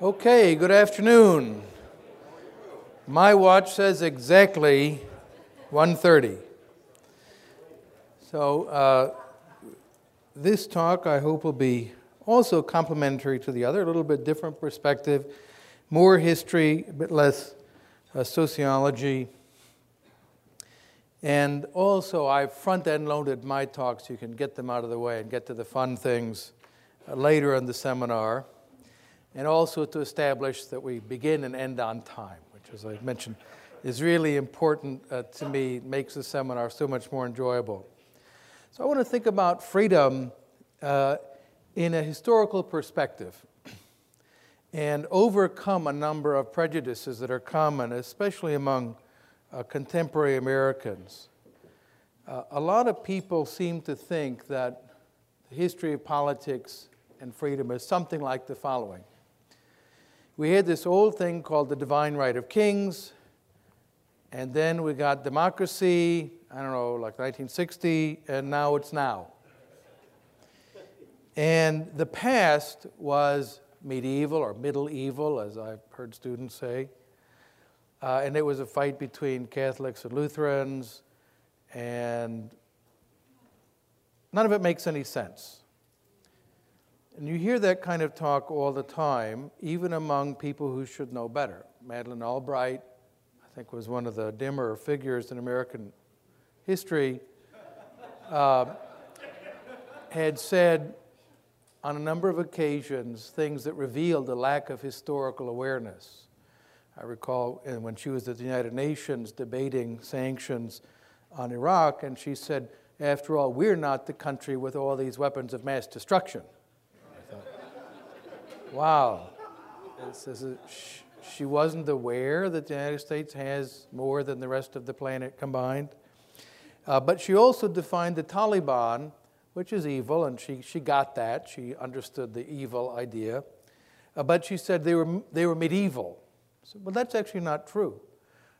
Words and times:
Okay, 0.00 0.54
good 0.54 0.70
afternoon. 0.70 1.60
My 3.08 3.34
watch 3.34 3.74
says 3.74 4.00
exactly 4.00 5.00
1:30. 5.72 6.38
So 8.30 8.66
uh, 8.66 9.14
this 10.36 10.68
talk, 10.68 11.08
I 11.08 11.18
hope, 11.18 11.42
will 11.42 11.52
be 11.52 11.90
also 12.26 12.62
complementary 12.62 13.40
to 13.40 13.50
the 13.50 13.64
other, 13.64 13.82
a 13.82 13.86
little 13.86 14.04
bit 14.04 14.24
different 14.24 14.60
perspective, 14.60 15.34
more 15.90 16.16
history, 16.16 16.84
a 16.88 16.92
bit 16.92 17.10
less 17.10 17.56
uh, 18.14 18.22
sociology. 18.22 19.26
And 21.24 21.64
also, 21.74 22.28
I 22.28 22.46
front 22.46 22.86
end 22.86 23.08
loaded 23.08 23.42
my 23.42 23.64
talks 23.64 24.08
you 24.08 24.16
can 24.16 24.36
get 24.36 24.54
them 24.54 24.70
out 24.70 24.84
of 24.84 24.90
the 24.90 24.98
way 25.00 25.20
and 25.20 25.28
get 25.28 25.46
to 25.46 25.54
the 25.54 25.64
fun 25.64 25.96
things 25.96 26.52
uh, 27.08 27.16
later 27.16 27.56
in 27.56 27.66
the 27.66 27.74
seminar. 27.74 28.44
And 29.38 29.46
also 29.46 29.84
to 29.84 30.00
establish 30.00 30.64
that 30.64 30.82
we 30.82 30.98
begin 30.98 31.44
and 31.44 31.54
end 31.54 31.78
on 31.78 32.02
time, 32.02 32.40
which, 32.50 32.74
as 32.74 32.84
I 32.84 32.98
mentioned, 33.04 33.36
is 33.84 34.02
really 34.02 34.34
important 34.34 35.00
uh, 35.12 35.22
to 35.22 35.48
me, 35.48 35.80
makes 35.84 36.14
the 36.14 36.24
seminar 36.24 36.68
so 36.70 36.88
much 36.88 37.12
more 37.12 37.24
enjoyable. 37.24 37.86
So, 38.72 38.82
I 38.82 38.86
want 38.88 38.98
to 38.98 39.04
think 39.04 39.26
about 39.26 39.62
freedom 39.62 40.32
uh, 40.82 41.18
in 41.76 41.94
a 41.94 42.02
historical 42.02 42.64
perspective 42.64 43.46
and 44.72 45.06
overcome 45.08 45.86
a 45.86 45.92
number 45.92 46.34
of 46.34 46.52
prejudices 46.52 47.20
that 47.20 47.30
are 47.30 47.38
common, 47.38 47.92
especially 47.92 48.54
among 48.54 48.96
uh, 49.52 49.62
contemporary 49.62 50.36
Americans. 50.36 51.28
Uh, 52.26 52.42
a 52.50 52.60
lot 52.60 52.88
of 52.88 53.04
people 53.04 53.46
seem 53.46 53.82
to 53.82 53.94
think 53.94 54.48
that 54.48 54.96
the 55.48 55.54
history 55.54 55.92
of 55.92 56.04
politics 56.04 56.88
and 57.20 57.32
freedom 57.32 57.70
is 57.70 57.86
something 57.86 58.20
like 58.20 58.48
the 58.48 58.56
following. 58.56 59.04
We 60.38 60.52
had 60.52 60.66
this 60.66 60.86
old 60.86 61.18
thing 61.18 61.42
called 61.42 61.68
the 61.68 61.74
divine 61.74 62.14
right 62.14 62.36
of 62.36 62.48
kings, 62.48 63.12
and 64.30 64.54
then 64.54 64.84
we 64.84 64.94
got 64.94 65.24
democracy, 65.24 66.30
I 66.48 66.62
don't 66.62 66.70
know, 66.70 66.92
like 66.92 67.18
1960, 67.18 68.20
and 68.28 68.48
now 68.48 68.76
it's 68.76 68.92
now. 68.92 69.32
And 71.34 71.90
the 71.96 72.06
past 72.06 72.86
was 72.98 73.58
medieval 73.82 74.38
or 74.38 74.54
middle 74.54 74.88
evil, 74.88 75.40
as 75.40 75.58
I've 75.58 75.80
heard 75.90 76.14
students 76.14 76.54
say. 76.54 76.88
Uh, 78.00 78.20
and 78.22 78.36
it 78.36 78.46
was 78.46 78.60
a 78.60 78.66
fight 78.66 78.96
between 78.96 79.48
Catholics 79.48 80.04
and 80.04 80.12
Lutherans, 80.12 81.02
and 81.74 82.48
none 84.32 84.46
of 84.46 84.52
it 84.52 84.62
makes 84.62 84.86
any 84.86 85.02
sense. 85.02 85.64
And 87.18 87.26
you 87.26 87.34
hear 87.34 87.58
that 87.58 87.82
kind 87.82 88.00
of 88.00 88.14
talk 88.14 88.48
all 88.48 88.70
the 88.70 88.84
time, 88.84 89.50
even 89.58 89.94
among 89.94 90.36
people 90.36 90.72
who 90.72 90.86
should 90.86 91.12
know 91.12 91.28
better. 91.28 91.66
Madeleine 91.84 92.22
Albright, 92.22 92.80
I 93.44 93.54
think, 93.56 93.72
was 93.72 93.88
one 93.88 94.06
of 94.06 94.14
the 94.14 94.30
dimmer 94.30 94.76
figures 94.76 95.32
in 95.32 95.38
American 95.38 95.92
history, 96.64 97.18
uh, 98.30 98.66
had 100.10 100.38
said 100.38 100.94
on 101.82 101.96
a 101.96 101.98
number 101.98 102.28
of 102.28 102.38
occasions 102.38 103.30
things 103.30 103.64
that 103.64 103.72
revealed 103.72 104.28
a 104.28 104.34
lack 104.36 104.70
of 104.70 104.80
historical 104.80 105.48
awareness. 105.48 106.28
I 106.96 107.02
recall 107.02 107.60
when 107.80 107.96
she 107.96 108.10
was 108.10 108.28
at 108.28 108.38
the 108.38 108.44
United 108.44 108.72
Nations 108.72 109.32
debating 109.32 109.98
sanctions 110.02 110.82
on 111.32 111.50
Iraq, 111.50 112.04
and 112.04 112.16
she 112.16 112.36
said, 112.36 112.68
After 113.00 113.36
all, 113.36 113.52
we're 113.52 113.74
not 113.74 114.06
the 114.06 114.12
country 114.12 114.56
with 114.56 114.76
all 114.76 114.94
these 114.94 115.18
weapons 115.18 115.52
of 115.52 115.64
mass 115.64 115.88
destruction. 115.88 116.42
Wow. 118.72 119.30
she 121.22 121.44
wasn't 121.44 121.88
aware 121.88 122.50
that 122.50 122.66
the 122.66 122.74
United 122.74 122.98
States 123.00 123.32
has 123.32 123.86
more 123.92 124.22
than 124.22 124.40
the 124.40 124.48
rest 124.48 124.76
of 124.76 124.86
the 124.86 124.94
planet 124.94 125.38
combined. 125.38 125.88
Uh, 126.86 127.00
but 127.00 127.20
she 127.20 127.34
also 127.34 127.68
defined 127.68 128.16
the 128.16 128.22
Taliban, 128.22 129.12
which 129.54 129.72
is 129.72 129.86
evil, 129.86 130.24
and 130.24 130.38
she, 130.38 130.62
she 130.62 130.80
got 130.80 131.14
that. 131.14 131.48
She 131.48 131.74
understood 131.76 132.34
the 132.34 132.48
evil 132.48 132.94
idea. 132.96 133.44
Uh, 134.16 134.22
but 134.22 134.44
she 134.44 134.56
said 134.56 134.84
they 134.84 134.94
were, 134.94 135.22
they 135.32 135.46
were 135.46 135.54
medieval. 135.54 136.18
So, 136.62 136.78
well, 136.82 136.92
that's 136.92 137.14
actually 137.14 137.40
not 137.40 137.66
true. 137.66 138.00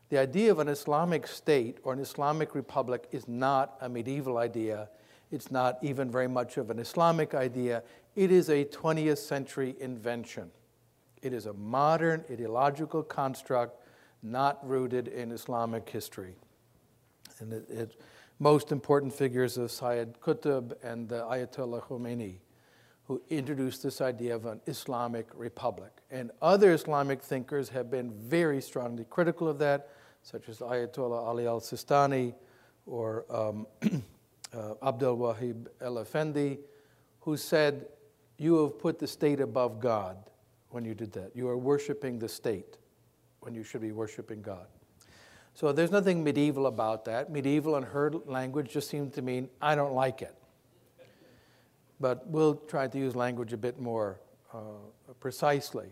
The 0.08 0.18
idea 0.18 0.50
of 0.50 0.58
an 0.58 0.68
Islamic 0.68 1.26
state 1.26 1.78
or 1.82 1.92
an 1.92 2.00
Islamic 2.00 2.54
republic 2.54 3.08
is 3.12 3.28
not 3.28 3.76
a 3.80 3.88
medieval 3.88 4.38
idea. 4.38 4.88
It's 5.30 5.50
not 5.50 5.78
even 5.82 6.10
very 6.10 6.28
much 6.28 6.56
of 6.56 6.70
an 6.70 6.78
Islamic 6.78 7.34
idea. 7.34 7.82
It 8.16 8.30
is 8.30 8.48
a 8.48 8.64
20th 8.64 9.18
century 9.18 9.76
invention. 9.80 10.50
It 11.22 11.32
is 11.32 11.46
a 11.46 11.52
modern 11.52 12.24
ideological 12.30 13.02
construct 13.02 13.82
not 14.22 14.66
rooted 14.66 15.08
in 15.08 15.30
Islamic 15.30 15.88
history. 15.88 16.34
And 17.40 17.52
it, 17.52 17.70
it 17.70 18.00
most 18.38 18.72
important 18.72 19.12
figures 19.12 19.58
of 19.58 19.70
Sayyid 19.70 20.20
Qutb 20.20 20.72
and 20.82 21.08
the 21.08 21.22
Ayatollah 21.22 21.82
Khomeini 21.82 22.38
who 23.08 23.22
introduced 23.30 23.82
this 23.82 24.02
idea 24.02 24.36
of 24.36 24.44
an 24.44 24.60
Islamic 24.66 25.26
republic. 25.34 25.90
And 26.10 26.30
other 26.42 26.74
Islamic 26.74 27.22
thinkers 27.22 27.70
have 27.70 27.90
been 27.90 28.12
very 28.12 28.60
strongly 28.60 29.06
critical 29.08 29.48
of 29.48 29.58
that, 29.60 29.88
such 30.22 30.50
as 30.50 30.58
Ayatollah 30.58 31.26
Ali 31.26 31.46
al 31.46 31.58
Sistani 31.58 32.34
or 32.84 33.24
um, 33.30 33.66
uh, 34.54 34.74
Abdul 34.82 35.18
Wahid 35.18 35.66
al 35.80 35.98
Effendi, 35.98 36.58
who 37.20 37.36
said, 37.36 37.86
You 38.38 38.62
have 38.62 38.78
put 38.78 38.98
the 38.98 39.06
state 39.06 39.40
above 39.40 39.80
God 39.80 40.16
when 40.70 40.84
you 40.84 40.94
did 40.94 41.12
that. 41.12 41.32
You 41.34 41.48
are 41.48 41.58
worshiping 41.58 42.18
the 42.18 42.28
state 42.28 42.78
when 43.40 43.54
you 43.54 43.62
should 43.62 43.80
be 43.80 43.92
worshiping 43.92 44.42
God. 44.42 44.66
So 45.54 45.72
there's 45.72 45.90
nothing 45.90 46.22
medieval 46.22 46.66
about 46.66 47.04
that. 47.06 47.30
Medieval 47.30 47.76
in 47.76 47.82
her 47.82 48.12
language 48.26 48.70
just 48.70 48.88
seemed 48.88 49.12
to 49.14 49.22
mean, 49.22 49.48
I 49.60 49.74
don't 49.74 49.94
like 49.94 50.22
it 50.22 50.34
but 52.00 52.26
we'll 52.26 52.54
try 52.54 52.86
to 52.86 52.98
use 52.98 53.16
language 53.16 53.52
a 53.52 53.56
bit 53.56 53.78
more 53.78 54.20
uh, 54.52 54.58
precisely. 55.20 55.88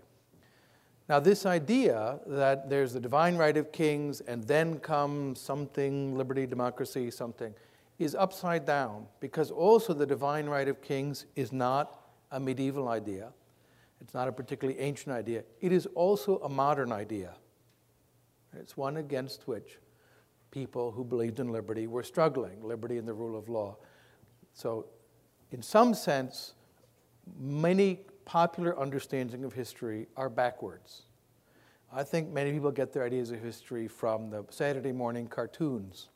Now, 1.09 1.21
this 1.21 1.47
idea 1.47 2.19
that 2.27 2.69
there's 2.69 2.93
the 2.93 3.01
divine 3.01 3.37
right 3.37 3.57
of 3.57 3.71
kings 3.71 4.21
and 4.23 4.43
then 4.45 4.81
comes 4.81 5.41
something, 5.41 6.17
liberty, 6.17 6.47
democracy, 6.47 7.11
something, 7.11 7.55
is 7.99 8.15
upside 8.15 8.67
down 8.67 9.07
because 9.21 9.51
also 9.51 9.95
the 9.95 10.07
divine 10.07 10.47
right 10.47 10.69
of 10.69 10.83
kings 10.83 11.27
is 11.35 11.53
not 11.53 12.01
a 12.31 12.41
medieval 12.41 12.89
idea. 12.89 13.33
It's 14.01 14.13
not 14.13 14.29
a 14.29 14.33
particularly 14.33 14.79
ancient 14.81 15.15
idea. 15.15 15.45
It 15.61 15.73
is 15.73 15.87
also 15.95 16.39
a 16.41 16.49
modern 16.49 16.93
idea. 16.93 17.35
It's 18.53 18.77
one 18.77 18.99
against 18.99 19.49
which 19.49 19.79
people 20.51 20.91
who 20.91 21.05
believed 21.05 21.41
in 21.41 21.51
liberty 21.53 21.87
were 21.87 22.03
struggling 22.03 22.63
liberty 22.63 22.99
and 22.99 23.07
the 23.07 23.15
rule 23.15 23.39
of 23.39 23.49
law. 23.49 23.77
So 24.53 24.87
in 25.51 25.63
some 25.63 25.95
sense, 25.95 26.55
many 27.39 28.01
popular 28.25 28.79
understanding 28.79 29.45
of 29.45 29.53
history 29.53 30.07
are 30.17 30.29
backwards. 30.29 31.03
I 31.93 32.03
think 32.03 32.31
many 32.31 32.53
people 32.53 32.73
get 32.73 32.93
their 32.93 33.05
ideas 33.05 33.31
of 33.31 33.41
history 33.41 33.87
from 33.89 34.31
the 34.31 34.45
Saturday 34.51 34.93
morning 34.93 35.29
cartoons, 35.29 36.09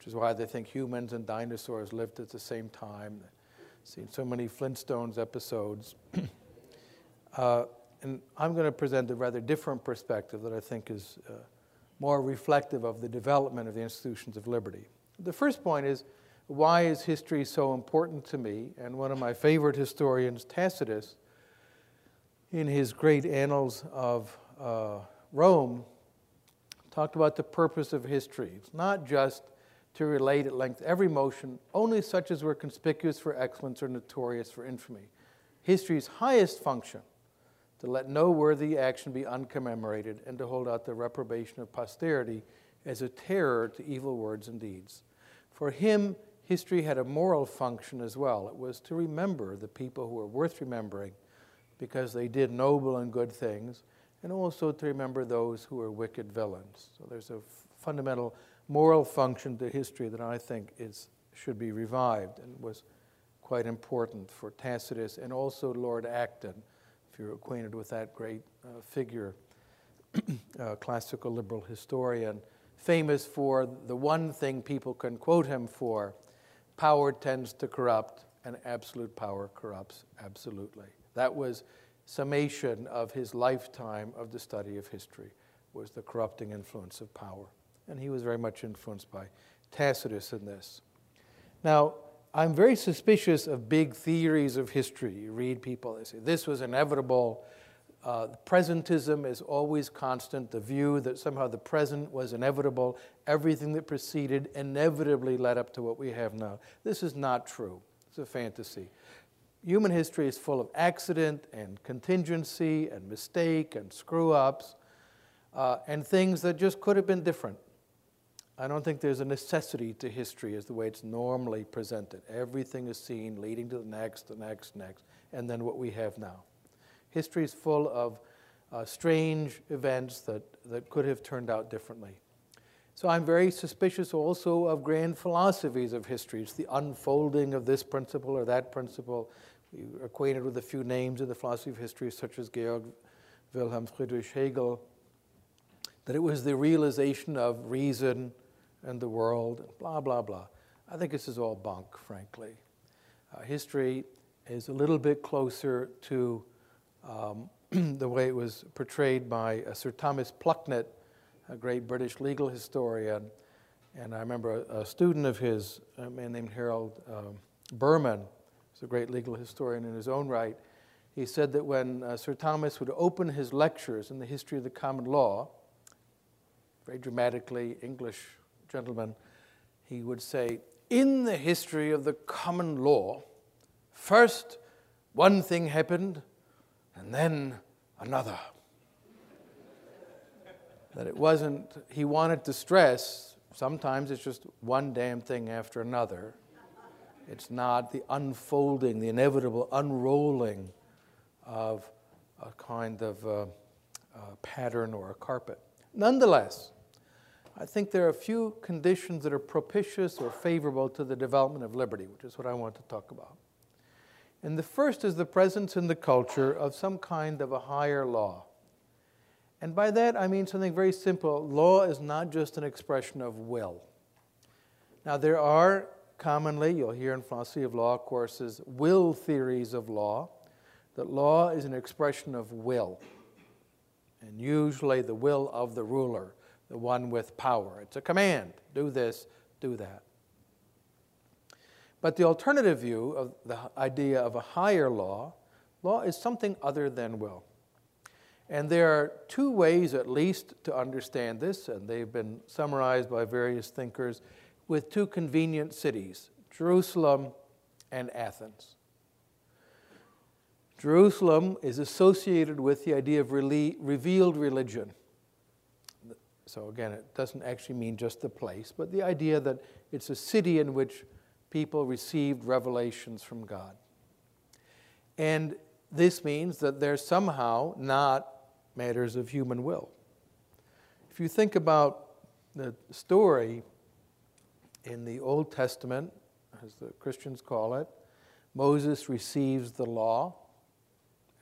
which 0.00 0.06
is 0.06 0.14
why 0.14 0.32
they 0.32 0.46
think 0.46 0.66
humans 0.66 1.12
and 1.12 1.26
dinosaurs 1.26 1.92
lived 1.92 2.20
at 2.20 2.30
the 2.30 2.38
same 2.38 2.70
time. 2.70 3.20
Seen 3.84 4.10
so 4.10 4.24
many 4.24 4.48
Flintstones 4.48 5.18
episodes. 5.18 5.94
uh, 7.36 7.64
and 8.00 8.22
I'm 8.38 8.54
going 8.54 8.64
to 8.64 8.72
present 8.72 9.10
a 9.10 9.14
rather 9.14 9.42
different 9.42 9.84
perspective 9.84 10.40
that 10.40 10.54
I 10.54 10.60
think 10.60 10.90
is 10.90 11.18
uh, 11.28 11.32
more 11.98 12.22
reflective 12.22 12.84
of 12.84 13.02
the 13.02 13.10
development 13.10 13.68
of 13.68 13.74
the 13.74 13.82
institutions 13.82 14.38
of 14.38 14.46
liberty. 14.46 14.86
The 15.18 15.34
first 15.34 15.62
point 15.62 15.84
is 15.84 16.04
why 16.46 16.86
is 16.86 17.02
history 17.02 17.44
so 17.44 17.74
important 17.74 18.24
to 18.28 18.38
me? 18.38 18.70
And 18.78 18.96
one 18.96 19.12
of 19.12 19.18
my 19.18 19.34
favorite 19.34 19.76
historians, 19.76 20.46
Tacitus, 20.46 21.16
in 22.52 22.66
his 22.66 22.94
great 22.94 23.26
Annals 23.26 23.84
of 23.92 24.34
uh, 24.58 25.00
Rome, 25.34 25.84
talked 26.90 27.16
about 27.16 27.36
the 27.36 27.42
purpose 27.42 27.92
of 27.92 28.02
history. 28.06 28.52
It's 28.56 28.72
not 28.72 29.06
just 29.06 29.42
to 29.94 30.06
relate 30.06 30.46
at 30.46 30.54
length 30.54 30.82
every 30.82 31.08
motion, 31.08 31.58
only 31.74 32.00
such 32.02 32.30
as 32.30 32.42
were 32.42 32.54
conspicuous 32.54 33.18
for 33.18 33.38
excellence 33.40 33.82
or 33.82 33.88
notorious 33.88 34.50
for 34.50 34.64
infamy. 34.64 35.08
History's 35.62 36.06
highest 36.06 36.62
function, 36.62 37.00
to 37.80 37.86
let 37.86 38.08
no 38.08 38.30
worthy 38.30 38.76
action 38.76 39.10
be 39.10 39.24
uncommemorated 39.24 40.20
and 40.26 40.38
to 40.38 40.46
hold 40.46 40.68
out 40.68 40.84
the 40.84 40.94
reprobation 40.94 41.60
of 41.60 41.72
posterity 41.72 42.42
as 42.84 43.02
a 43.02 43.08
terror 43.08 43.68
to 43.68 43.86
evil 43.86 44.16
words 44.16 44.48
and 44.48 44.60
deeds. 44.60 45.02
For 45.52 45.70
him, 45.70 46.16
history 46.44 46.82
had 46.82 46.98
a 46.98 47.04
moral 47.04 47.46
function 47.46 48.00
as 48.00 48.16
well. 48.16 48.48
It 48.48 48.56
was 48.56 48.80
to 48.80 48.94
remember 48.94 49.56
the 49.56 49.68
people 49.68 50.08
who 50.08 50.14
were 50.14 50.26
worth 50.26 50.60
remembering 50.60 51.12
because 51.78 52.12
they 52.12 52.28
did 52.28 52.50
noble 52.52 52.98
and 52.98 53.10
good 53.10 53.32
things, 53.32 53.82
and 54.22 54.30
also 54.30 54.70
to 54.70 54.86
remember 54.86 55.24
those 55.24 55.64
who 55.64 55.76
were 55.76 55.90
wicked 55.90 56.30
villains. 56.30 56.88
So 56.98 57.06
there's 57.08 57.30
a 57.30 57.40
fundamental 57.78 58.36
moral 58.70 59.04
function 59.04 59.58
to 59.58 59.68
history 59.68 60.08
that 60.08 60.20
I 60.20 60.38
think 60.38 60.72
is, 60.78 61.08
should 61.34 61.58
be 61.58 61.72
revived 61.72 62.38
and 62.38 62.54
was 62.60 62.84
quite 63.42 63.66
important 63.66 64.30
for 64.30 64.52
Tacitus 64.52 65.18
and 65.18 65.32
also 65.32 65.74
Lord 65.74 66.06
Acton, 66.06 66.54
if 67.12 67.18
you're 67.18 67.34
acquainted 67.34 67.74
with 67.74 67.90
that 67.90 68.14
great 68.14 68.42
uh, 68.64 68.80
figure, 68.88 69.34
uh, 70.60 70.76
classical 70.76 71.32
liberal 71.32 71.62
historian, 71.62 72.40
famous 72.76 73.26
for 73.26 73.68
the 73.88 73.96
one 73.96 74.32
thing 74.32 74.62
people 74.62 74.94
can 74.94 75.16
quote 75.16 75.46
him 75.46 75.66
for 75.66 76.14
power 76.76 77.10
tends 77.10 77.52
to 77.54 77.66
corrupt, 77.66 78.24
and 78.44 78.56
absolute 78.64 79.14
power 79.16 79.50
corrupts 79.52 80.04
absolutely. 80.24 80.86
That 81.14 81.34
was 81.34 81.64
summation 82.06 82.86
of 82.86 83.10
his 83.10 83.34
lifetime 83.34 84.12
of 84.16 84.30
the 84.30 84.38
study 84.38 84.76
of 84.76 84.86
history 84.86 85.32
was 85.74 85.90
the 85.90 86.02
corrupting 86.02 86.52
influence 86.52 87.00
of 87.00 87.12
power. 87.14 87.46
And 87.90 87.98
he 87.98 88.08
was 88.08 88.22
very 88.22 88.38
much 88.38 88.62
influenced 88.64 89.10
by 89.10 89.26
Tacitus 89.70 90.32
in 90.32 90.44
this. 90.46 90.80
Now, 91.64 91.94
I'm 92.32 92.54
very 92.54 92.76
suspicious 92.76 93.48
of 93.48 93.68
big 93.68 93.94
theories 93.94 94.56
of 94.56 94.70
history. 94.70 95.12
You 95.12 95.32
read 95.32 95.60
people, 95.60 95.96
they 95.96 96.04
say, 96.04 96.18
this 96.22 96.46
was 96.46 96.60
inevitable. 96.60 97.44
Uh, 98.04 98.28
presentism 98.46 99.28
is 99.28 99.40
always 99.40 99.88
constant, 99.88 100.50
the 100.50 100.60
view 100.60 101.00
that 101.00 101.18
somehow 101.18 101.48
the 101.48 101.58
present 101.58 102.10
was 102.12 102.32
inevitable. 102.32 102.96
Everything 103.26 103.72
that 103.72 103.88
preceded 103.88 104.48
inevitably 104.54 105.36
led 105.36 105.58
up 105.58 105.72
to 105.74 105.82
what 105.82 105.98
we 105.98 106.12
have 106.12 106.34
now. 106.34 106.60
This 106.84 107.02
is 107.02 107.16
not 107.16 107.46
true. 107.46 107.82
It's 108.08 108.18
a 108.18 108.24
fantasy. 108.24 108.88
Human 109.66 109.90
history 109.90 110.28
is 110.28 110.38
full 110.38 110.60
of 110.60 110.68
accident 110.74 111.44
and 111.52 111.82
contingency 111.82 112.88
and 112.88 113.06
mistake 113.08 113.74
and 113.74 113.92
screw 113.92 114.32
ups 114.32 114.76
uh, 115.54 115.78
and 115.88 116.06
things 116.06 116.40
that 116.42 116.56
just 116.56 116.80
could 116.80 116.96
have 116.96 117.06
been 117.06 117.22
different. 117.22 117.58
I 118.60 118.68
don't 118.68 118.84
think 118.84 119.00
there's 119.00 119.20
a 119.20 119.24
necessity 119.24 119.94
to 119.94 120.10
history 120.10 120.54
as 120.54 120.66
the 120.66 120.74
way 120.74 120.86
it's 120.86 121.02
normally 121.02 121.64
presented. 121.64 122.20
Everything 122.28 122.88
is 122.88 122.98
seen 122.98 123.40
leading 123.40 123.70
to 123.70 123.78
the 123.78 123.86
next, 123.86 124.28
the 124.28 124.36
next, 124.36 124.76
next, 124.76 125.04
and 125.32 125.48
then 125.48 125.64
what 125.64 125.78
we 125.78 125.90
have 125.92 126.18
now. 126.18 126.42
History 127.08 127.42
is 127.42 127.54
full 127.54 127.88
of 127.88 128.20
uh, 128.70 128.84
strange 128.84 129.62
events 129.70 130.20
that, 130.20 130.42
that 130.66 130.90
could 130.90 131.06
have 131.06 131.22
turned 131.22 131.48
out 131.48 131.70
differently. 131.70 132.10
So 132.94 133.08
I'm 133.08 133.24
very 133.24 133.50
suspicious 133.50 134.12
also 134.12 134.66
of 134.66 134.84
grand 134.84 135.16
philosophies 135.16 135.94
of 135.94 136.04
history. 136.04 136.42
It's 136.42 136.52
the 136.52 136.66
unfolding 136.70 137.54
of 137.54 137.64
this 137.64 137.82
principle 137.82 138.36
or 138.36 138.44
that 138.44 138.70
principle. 138.72 139.30
We're 139.72 140.04
acquainted 140.04 140.44
with 140.44 140.58
a 140.58 140.62
few 140.62 140.84
names 140.84 141.22
in 141.22 141.28
the 141.28 141.34
philosophy 141.34 141.70
of 141.70 141.78
history, 141.78 142.10
such 142.10 142.38
as 142.38 142.50
Georg 142.50 142.82
Wilhelm 143.54 143.86
Friedrich 143.86 144.30
Hegel, 144.34 144.82
that 146.04 146.14
it 146.14 146.18
was 146.18 146.44
the 146.44 146.54
realization 146.54 147.38
of 147.38 147.70
reason 147.70 148.32
and 148.82 149.00
the 149.00 149.08
world, 149.08 149.68
blah, 149.78 150.00
blah, 150.00 150.22
blah. 150.22 150.46
I 150.90 150.96
think 150.96 151.12
this 151.12 151.28
is 151.28 151.38
all 151.38 151.54
bunk, 151.54 151.86
frankly. 152.06 152.54
Uh, 153.34 153.42
history 153.42 154.04
is 154.48 154.68
a 154.68 154.72
little 154.72 154.98
bit 154.98 155.22
closer 155.22 155.90
to 156.02 156.44
um, 157.08 157.48
the 157.70 158.08
way 158.08 158.28
it 158.28 158.34
was 158.34 158.64
portrayed 158.74 159.28
by 159.28 159.62
uh, 159.62 159.74
Sir 159.74 159.92
Thomas 159.92 160.32
Plucknett, 160.32 160.88
a 161.48 161.56
great 161.56 161.86
British 161.86 162.20
legal 162.20 162.48
historian. 162.48 163.30
And 163.94 164.14
I 164.14 164.20
remember 164.20 164.64
a, 164.68 164.80
a 164.80 164.86
student 164.86 165.26
of 165.26 165.38
his, 165.38 165.80
a 165.98 166.10
man 166.10 166.32
named 166.32 166.50
Harold 166.50 167.00
um, 167.08 167.38
Berman, 167.72 168.20
who's 168.72 168.82
a 168.82 168.86
great 168.86 169.10
legal 169.10 169.34
historian 169.34 169.84
in 169.84 169.94
his 169.94 170.08
own 170.08 170.26
right. 170.26 170.56
He 171.14 171.26
said 171.26 171.52
that 171.52 171.64
when 171.64 172.02
uh, 172.02 172.16
Sir 172.16 172.34
Thomas 172.34 172.80
would 172.80 172.90
open 172.96 173.28
his 173.28 173.52
lectures 173.52 174.10
in 174.10 174.18
the 174.18 174.26
history 174.26 174.58
of 174.58 174.64
the 174.64 174.70
common 174.70 175.04
law, 175.04 175.48
very 176.86 176.98
dramatically, 176.98 177.76
English 177.82 178.26
gentleman, 178.70 179.14
he 179.84 180.02
would 180.02 180.22
say, 180.22 180.60
In 180.88 181.24
the 181.24 181.36
history 181.36 181.90
of 181.90 182.04
the 182.04 182.12
common 182.12 182.82
law, 182.82 183.24
first 183.92 184.58
one 185.12 185.42
thing 185.42 185.68
happened 185.68 186.22
and 186.94 187.14
then 187.14 187.56
another. 187.98 188.38
that 190.94 191.06
it 191.06 191.16
wasn't, 191.16 191.70
he 191.90 192.04
wanted 192.04 192.44
to 192.44 192.52
stress, 192.52 193.36
sometimes 193.54 194.10
it's 194.10 194.22
just 194.22 194.44
one 194.60 194.92
damn 194.92 195.20
thing 195.20 195.48
after 195.48 195.80
another. 195.80 196.34
It's 197.28 197.50
not 197.50 197.92
the 197.92 198.02
unfolding, 198.10 198.98
the 198.98 199.08
inevitable 199.08 199.68
unrolling 199.70 200.70
of 201.46 201.88
a 202.42 202.50
kind 202.52 203.02
of 203.02 203.24
uh, 203.26 203.46
pattern 204.42 204.94
or 204.94 205.10
a 205.10 205.14
carpet. 205.14 205.60
Nonetheless, 205.94 206.72
I 207.58 207.66
think 207.66 207.90
there 207.90 208.06
are 208.06 208.10
a 208.10 208.14
few 208.14 208.56
conditions 208.62 209.24
that 209.24 209.32
are 209.32 209.38
propitious 209.38 210.18
or 210.18 210.30
favorable 210.30 210.88
to 210.90 211.04
the 211.04 211.16
development 211.16 211.64
of 211.64 211.74
liberty, 211.74 212.06
which 212.06 212.24
is 212.24 212.38
what 212.38 212.46
I 212.46 212.54
want 212.54 212.74
to 212.76 212.82
talk 212.82 213.10
about. 213.10 213.36
And 214.42 214.58
the 214.58 214.62
first 214.62 215.04
is 215.04 215.16
the 215.16 215.26
presence 215.26 215.76
in 215.76 215.86
the 215.86 215.94
culture 215.94 216.52
of 216.52 216.74
some 216.74 216.98
kind 216.98 217.42
of 217.42 217.52
a 217.52 217.58
higher 217.58 218.06
law. 218.06 218.44
And 219.60 219.74
by 219.74 219.90
that 219.90 220.16
I 220.16 220.26
mean 220.26 220.46
something 220.46 220.74
very 220.74 220.92
simple. 220.92 221.46
Law 221.46 221.82
is 221.82 222.00
not 222.00 222.30
just 222.30 222.56
an 222.56 222.64
expression 222.64 223.20
of 223.20 223.36
will. 223.36 223.82
Now, 225.04 225.16
there 225.16 225.38
are 225.38 225.88
commonly, 226.18 226.72
you'll 226.72 226.92
hear 226.92 227.14
in 227.14 227.22
philosophy 227.22 227.62
of 227.62 227.74
law 227.74 227.98
courses, 227.98 228.60
will 228.66 229.12
theories 229.12 229.74
of 229.74 229.88
law, 229.88 230.28
that 230.94 231.10
law 231.10 231.48
is 231.50 231.64
an 231.64 231.72
expression 231.72 232.34
of 232.34 232.52
will, 232.52 233.00
and 234.20 234.40
usually 234.40 235.00
the 235.00 235.14
will 235.14 235.50
of 235.52 235.74
the 235.74 235.82
ruler 235.82 236.34
the 236.70 236.78
one 236.78 237.10
with 237.10 237.36
power. 237.36 237.80
It's 237.82 237.96
a 237.96 238.00
command 238.00 238.54
do 238.72 238.90
this, 238.90 239.26
do 239.60 239.76
that. 239.76 240.02
But 242.00 242.16
the 242.16 242.24
alternative 242.24 242.80
view 242.80 243.10
of 243.10 243.34
the 243.44 243.58
idea 243.76 244.20
of 244.20 244.36
a 244.36 244.40
higher 244.40 244.88
law, 244.88 245.34
law 245.82 246.00
is 246.02 246.16
something 246.16 246.56
other 246.62 246.88
than 246.88 247.18
will. 247.18 247.44
And 248.48 248.70
there 248.70 248.90
are 248.90 249.12
two 249.28 249.50
ways, 249.50 249.92
at 249.94 250.08
least, 250.08 250.54
to 250.64 250.76
understand 250.76 251.40
this, 251.40 251.68
and 251.68 251.88
they've 251.88 252.10
been 252.10 252.40
summarized 252.46 253.10
by 253.10 253.24
various 253.24 253.70
thinkers 253.70 254.22
with 254.66 254.90
two 254.90 255.06
convenient 255.06 255.74
cities 255.74 256.30
Jerusalem 256.50 257.32
and 257.92 258.10
Athens. 258.10 258.76
Jerusalem 260.78 261.58
is 261.62 261.78
associated 261.78 262.58
with 262.58 262.84
the 262.84 262.94
idea 262.94 263.20
of 263.20 263.32
revealed 263.32 264.36
religion. 264.36 264.92
So, 266.50 266.68
again, 266.68 266.90
it 266.90 267.14
doesn't 267.14 267.44
actually 267.44 267.76
mean 267.76 267.96
just 267.96 268.22
the 268.22 268.28
place, 268.28 268.72
but 268.76 268.90
the 268.90 269.04
idea 269.04 269.38
that 269.38 269.62
it's 269.92 270.10
a 270.10 270.16
city 270.16 270.58
in 270.58 270.74
which 270.74 271.04
people 271.48 271.86
received 271.86 272.44
revelations 272.44 273.22
from 273.22 273.46
God. 273.46 273.76
And 275.16 275.54
this 275.92 276.24
means 276.24 276.58
that 276.58 276.80
they're 276.80 276.96
somehow 276.96 277.76
not 277.78 278.26
matters 278.74 279.14
of 279.14 279.28
human 279.28 279.62
will. 279.62 279.90
If 281.08 281.20
you 281.20 281.28
think 281.28 281.54
about 281.54 282.06
the 282.56 282.74
story 282.90 283.62
in 284.82 285.04
the 285.04 285.20
Old 285.20 285.52
Testament, 285.52 286.12
as 286.64 286.74
the 286.74 286.88
Christians 286.98 287.40
call 287.40 287.74
it, 287.74 287.86
Moses 288.56 289.08
receives 289.08 289.70
the 289.70 289.86
law 289.86 290.34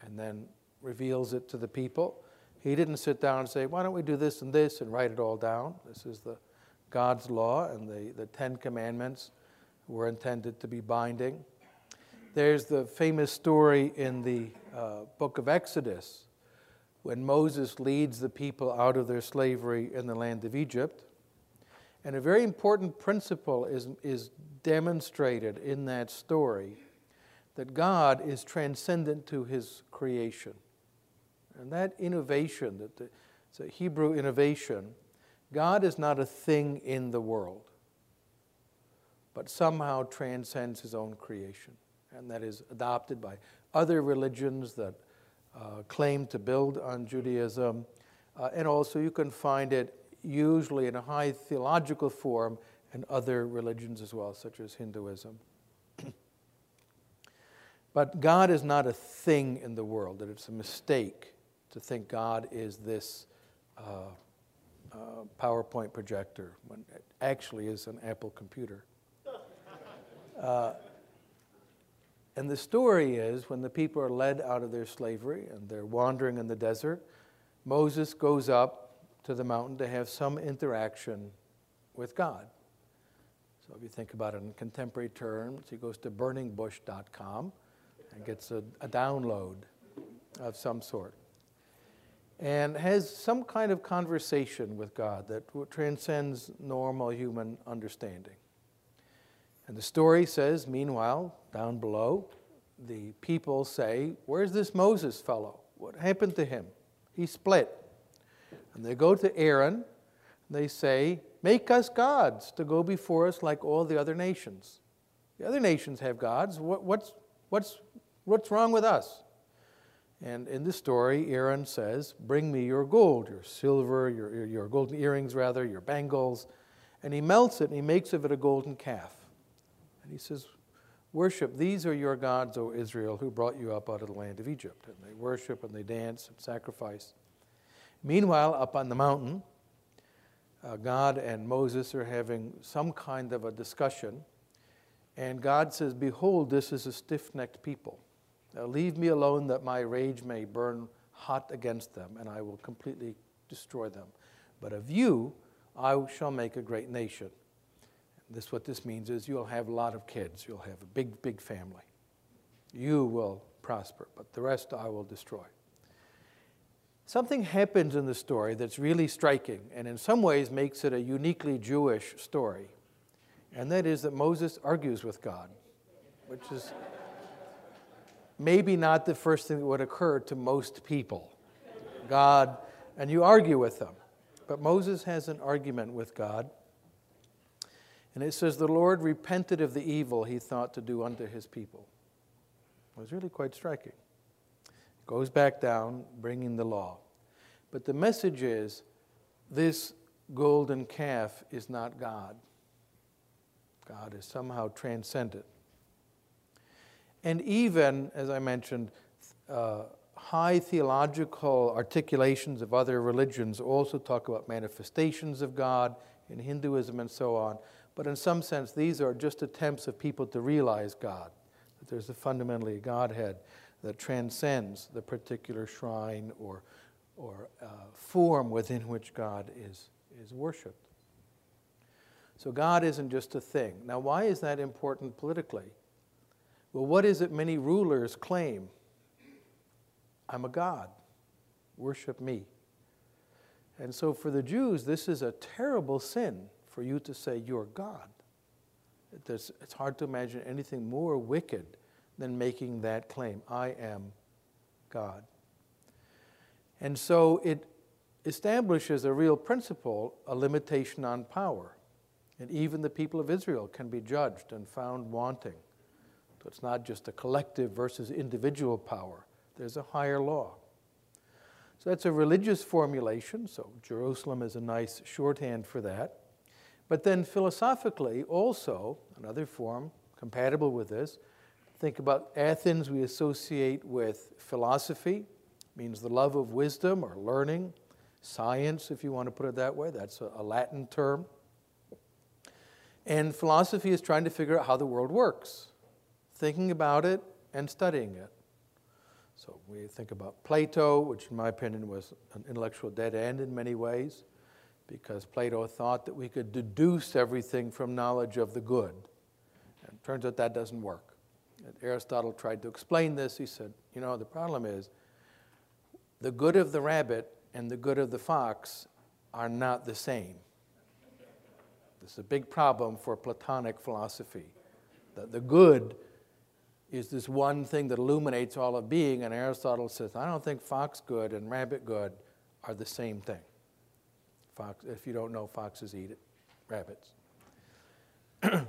and 0.02 0.18
then 0.18 0.44
reveals 0.82 1.32
it 1.32 1.48
to 1.48 1.56
the 1.56 1.68
people. 1.68 2.22
He 2.62 2.74
didn't 2.74 2.96
sit 2.96 3.20
down 3.20 3.40
and 3.40 3.48
say, 3.48 3.66
why 3.66 3.82
don't 3.82 3.92
we 3.92 4.02
do 4.02 4.16
this 4.16 4.42
and 4.42 4.52
this 4.52 4.80
and 4.80 4.92
write 4.92 5.12
it 5.12 5.18
all 5.18 5.36
down? 5.36 5.74
This 5.86 6.06
is 6.06 6.20
the 6.20 6.36
God's 6.90 7.30
law, 7.30 7.70
and 7.70 7.88
the, 7.88 8.12
the 8.16 8.26
Ten 8.26 8.56
Commandments 8.56 9.30
were 9.86 10.08
intended 10.08 10.58
to 10.60 10.68
be 10.68 10.80
binding. 10.80 11.44
There's 12.34 12.66
the 12.66 12.84
famous 12.84 13.32
story 13.32 13.92
in 13.96 14.22
the 14.22 14.48
uh, 14.76 15.04
book 15.18 15.38
of 15.38 15.48
Exodus 15.48 16.24
when 17.02 17.24
Moses 17.24 17.78
leads 17.80 18.20
the 18.20 18.28
people 18.28 18.72
out 18.72 18.96
of 18.96 19.06
their 19.06 19.20
slavery 19.20 19.90
in 19.94 20.06
the 20.06 20.14
land 20.14 20.44
of 20.44 20.54
Egypt. 20.54 21.02
And 22.04 22.16
a 22.16 22.20
very 22.20 22.42
important 22.42 22.98
principle 22.98 23.64
is, 23.64 23.88
is 24.02 24.30
demonstrated 24.62 25.58
in 25.58 25.84
that 25.86 26.10
story 26.10 26.84
that 27.54 27.74
God 27.74 28.26
is 28.26 28.44
transcendent 28.44 29.26
to 29.26 29.44
his 29.44 29.82
creation. 29.90 30.54
And 31.58 31.72
that 31.72 31.94
innovation, 31.98 32.78
that 32.78 32.96
the, 32.96 33.08
it's 33.50 33.60
a 33.60 33.66
Hebrew 33.66 34.14
innovation, 34.14 34.94
God 35.52 35.84
is 35.84 35.98
not 35.98 36.18
a 36.18 36.26
thing 36.26 36.78
in 36.84 37.10
the 37.10 37.20
world, 37.20 37.70
but 39.34 39.48
somehow 39.48 40.04
transcends 40.04 40.80
his 40.80 40.94
own 40.94 41.14
creation. 41.14 41.74
And 42.16 42.30
that 42.30 42.42
is 42.42 42.62
adopted 42.70 43.20
by 43.20 43.36
other 43.74 44.02
religions 44.02 44.74
that 44.74 44.94
uh, 45.56 45.82
claim 45.88 46.26
to 46.28 46.38
build 46.38 46.78
on 46.78 47.06
Judaism. 47.06 47.86
Uh, 48.38 48.50
and 48.54 48.68
also, 48.68 48.98
you 48.98 49.10
can 49.10 49.30
find 49.30 49.72
it 49.72 49.94
usually 50.22 50.86
in 50.86 50.96
a 50.96 51.00
high 51.00 51.32
theological 51.32 52.10
form 52.10 52.58
in 52.94 53.04
other 53.10 53.46
religions 53.46 54.00
as 54.00 54.14
well, 54.14 54.34
such 54.34 54.60
as 54.60 54.74
Hinduism. 54.74 55.38
but 57.92 58.20
God 58.20 58.50
is 58.50 58.62
not 58.62 58.86
a 58.86 58.92
thing 58.92 59.58
in 59.62 59.74
the 59.74 59.84
world, 59.84 60.18
that 60.20 60.28
it's 60.28 60.48
a 60.48 60.52
mistake 60.52 61.34
to 61.70 61.80
think 61.80 62.08
God 62.08 62.48
is 62.50 62.76
this 62.78 63.26
uh, 63.76 63.82
uh, 64.92 64.96
PowerPoint 65.40 65.92
projector 65.92 66.52
when 66.66 66.84
it 66.94 67.04
actually 67.20 67.66
is 67.66 67.86
an 67.86 67.98
Apple 68.02 68.30
computer. 68.30 68.84
Uh, 70.40 70.74
And 72.38 72.48
the 72.48 72.56
story 72.56 73.16
is 73.16 73.50
when 73.50 73.60
the 73.60 73.68
people 73.68 74.00
are 74.00 74.08
led 74.08 74.40
out 74.40 74.62
of 74.62 74.70
their 74.70 74.86
slavery 74.86 75.48
and 75.50 75.68
they're 75.68 75.84
wandering 75.84 76.38
in 76.38 76.46
the 76.46 76.54
desert, 76.54 77.04
Moses 77.64 78.14
goes 78.14 78.48
up 78.48 79.04
to 79.24 79.34
the 79.34 79.42
mountain 79.42 79.76
to 79.78 79.88
have 79.88 80.08
some 80.08 80.38
interaction 80.38 81.32
with 81.94 82.14
God. 82.14 82.46
So 83.66 83.74
if 83.76 83.82
you 83.82 83.88
think 83.88 84.14
about 84.14 84.36
it 84.36 84.42
in 84.42 84.52
contemporary 84.52 85.08
terms, 85.08 85.66
he 85.68 85.76
goes 85.76 85.98
to 85.98 86.12
burningbush.com 86.12 87.52
and 88.14 88.24
gets 88.24 88.52
a, 88.52 88.62
a 88.80 88.88
download 88.88 89.56
of 90.38 90.56
some 90.56 90.80
sort 90.80 91.14
and 92.40 92.76
has 92.76 93.08
some 93.14 93.42
kind 93.42 93.72
of 93.72 93.82
conversation 93.82 94.76
with 94.76 94.94
God 94.94 95.28
that 95.28 95.70
transcends 95.70 96.50
normal 96.60 97.10
human 97.10 97.58
understanding. 97.66 98.36
And 99.66 99.76
the 99.76 99.82
story 99.82 100.24
says, 100.24 100.66
meanwhile, 100.66 101.34
down 101.52 101.78
below, 101.78 102.30
the 102.86 103.12
people 103.20 103.64
say, 103.64 104.12
Where's 104.26 104.52
this 104.52 104.74
Moses 104.74 105.20
fellow? 105.20 105.60
What 105.76 105.96
happened 105.96 106.36
to 106.36 106.44
him? 106.44 106.66
He 107.12 107.26
split. 107.26 107.68
And 108.74 108.84
they 108.84 108.94
go 108.94 109.14
to 109.14 109.36
Aaron. 109.36 109.74
and 109.74 109.84
They 110.50 110.68
say, 110.68 111.20
Make 111.42 111.70
us 111.70 111.88
gods 111.88 112.52
to 112.52 112.64
go 112.64 112.82
before 112.82 113.26
us 113.26 113.42
like 113.42 113.64
all 113.64 113.84
the 113.84 114.00
other 114.00 114.14
nations. 114.14 114.80
The 115.38 115.46
other 115.46 115.60
nations 115.60 116.00
have 116.00 116.18
gods. 116.18 116.58
What, 116.58 116.82
what's, 116.82 117.12
what's, 117.48 117.78
what's 118.24 118.50
wrong 118.50 118.72
with 118.72 118.84
us? 118.84 119.22
And 120.22 120.48
in 120.48 120.64
this 120.64 120.76
story, 120.76 121.32
Aaron 121.32 121.64
says, 121.64 122.14
Bring 122.18 122.50
me 122.50 122.64
your 122.64 122.84
gold, 122.84 123.28
your 123.28 123.44
silver, 123.44 124.10
your, 124.10 124.46
your 124.46 124.68
golden 124.68 124.98
earrings, 124.98 125.34
rather, 125.34 125.64
your 125.64 125.80
bangles. 125.80 126.46
And 127.02 127.14
he 127.14 127.20
melts 127.20 127.60
it 127.60 127.64
and 127.64 127.74
he 127.74 127.82
makes 127.82 128.12
of 128.12 128.24
it 128.24 128.32
a 128.32 128.36
golden 128.36 128.74
calf. 128.74 129.14
And 130.02 130.12
he 130.12 130.18
says, 130.18 130.46
Worship, 131.12 131.56
these 131.56 131.86
are 131.86 131.94
your 131.94 132.16
gods, 132.16 132.58
O 132.58 132.72
Israel, 132.72 133.16
who 133.16 133.30
brought 133.30 133.58
you 133.58 133.72
up 133.72 133.88
out 133.88 134.02
of 134.02 134.08
the 134.08 134.14
land 134.14 134.40
of 134.40 134.48
Egypt. 134.48 134.86
And 134.88 134.96
they 135.02 135.14
worship 135.14 135.62
and 135.62 135.72
they 135.72 135.84
dance 135.84 136.28
and 136.28 136.38
sacrifice. 136.38 137.14
Meanwhile, 138.02 138.54
up 138.54 138.74
on 138.74 138.88
the 138.88 138.94
mountain, 138.94 139.42
uh, 140.64 140.76
God 140.76 141.18
and 141.18 141.46
Moses 141.46 141.94
are 141.94 142.04
having 142.04 142.52
some 142.60 142.92
kind 142.92 143.32
of 143.32 143.44
a 143.44 143.52
discussion. 143.52 144.24
And 145.16 145.40
God 145.40 145.72
says, 145.72 145.94
Behold, 145.94 146.50
this 146.50 146.72
is 146.72 146.86
a 146.86 146.92
stiff 146.92 147.34
necked 147.34 147.62
people. 147.62 148.00
Now 148.58 148.66
leave 148.66 148.98
me 148.98 149.06
alone 149.06 149.46
that 149.46 149.62
my 149.62 149.78
rage 149.78 150.24
may 150.24 150.44
burn 150.44 150.88
hot 151.12 151.48
against 151.52 151.94
them, 151.94 152.16
and 152.18 152.28
I 152.28 152.42
will 152.42 152.56
completely 152.56 153.14
destroy 153.48 153.88
them. 153.88 154.08
But 154.60 154.72
of 154.72 154.90
you 154.90 155.32
I 155.78 155.96
shall 156.12 156.32
make 156.32 156.56
a 156.56 156.62
great 156.62 156.90
nation. 156.90 157.30
This 158.28 158.50
what 158.50 158.64
this 158.64 158.84
means 158.84 159.10
is 159.10 159.28
you'll 159.28 159.44
have 159.44 159.68
a 159.68 159.72
lot 159.72 159.94
of 159.94 160.08
kids. 160.08 160.44
You'll 160.48 160.58
have 160.58 160.82
a 160.82 160.86
big, 160.86 161.22
big 161.22 161.40
family. 161.40 161.84
You 162.74 163.04
will 163.04 163.44
prosper, 163.62 164.08
but 164.16 164.32
the 164.32 164.40
rest 164.40 164.74
I 164.74 164.88
will 164.88 165.04
destroy. 165.04 165.44
Something 167.06 167.44
happens 167.44 167.94
in 167.94 168.06
the 168.06 168.14
story 168.14 168.54
that's 168.54 168.78
really 168.78 169.06
striking 169.06 169.70
and 169.72 169.86
in 169.86 169.96
some 169.96 170.20
ways 170.20 170.50
makes 170.50 170.84
it 170.84 170.92
a 170.92 171.00
uniquely 171.00 171.58
Jewish 171.58 172.16
story. 172.20 172.68
And 173.54 173.70
that 173.70 173.86
is 173.86 174.02
that 174.02 174.12
Moses 174.12 174.58
argues 174.64 175.04
with 175.04 175.22
God, 175.22 175.48
which 176.26 176.42
is 176.50 176.72
maybe 178.38 178.76
not 178.76 179.06
the 179.06 179.14
first 179.14 179.48
thing 179.48 179.60
that 179.60 179.66
would 179.66 179.80
occur 179.80 180.20
to 180.20 180.36
most 180.36 180.84
people. 180.84 181.30
God, 182.08 182.56
and 182.96 183.10
you 183.10 183.24
argue 183.24 183.58
with 183.58 183.78
them. 183.78 183.94
But 184.46 184.60
Moses 184.60 185.04
has 185.04 185.28
an 185.28 185.40
argument 185.40 185.92
with 185.92 186.14
God. 186.14 186.50
And 188.14 188.24
it 188.24 188.32
says, 188.32 188.56
The 188.56 188.66
Lord 188.66 189.02
repented 189.02 189.60
of 189.60 189.74
the 189.74 189.82
evil 189.82 190.24
he 190.24 190.38
thought 190.38 190.74
to 190.74 190.80
do 190.80 191.04
unto 191.04 191.26
his 191.26 191.46
people. 191.46 191.86
It 192.96 193.00
was 193.00 193.12
really 193.12 193.28
quite 193.28 193.54
striking. 193.54 193.92
Goes 195.06 195.30
back 195.30 195.60
down, 195.60 196.04
bringing 196.20 196.56
the 196.56 196.64
law. 196.64 196.98
But 197.70 197.84
the 197.84 197.92
message 197.92 198.42
is 198.42 198.82
this 199.50 199.92
golden 200.34 200.84
calf 200.84 201.44
is 201.50 201.70
not 201.70 202.00
God. 202.00 202.36
God 203.86 204.14
is 204.14 204.24
somehow 204.24 204.68
transcendent. 204.68 205.44
And 207.24 207.40
even, 207.42 208.10
as 208.14 208.30
I 208.30 208.38
mentioned, 208.38 208.90
uh, 209.48 209.82
high 210.14 210.58
theological 210.58 211.72
articulations 211.74 212.62
of 212.62 212.74
other 212.74 213.00
religions 213.00 213.60
also 213.60 213.98
talk 213.98 214.28
about 214.28 214.48
manifestations 214.48 215.42
of 215.42 215.54
God 215.54 215.96
in 216.28 216.38
Hinduism 216.38 217.00
and 217.00 217.10
so 217.10 217.36
on. 217.36 217.58
But 217.94 218.06
in 218.06 218.14
some 218.14 218.42
sense, 218.42 218.72
these 218.72 219.00
are 219.00 219.14
just 219.14 219.42
attempts 219.42 219.88
of 219.88 219.98
people 219.98 220.26
to 220.28 220.40
realize 220.40 220.94
God, 220.94 221.30
that 221.78 221.88
there's 221.88 222.10
a 222.10 222.14
fundamentally 222.14 222.76
a 222.76 222.78
Godhead 222.78 223.36
that 223.82 223.98
transcends 223.98 224.88
the 224.92 225.02
particular 225.02 225.66
shrine 225.66 226.32
or, 226.38 226.62
or 227.16 227.48
uh, 227.62 227.66
form 227.94 228.50
within 228.50 228.86
which 228.86 229.14
God 229.14 229.50
is, 229.56 229.90
is 230.22 230.32
worshiped. 230.32 230.88
So 232.36 232.52
God 232.52 232.84
isn't 232.84 233.10
just 233.10 233.34
a 233.34 233.40
thing. 233.40 233.74
Now, 233.84 233.98
why 233.98 234.24
is 234.24 234.40
that 234.40 234.60
important 234.60 235.16
politically? 235.16 235.72
Well, 236.72 236.86
what 236.86 237.04
is 237.04 237.20
it 237.20 237.32
many 237.32 237.58
rulers 237.58 238.16
claim? 238.16 238.68
I'm 240.28 240.44
a 240.44 240.48
God. 240.48 240.88
Worship 241.76 242.20
me. 242.20 242.44
And 243.78 243.94
so 243.94 244.12
for 244.12 244.30
the 244.30 244.42
Jews, 244.42 244.84
this 244.84 245.08
is 245.08 245.22
a 245.22 245.32
terrible 245.32 246.00
sin 246.00 246.48
for 246.68 246.82
you 246.82 246.98
to 247.00 247.14
say 247.14 247.42
you're 247.46 247.66
God. 247.66 248.08
It's, 249.28 249.50
hard 249.72 249.96
to 249.98 250.04
imagine 250.04 250.42
anything 250.42 250.88
more 250.88 251.16
wicked 251.16 251.78
than 252.18 252.36
making 252.36 252.82
that 252.82 253.08
claim 253.08 253.42
I 253.48 253.68
am 253.80 254.12
God. 254.90 255.24
And 256.80 256.98
so 256.98 257.40
it 257.44 257.64
establishes 258.24 259.04
a 259.04 259.12
real 259.12 259.36
principle, 259.36 260.14
a 260.26 260.34
limitation 260.34 261.04
on 261.04 261.24
power. 261.24 261.76
And 262.38 262.50
even 262.50 262.82
the 262.82 262.90
people 262.90 263.18
of 263.18 263.30
Israel 263.30 263.66
can 263.66 263.88
be 263.88 264.00
judged 264.00 264.52
and 264.52 264.68
found 264.68 265.10
wanting. 265.10 265.54
So 266.42 266.48
it's 266.48 266.62
not 266.62 266.84
just 266.84 267.08
a 267.08 267.12
collective 267.12 267.72
versus 267.72 268.10
individual 268.10 268.78
power, 268.78 269.26
there's 269.56 269.76
a 269.76 269.82
higher 269.82 270.20
law. 270.20 270.54
So 271.82 271.90
that's 271.90 272.06
a 272.06 272.12
religious 272.12 272.62
formulation, 272.64 273.46
so 273.46 273.70
Jerusalem 273.82 274.42
is 274.42 274.56
a 274.56 274.60
nice 274.60 275.00
shorthand 275.04 275.64
for 275.64 275.80
that. 275.82 276.20
But 276.88 277.04
then 277.04 277.24
philosophically, 277.24 278.24
also, 278.24 278.98
another 279.16 279.46
form 279.46 279.92
compatible 280.16 280.72
with 280.72 280.88
this, 280.88 281.18
think 281.78 282.00
about 282.00 282.30
Athens, 282.34 282.90
we 282.90 283.02
associate 283.02 283.84
with 283.84 284.32
philosophy, 284.38 285.24
means 285.76 286.00
the 286.00 286.08
love 286.08 286.34
of 286.34 286.52
wisdom 286.52 287.04
or 287.04 287.14
learning, 287.16 287.72
science, 288.20 288.90
if 288.90 289.04
you 289.04 289.12
want 289.12 289.26
to 289.26 289.30
put 289.30 289.46
it 289.46 289.54
that 289.54 289.76
way, 289.76 289.90
that's 289.90 290.20
a, 290.20 290.42
Latin 290.42 290.88
term. 290.88 291.24
And 293.06 293.34
philosophy 293.34 293.90
is 293.90 294.00
trying 294.00 294.24
to 294.24 294.30
figure 294.30 294.58
out 294.58 294.66
how 294.66 294.76
the 294.76 294.86
world 294.86 295.12
works 295.12 295.67
thinking 296.38 296.70
about 296.70 297.04
it 297.04 297.20
and 297.52 297.68
studying 297.68 298.14
it. 298.14 298.30
So 299.36 299.58
we 299.68 299.86
think 299.86 300.10
about 300.10 300.42
Plato, 300.44 301.00
which 301.00 301.26
in 301.30 301.36
my 301.36 301.48
opinion 301.48 301.88
was 301.88 302.12
an 302.34 302.44
intellectual 302.48 302.90
dead 302.90 303.14
end 303.14 303.40
in 303.40 303.54
many 303.54 303.74
ways, 303.74 304.24
because 304.86 305.24
Plato 305.24 305.66
thought 305.66 306.06
that 306.06 306.14
we 306.14 306.28
could 306.28 306.50
deduce 306.50 307.14
everything 307.14 307.70
from 307.70 307.94
knowledge 307.94 308.36
of 308.36 308.54
the 308.54 308.60
good. 308.60 308.94
And 309.86 309.92
it 309.92 310.04
turns 310.04 310.24
out 310.24 310.36
that 310.36 310.54
doesn't 310.54 310.82
work. 310.82 311.16
And 311.64 311.74
Aristotle 311.82 312.32
tried 312.32 312.62
to 312.62 312.68
explain 312.68 313.14
this. 313.14 313.36
He 313.36 313.46
said, 313.46 313.72
you 313.94 314.00
know, 314.00 314.16
the 314.16 314.24
problem 314.24 314.64
is 314.64 314.90
the 316.20 316.30
good 316.32 316.56
of 316.56 316.72
the 316.72 316.80
rabbit 316.80 317.28
and 317.54 317.70
the 317.70 317.76
good 317.76 317.98
of 317.98 318.10
the 318.10 318.18
fox 318.18 318.88
are 319.34 319.48
not 319.48 319.84
the 319.84 319.94
same. 319.94 320.36
This 322.02 322.12
is 322.12 322.18
a 322.18 322.24
big 322.24 322.48
problem 322.48 322.96
for 322.96 323.16
Platonic 323.16 323.78
philosophy. 323.78 324.46
That 325.14 325.32
the 325.32 325.40
good 325.40 325.96
is 326.90 327.08
this 327.08 327.28
one 327.28 327.64
thing 327.64 327.88
that 327.88 327.98
illuminates 327.98 328.56
all 328.56 328.76
of 328.76 328.88
being. 328.88 329.22
And 329.22 329.34
Aristotle 329.34 329.88
says, 329.88 330.16
I 330.16 330.26
don't 330.26 330.42
think 330.42 330.62
fox 330.62 331.02
good 331.04 331.32
and 331.32 331.50
rabbit 331.50 331.84
good 331.84 332.12
are 332.64 332.74
the 332.74 332.86
same 332.86 333.20
thing. 333.20 333.40
Fox, 334.56 334.84
if 334.86 335.06
you 335.06 335.12
don't 335.12 335.32
know, 335.32 335.46
foxes 335.46 335.94
eat 335.94 336.10
it, 336.10 336.18
rabbits. 336.68 337.12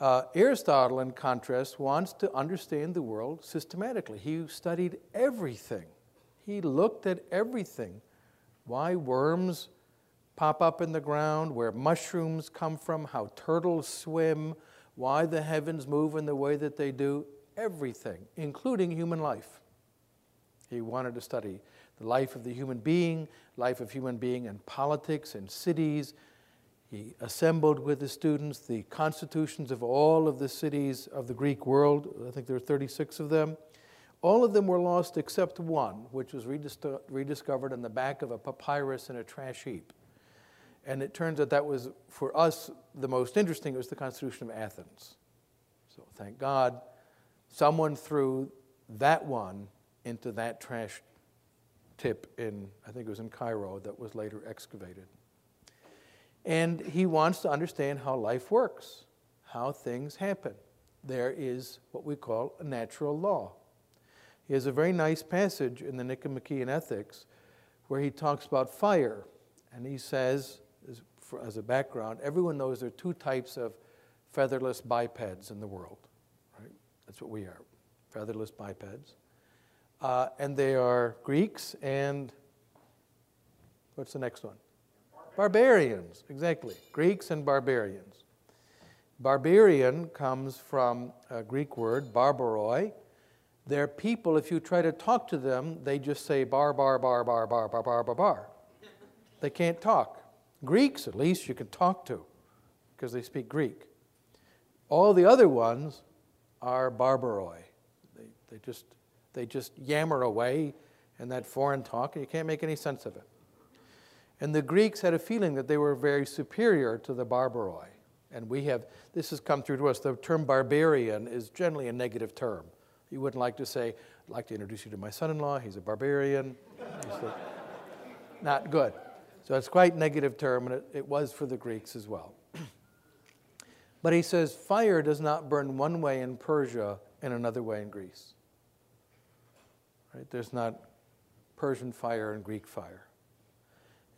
uh, 0.00 0.22
Aristotle, 0.34 1.00
in 1.00 1.12
contrast, 1.12 1.78
wants 1.78 2.12
to 2.14 2.32
understand 2.32 2.94
the 2.94 3.02
world 3.02 3.44
systematically. 3.44 4.18
He 4.18 4.44
studied 4.48 4.98
everything, 5.14 5.86
he 6.44 6.60
looked 6.60 7.06
at 7.06 7.20
everything. 7.30 8.00
Why 8.66 8.96
worms 8.96 9.68
pop 10.36 10.62
up 10.62 10.80
in 10.80 10.92
the 10.92 11.00
ground, 11.00 11.54
where 11.54 11.70
mushrooms 11.70 12.48
come 12.48 12.78
from, 12.78 13.04
how 13.04 13.30
turtles 13.36 13.86
swim, 13.86 14.54
why 14.94 15.26
the 15.26 15.42
heavens 15.42 15.86
move 15.86 16.16
in 16.16 16.24
the 16.24 16.34
way 16.34 16.56
that 16.56 16.78
they 16.78 16.90
do 16.90 17.26
everything, 17.56 18.26
including 18.36 18.90
human 18.90 19.20
life. 19.20 19.60
He 20.70 20.80
wanted 20.80 21.14
to 21.14 21.20
study 21.20 21.60
the 21.98 22.06
life 22.06 22.34
of 22.34 22.42
the 22.42 22.52
human 22.52 22.78
being, 22.78 23.28
life 23.56 23.80
of 23.80 23.92
human 23.92 24.16
being 24.16 24.46
in 24.46 24.58
politics 24.66 25.34
and 25.34 25.50
cities. 25.50 26.14
He 26.90 27.14
assembled 27.20 27.78
with 27.78 28.00
his 28.00 28.12
students 28.12 28.60
the 28.60 28.82
constitutions 28.84 29.70
of 29.70 29.82
all 29.82 30.26
of 30.26 30.38
the 30.38 30.48
cities 30.48 31.06
of 31.08 31.26
the 31.26 31.34
Greek 31.34 31.66
world. 31.66 32.14
I 32.26 32.30
think 32.30 32.46
there 32.46 32.56
are 32.56 32.60
36 32.60 33.20
of 33.20 33.30
them. 33.30 33.56
All 34.22 34.42
of 34.42 34.52
them 34.52 34.66
were 34.66 34.78
lost 34.78 35.18
except 35.18 35.60
one, 35.60 36.06
which 36.10 36.32
was 36.32 36.46
rediscovered 36.46 37.72
in 37.72 37.82
the 37.82 37.90
back 37.90 38.22
of 38.22 38.30
a 38.30 38.38
papyrus 38.38 39.10
in 39.10 39.16
a 39.16 39.24
trash 39.24 39.64
heap. 39.64 39.92
And 40.86 41.02
it 41.02 41.14
turns 41.14 41.40
out 41.40 41.50
that 41.50 41.64
was, 41.64 41.90
for 42.08 42.36
us, 42.36 42.70
the 42.94 43.08
most 43.08 43.36
interesting. 43.36 43.74
It 43.74 43.76
was 43.78 43.88
the 43.88 43.96
Constitution 43.96 44.50
of 44.50 44.56
Athens. 44.56 45.16
So 45.94 46.04
thank 46.16 46.38
God, 46.38 46.80
someone 47.54 47.94
threw 47.94 48.50
that 48.98 49.24
one 49.24 49.68
into 50.04 50.32
that 50.32 50.60
trash 50.60 51.00
tip 51.96 52.26
in, 52.36 52.66
I 52.84 52.90
think 52.90 53.06
it 53.06 53.10
was 53.10 53.20
in 53.20 53.28
Cairo, 53.28 53.78
that 53.78 53.96
was 53.96 54.16
later 54.16 54.42
excavated. 54.48 55.06
And 56.44 56.80
he 56.80 57.06
wants 57.06 57.38
to 57.42 57.48
understand 57.48 58.00
how 58.00 58.16
life 58.16 58.50
works, 58.50 59.04
how 59.44 59.70
things 59.70 60.16
happen. 60.16 60.54
There 61.04 61.30
is 61.30 61.78
what 61.92 62.04
we 62.04 62.16
call 62.16 62.56
a 62.58 62.64
natural 62.64 63.16
law. 63.16 63.52
He 64.48 64.54
has 64.54 64.66
a 64.66 64.72
very 64.72 64.92
nice 64.92 65.22
passage 65.22 65.80
in 65.80 65.96
the 65.96 66.02
Nicomachean 66.04 66.68
Ethics 66.68 67.24
where 67.86 68.00
he 68.00 68.10
talks 68.10 68.46
about 68.46 68.74
fire. 68.74 69.26
And 69.72 69.86
he 69.86 69.96
says, 69.96 70.60
as, 70.90 71.02
for, 71.20 71.40
as 71.40 71.56
a 71.56 71.62
background, 71.62 72.18
everyone 72.20 72.58
knows 72.58 72.80
there 72.80 72.88
are 72.88 72.92
two 72.92 73.12
types 73.12 73.56
of 73.56 73.74
featherless 74.32 74.80
bipeds 74.80 75.52
in 75.52 75.60
the 75.60 75.68
world. 75.68 75.98
That's 77.14 77.22
what 77.22 77.30
we 77.30 77.42
are 77.42 77.60
featherless 78.10 78.50
bipeds. 78.50 79.14
Uh, 80.00 80.30
and 80.40 80.56
they 80.56 80.74
are 80.74 81.14
Greeks 81.22 81.76
and 81.80 82.32
what's 83.94 84.14
the 84.14 84.18
next 84.18 84.42
one? 84.42 84.56
Barbarians, 85.36 86.24
exactly. 86.28 86.74
Greeks 86.90 87.30
and 87.30 87.46
barbarians. 87.46 88.24
Barbarian 89.20 90.08
comes 90.08 90.56
from 90.56 91.12
a 91.30 91.44
Greek 91.44 91.76
word, 91.76 92.12
barbaroi. 92.12 92.90
They're 93.64 93.86
people, 93.86 94.36
if 94.36 94.50
you 94.50 94.58
try 94.58 94.82
to 94.82 94.90
talk 94.90 95.28
to 95.28 95.38
them, 95.38 95.84
they 95.84 96.00
just 96.00 96.26
say 96.26 96.42
bar, 96.42 96.72
bar, 96.72 96.98
bar, 96.98 97.22
bar, 97.22 97.46
bar, 97.46 97.68
bar, 97.68 97.82
bar, 97.84 98.02
bar, 98.02 98.14
bar. 98.16 98.48
They 99.38 99.50
can't 99.50 99.80
talk. 99.80 100.20
Greeks, 100.64 101.06
at 101.06 101.14
least, 101.14 101.46
you 101.46 101.54
can 101.54 101.68
talk 101.68 102.06
to 102.06 102.26
because 102.96 103.12
they 103.12 103.22
speak 103.22 103.48
Greek. 103.48 103.82
All 104.88 105.14
the 105.14 105.26
other 105.26 105.48
ones 105.48 106.02
are 106.64 106.90
barbaroi. 106.90 107.58
They, 108.16 108.24
they, 108.50 108.58
just, 108.64 108.86
they 109.34 109.46
just 109.46 109.78
yammer 109.78 110.22
away 110.22 110.74
in 111.20 111.28
that 111.28 111.46
foreign 111.46 111.82
talk, 111.82 112.16
and 112.16 112.24
you 112.24 112.26
can't 112.26 112.46
make 112.46 112.62
any 112.62 112.74
sense 112.74 113.06
of 113.06 113.14
it. 113.16 113.22
And 114.40 114.54
the 114.54 114.62
Greeks 114.62 115.00
had 115.00 115.14
a 115.14 115.18
feeling 115.18 115.54
that 115.54 115.68
they 115.68 115.76
were 115.76 115.94
very 115.94 116.26
superior 116.26 116.98
to 116.98 117.14
the 117.14 117.24
barbaroi. 117.24 117.86
And 118.32 118.48
we 118.48 118.64
have, 118.64 118.86
this 119.12 119.30
has 119.30 119.38
come 119.38 119.62
through 119.62 119.76
to 119.76 119.88
us. 119.88 120.00
The 120.00 120.16
term 120.16 120.44
barbarian 120.44 121.28
is 121.28 121.50
generally 121.50 121.86
a 121.86 121.92
negative 121.92 122.34
term. 122.34 122.64
You 123.10 123.20
wouldn't 123.20 123.38
like 123.38 123.56
to 123.58 123.66
say, 123.66 123.88
I'd 123.88 124.32
like 124.32 124.48
to 124.48 124.54
introduce 124.54 124.84
you 124.84 124.90
to 124.90 124.96
my 124.96 125.10
son 125.10 125.30
in 125.30 125.38
law, 125.38 125.58
he's 125.58 125.76
a 125.76 125.80
barbarian. 125.80 126.56
not 128.42 128.70
good. 128.70 128.92
So 129.44 129.54
it's 129.54 129.68
quite 129.68 129.94
a 129.94 129.98
negative 129.98 130.36
term, 130.36 130.66
and 130.66 130.76
it, 130.76 130.84
it 130.92 131.08
was 131.08 131.32
for 131.32 131.46
the 131.46 131.56
Greeks 131.56 131.94
as 131.94 132.08
well. 132.08 132.33
But 134.04 134.12
he 134.12 134.20
says, 134.20 134.52
fire 134.52 135.00
does 135.00 135.22
not 135.22 135.48
burn 135.48 135.78
one 135.78 136.02
way 136.02 136.20
in 136.20 136.36
Persia 136.36 136.98
and 137.22 137.32
another 137.32 137.62
way 137.62 137.80
in 137.80 137.88
Greece. 137.88 138.34
Right? 140.14 140.30
There's 140.30 140.52
not 140.52 140.78
Persian 141.56 141.90
fire 141.90 142.34
and 142.34 142.44
Greek 142.44 142.66
fire. 142.66 143.06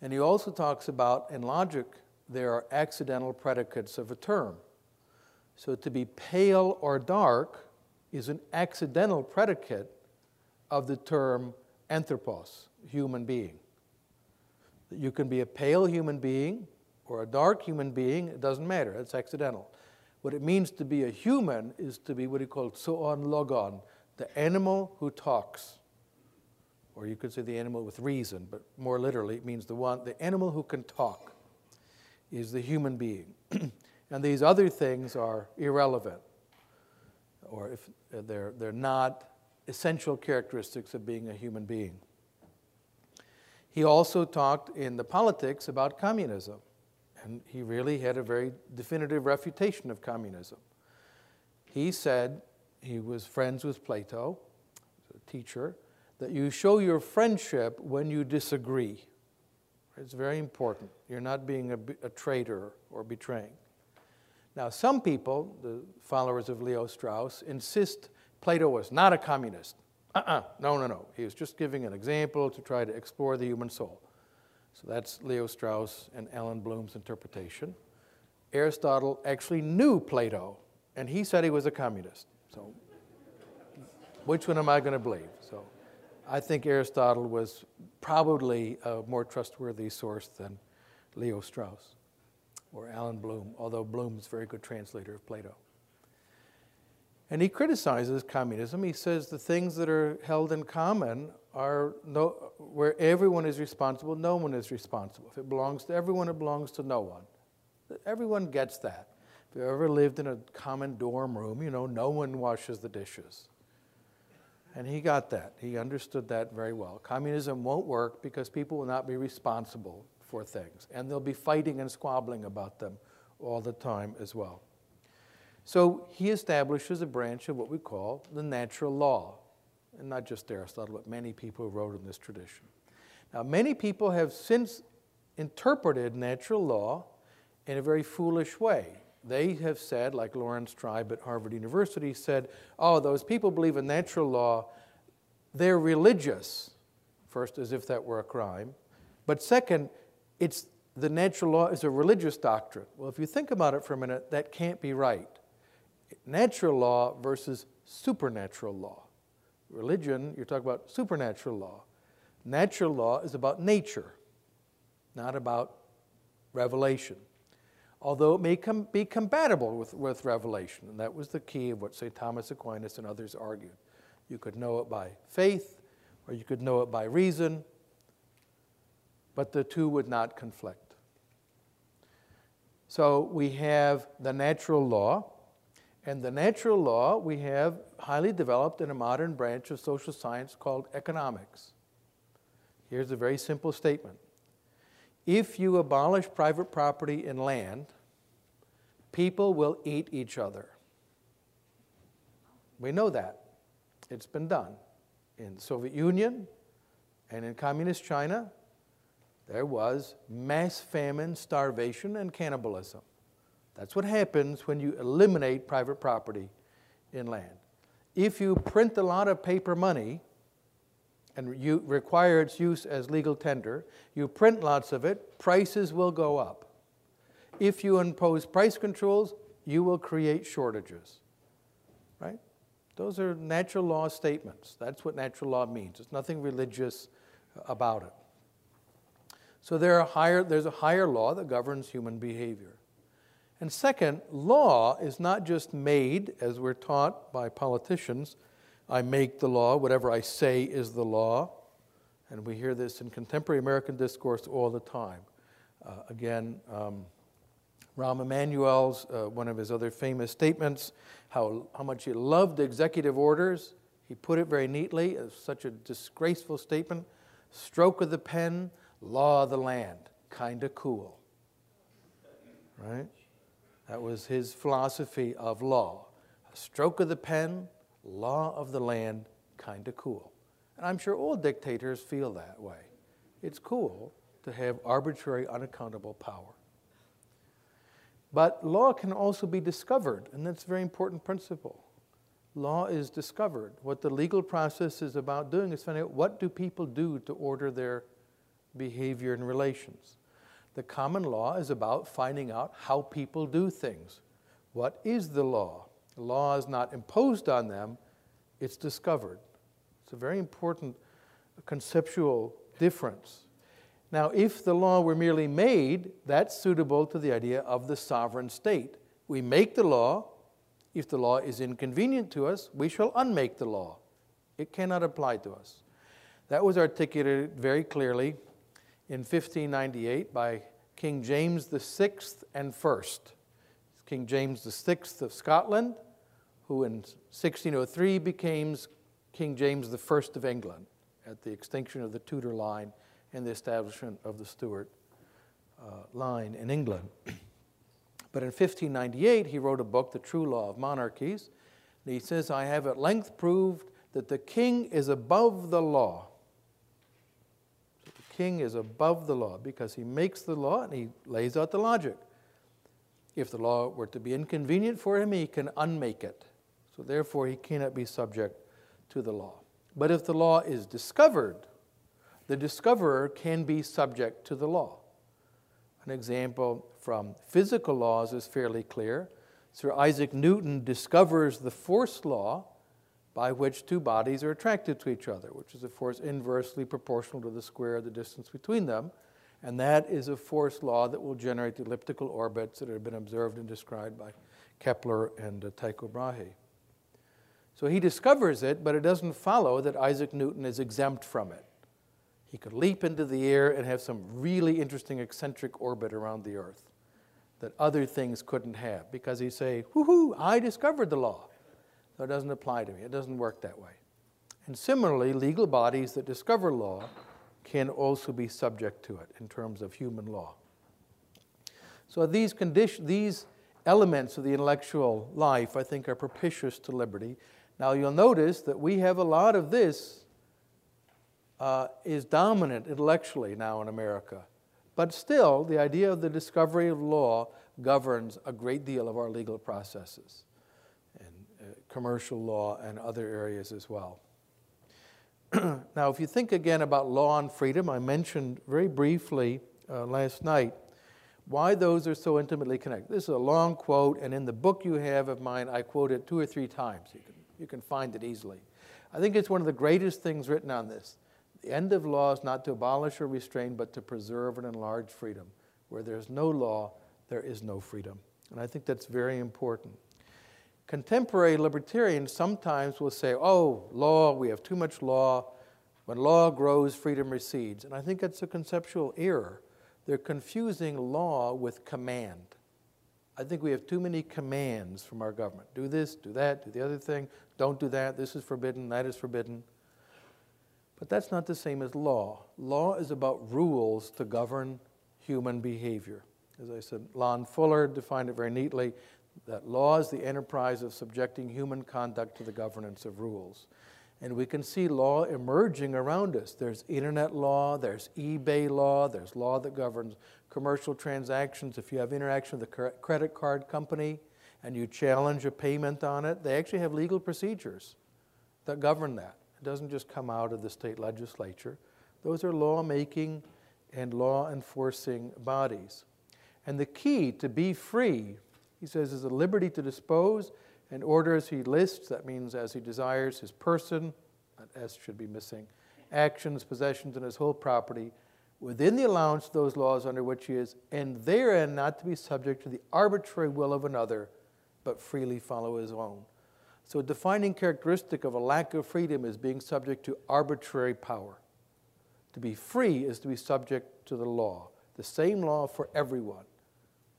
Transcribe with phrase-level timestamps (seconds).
[0.03, 1.87] And he also talks about, in logic,
[2.29, 4.57] there are accidental predicates of a term.
[5.55, 7.69] So to be pale or dark
[8.11, 9.89] is an accidental predicate
[10.69, 11.55] of the term
[11.91, 13.61] anthropos, human being.
[14.91, 16.67] You can be a pale human being
[17.09, 19.71] or a dark human being, it doesn't matter, it's accidental.
[20.23, 23.81] What it means to be a human is to be what he called zoon logon,
[24.17, 25.79] the animal who talks
[26.97, 30.03] or you could say the animal with reason, but more literally, it means the one,
[30.05, 31.33] the animal who can talk
[32.33, 33.27] is the human being.
[34.11, 36.21] and these other things are irrelevant,
[37.43, 39.29] or if uh, they're, they're not
[39.69, 41.99] essential characteristics of being a human being.
[43.69, 46.61] He also talked in the politics about communism,
[47.27, 50.59] and he really had a very definitive refutation of communism.
[51.65, 52.41] He said
[52.81, 54.39] he was friends with Plato,
[55.13, 55.77] a teacher,
[56.19, 59.05] that you show your friendship when you disagree.
[59.97, 60.89] It's very important.
[61.09, 63.51] You're not being a, a traitor or betraying.
[64.55, 68.09] Now, some people, the followers of Leo Strauss, insist
[68.41, 69.77] Plato was not a communist.
[70.15, 71.07] Uh uh no, no, no.
[71.17, 74.01] He was just giving an example to try to explore the human soul.
[74.81, 77.75] So that's Leo Strauss and Allan Bloom's interpretation.
[78.53, 80.59] Aristotle actually knew Plato,
[80.97, 82.27] and he said he was a communist.
[82.55, 82.73] So,
[84.27, 85.29] which one am I going to believe?
[85.41, 85.65] So,
[86.29, 87.65] I think Aristotle was
[88.01, 90.59] probably a more trustworthy source than
[91.15, 91.95] Leo Strauss
[92.73, 95.55] or Allan Bloom, although Bloom is a very good translator of Plato.
[97.31, 98.83] And he criticizes communism.
[98.83, 104.15] He says the things that are held in common are no, where everyone is responsible,
[104.15, 105.31] no one is responsible.
[105.33, 107.23] If it belongs to everyone, it belongs to no one.
[108.05, 109.09] Everyone gets that.
[109.51, 112.89] If you ever lived in a common dorm room, you know, no one washes the
[112.89, 113.49] dishes.
[114.75, 115.55] And he got that.
[115.59, 117.01] He understood that very well.
[117.03, 121.81] Communism won't work because people will not be responsible for things, and they'll be fighting
[121.81, 122.99] and squabbling about them
[123.41, 124.61] all the time as well.
[125.67, 129.41] So he establishes a branch of what we call the natural law,
[129.99, 132.67] and not just Aristotle, but many people who wrote in this tradition.
[133.35, 134.83] Now, many people have since
[135.37, 137.07] interpreted natural law
[137.67, 138.87] in a very foolish way.
[139.25, 142.49] They have said, like Laurence Tribe at Harvard University said,
[142.79, 144.69] oh, those people believe in natural law,
[145.53, 146.71] they're religious.
[147.29, 148.73] First, as if that were a crime.
[149.27, 149.91] But second,
[150.39, 152.87] it's the natural law is a religious doctrine.
[152.97, 155.29] Well, if you think about it for a minute, that can't be right.
[156.25, 159.05] Natural law versus supernatural law.
[159.71, 161.83] Religion, you're talking about supernatural law.
[162.45, 164.15] Natural law is about nature,
[165.15, 165.79] not about
[166.53, 167.17] revelation
[168.07, 170.89] although it may com- be compatible with, with revelation.
[170.89, 172.15] And that was the key of what St.
[172.15, 173.77] Thomas Aquinas and others argued.
[174.29, 175.81] You could know it by faith,
[176.29, 177.65] or you could know it by reason,
[179.35, 180.95] but the two would not conflict.
[182.89, 185.33] So we have the natural law,
[186.07, 190.57] and the natural law we have highly developed in a modern branch of social science
[190.59, 191.73] called economics.
[192.89, 194.17] Here's a very simple statement
[195.27, 197.87] If you abolish private property in land,
[199.11, 200.69] people will eat each other.
[202.79, 203.41] We know that.
[204.09, 204.75] It's been done.
[205.39, 206.47] In the Soviet Union
[207.31, 208.53] and in Communist China,
[209.49, 213.01] there was mass famine, starvation, and cannibalism.
[213.79, 216.49] That's what happens when you eliminate private property
[217.13, 217.59] in land.
[218.15, 220.21] If you print a lot of paper money
[221.37, 223.85] and you require its use as legal tender,
[224.15, 226.71] you print lots of it, prices will go up.
[227.61, 229.35] If you impose price controls,
[229.67, 231.21] you will create shortages.
[232.19, 232.39] Right?
[232.97, 234.77] Those are natural law statements.
[234.81, 235.99] That's what natural law means.
[235.99, 237.09] There's nothing religious
[237.67, 238.13] about it.
[239.61, 242.76] So there higher, there's a higher law that governs human behavior.
[243.61, 248.37] And second, law is not just made, as we're taught by politicians.
[248.89, 251.53] I make the law, whatever I say is the law.
[252.31, 255.21] And we hear this in contemporary American discourse all the time.
[255.85, 257.07] Uh, again, um,
[257.97, 260.93] Rahm Emanuel's, uh, one of his other famous statements,
[261.31, 263.75] how, how much he loved executive orders.
[264.09, 267.07] He put it very neatly as such a disgraceful statement.
[267.51, 271.19] Stroke of the pen, law of the land, kind of cool.
[272.79, 273.07] Right?
[273.89, 276.07] That was his philosophy of law.
[276.53, 277.69] A stroke of the pen,
[278.05, 280.33] law of the land, kind of cool.
[280.77, 282.79] And I'm sure all dictators feel that way.
[283.43, 286.55] It's cool to have arbitrary, unaccountable power.
[288.33, 291.83] But law can also be discovered, and that's a very important principle.
[292.55, 293.75] Law is discovered.
[293.83, 297.33] What the legal process is about doing is finding out what do people do to
[297.35, 298.05] order their
[298.77, 300.19] behavior and relations.
[300.77, 304.21] The common law is about finding out how people do things.
[304.75, 305.87] What is the law?
[306.17, 307.97] The law is not imposed on them,
[308.61, 309.39] it's discovered.
[310.05, 310.95] It's a very important
[311.65, 313.47] conceptual difference.
[314.13, 318.51] Now, if the law were merely made, that's suitable to the idea of the sovereign
[318.51, 318.99] state.
[319.29, 320.29] We make the law.
[320.93, 323.97] If the law is inconvenient to us, we shall unmake the law.
[324.59, 325.83] It cannot apply to us.
[326.49, 328.37] That was articulated very clearly
[329.09, 330.63] in 1598 by
[330.97, 332.13] King James VI
[332.55, 333.35] and First.
[334.07, 335.95] King James VI of Scotland,
[336.69, 336.93] who in
[337.33, 338.77] 1603 became
[339.33, 340.87] King James I of England
[341.27, 342.93] at the extinction of the Tudor line
[343.33, 344.91] and the establishment of the Stuart
[345.81, 347.09] uh, line in England.
[348.33, 351.51] but in 1598, he wrote a book, The True Law of Monarchies.
[352.05, 356.29] And he says, I have at length proved that the king is above the law.
[358.37, 361.79] King is above the law because he makes the law and he lays out the
[361.79, 362.19] logic.
[363.35, 366.45] If the law were to be inconvenient for him, he can unmake it.
[366.95, 368.61] So therefore, he cannot be subject
[369.11, 369.55] to the law.
[369.97, 371.67] But if the law is discovered,
[372.47, 374.99] the discoverer can be subject to the law.
[376.05, 379.31] An example from physical laws is fairly clear.
[379.73, 382.67] Sir Isaac Newton discovers the force law
[383.37, 387.43] by which two bodies are attracted to each other, which is a force inversely proportional
[387.43, 389.13] to the square of the distance between them.
[389.63, 393.15] And that is a force law that will generate the elliptical orbits that have been
[393.15, 394.31] observed and described by
[394.81, 396.55] Kepler and uh, Tycho Brahe.
[397.75, 401.67] So he discovers it, but it doesn't follow that Isaac Newton is exempt from it.
[402.47, 406.57] He could leap into the air and have some really interesting eccentric orbit around the
[406.57, 406.85] Earth
[407.61, 411.49] that other things couldn't have because he'd say, Woohoo, I discovered the law.
[412.17, 413.03] So it doesn't apply to me.
[413.03, 413.93] It doesn't work that way.
[414.67, 417.05] And similarly, legal bodies that discover law
[417.65, 420.55] can also be subject to it in terms of human law.
[422.09, 423.47] So these, condition, these
[423.85, 427.37] elements of the intellectual life, I think, are propitious to liberty.
[427.79, 430.25] Now, you'll notice that we have a lot of this
[431.61, 434.45] uh, is dominant intellectually now in America.
[434.95, 437.49] But still, the idea of the discovery of law
[437.83, 440.45] governs a great deal of our legal processes,
[441.97, 444.21] commercial law and other areas as well.
[445.55, 450.45] now, if you think again about law and freedom, I mentioned very briefly uh, last
[450.45, 450.75] night
[451.47, 453.11] why those are so intimately connected.
[453.11, 456.13] This is a long quote, and in the book you have of mine, I quote
[456.13, 457.09] it two or three times.
[457.15, 458.59] You can, you can find it easily.
[459.15, 461.17] I think it's one of the greatest things written on this.
[461.63, 465.09] The end of law is not to abolish or restrain, but to preserve and enlarge
[465.09, 465.47] freedom.
[465.89, 466.93] Where there's no law,
[467.31, 468.19] there is no freedom.
[468.51, 469.95] And I think that's very important.
[470.87, 475.53] Contemporary libertarians sometimes will say, oh, law, we have too much law.
[476.05, 477.85] When law grows, freedom recedes.
[477.85, 479.63] And I think that's a conceptual error.
[480.07, 482.55] They're confusing law with command.
[483.37, 485.69] I think we have too many commands from our government.
[485.75, 489.05] Do this, do that, do the other thing, don't do that, this is forbidden, that
[489.05, 489.63] is forbidden.
[490.99, 492.45] But that's not the same as law.
[492.57, 494.81] Law is about rules to govern
[495.19, 496.25] human behavior.
[496.63, 498.95] As I said, Lon Fuller defined it very neatly
[499.47, 503.67] that law is the enterprise of subjecting human conduct to the governance of rules.
[504.23, 506.53] And we can see law emerging around us.
[506.53, 510.17] There's internet law, there's eBay law, there's law that governs
[510.49, 511.77] commercial transactions.
[511.77, 514.19] If you have interaction with a credit card company
[514.63, 517.95] and you challenge a payment on it, they actually have legal procedures
[518.65, 519.37] that govern that.
[519.61, 521.79] It doesn't just come out of the state legislature.
[522.25, 523.43] Those are lawmaking
[523.93, 526.05] and law enforcing bodies.
[526.67, 528.37] And the key to be free,
[528.81, 530.53] he says, is a liberty to dispose
[530.91, 534.13] and order as he lists, that means as he desires, his person,
[534.81, 535.67] S should be missing,
[536.13, 538.13] actions, possessions, and his whole property,
[538.61, 542.15] within the allowance of those laws under which he is, and therein not to be
[542.15, 544.29] subject to the arbitrary will of another,
[544.85, 546.23] but freely follow his own.
[546.85, 551.41] So, a defining characteristic of a lack of freedom is being subject to arbitrary power.
[552.35, 556.45] To be free is to be subject to the law, the same law for everyone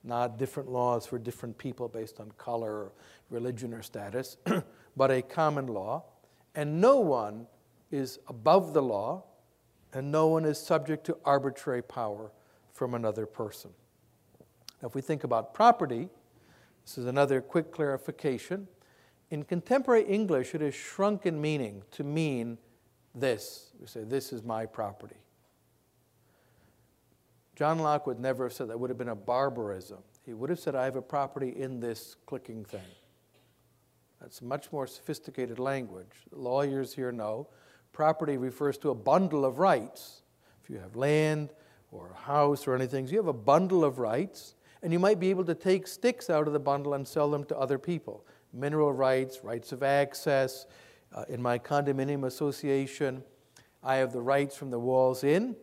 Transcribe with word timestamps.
not 0.03 0.37
different 0.37 0.69
laws 0.69 1.05
for 1.05 1.17
different 1.19 1.57
people 1.57 1.87
based 1.87 2.19
on 2.19 2.31
color, 2.37 2.71
or 2.71 2.91
religion, 3.29 3.73
or 3.73 3.81
status, 3.81 4.37
but 4.97 5.11
a 5.11 5.21
common 5.21 5.67
law. 5.67 6.03
And 6.55 6.81
no 6.81 6.99
one 6.99 7.47
is 7.91 8.19
above 8.27 8.73
the 8.73 8.81
law, 8.81 9.23
and 9.93 10.11
no 10.11 10.27
one 10.27 10.45
is 10.45 10.59
subject 10.59 11.05
to 11.05 11.17
arbitrary 11.25 11.81
power 11.81 12.31
from 12.73 12.93
another 12.93 13.25
person. 13.25 13.71
Now, 14.81 14.87
if 14.87 14.95
we 14.95 15.01
think 15.01 15.23
about 15.23 15.53
property, 15.53 16.09
this 16.85 16.97
is 16.97 17.05
another 17.05 17.41
quick 17.41 17.71
clarification. 17.71 18.67
In 19.29 19.43
contemporary 19.43 20.03
English, 20.03 20.55
it 20.55 20.61
has 20.61 20.73
shrunk 20.73 21.25
in 21.25 21.41
meaning 21.41 21.83
to 21.91 22.03
mean 22.03 22.57
this. 23.13 23.71
We 23.79 23.87
say, 23.87 24.03
This 24.03 24.31
is 24.31 24.43
my 24.43 24.65
property. 24.65 25.17
John 27.57 27.79
Locke 27.79 28.05
would 28.05 28.19
never 28.19 28.43
have 28.43 28.53
said 28.53 28.69
that. 28.69 28.79
would 28.79 28.91
have 28.91 28.99
been 28.99 29.09
a 29.09 29.15
barbarism. 29.15 29.97
He 30.23 30.35
would 30.35 30.51
have 30.51 30.59
said, 30.59 30.75
I 30.75 30.85
have 30.85 30.95
a 30.95 31.01
property 31.01 31.49
in 31.49 31.79
this 31.79 32.15
clicking 32.27 32.63
thing. 32.63 32.85
That's 34.21 34.43
much 34.43 34.71
more 34.71 34.85
sophisticated 34.85 35.57
language. 35.57 36.11
Lawyers 36.31 36.93
here 36.93 37.11
know 37.11 37.47
property 37.93 38.37
refers 38.37 38.77
to 38.79 38.91
a 38.91 38.95
bundle 38.95 39.43
of 39.43 39.57
rights. 39.57 40.21
If 40.63 40.69
you 40.69 40.77
have 40.77 40.95
land 40.95 41.51
or 41.91 42.11
a 42.11 42.15
house 42.15 42.67
or 42.67 42.75
anything, 42.75 43.07
you 43.07 43.17
have 43.17 43.25
a 43.25 43.33
bundle 43.33 43.83
of 43.83 43.97
rights, 43.97 44.53
and 44.83 44.93
you 44.93 44.99
might 44.99 45.19
be 45.19 45.31
able 45.31 45.45
to 45.45 45.55
take 45.55 45.87
sticks 45.87 46.29
out 46.29 46.45
of 46.45 46.53
the 46.53 46.59
bundle 46.59 46.93
and 46.93 47.07
sell 47.07 47.31
them 47.31 47.43
to 47.45 47.57
other 47.57 47.79
people. 47.79 48.23
Mineral 48.53 48.93
rights, 48.93 49.43
rights 49.43 49.71
of 49.71 49.81
access. 49.81 50.67
Uh, 51.11 51.25
in 51.27 51.41
my 51.41 51.57
condominium 51.57 52.23
association, 52.27 53.23
I 53.81 53.95
have 53.95 54.13
the 54.13 54.21
rights 54.21 54.55
from 54.55 54.69
the 54.69 54.77
walls 54.77 55.23
in 55.23 55.55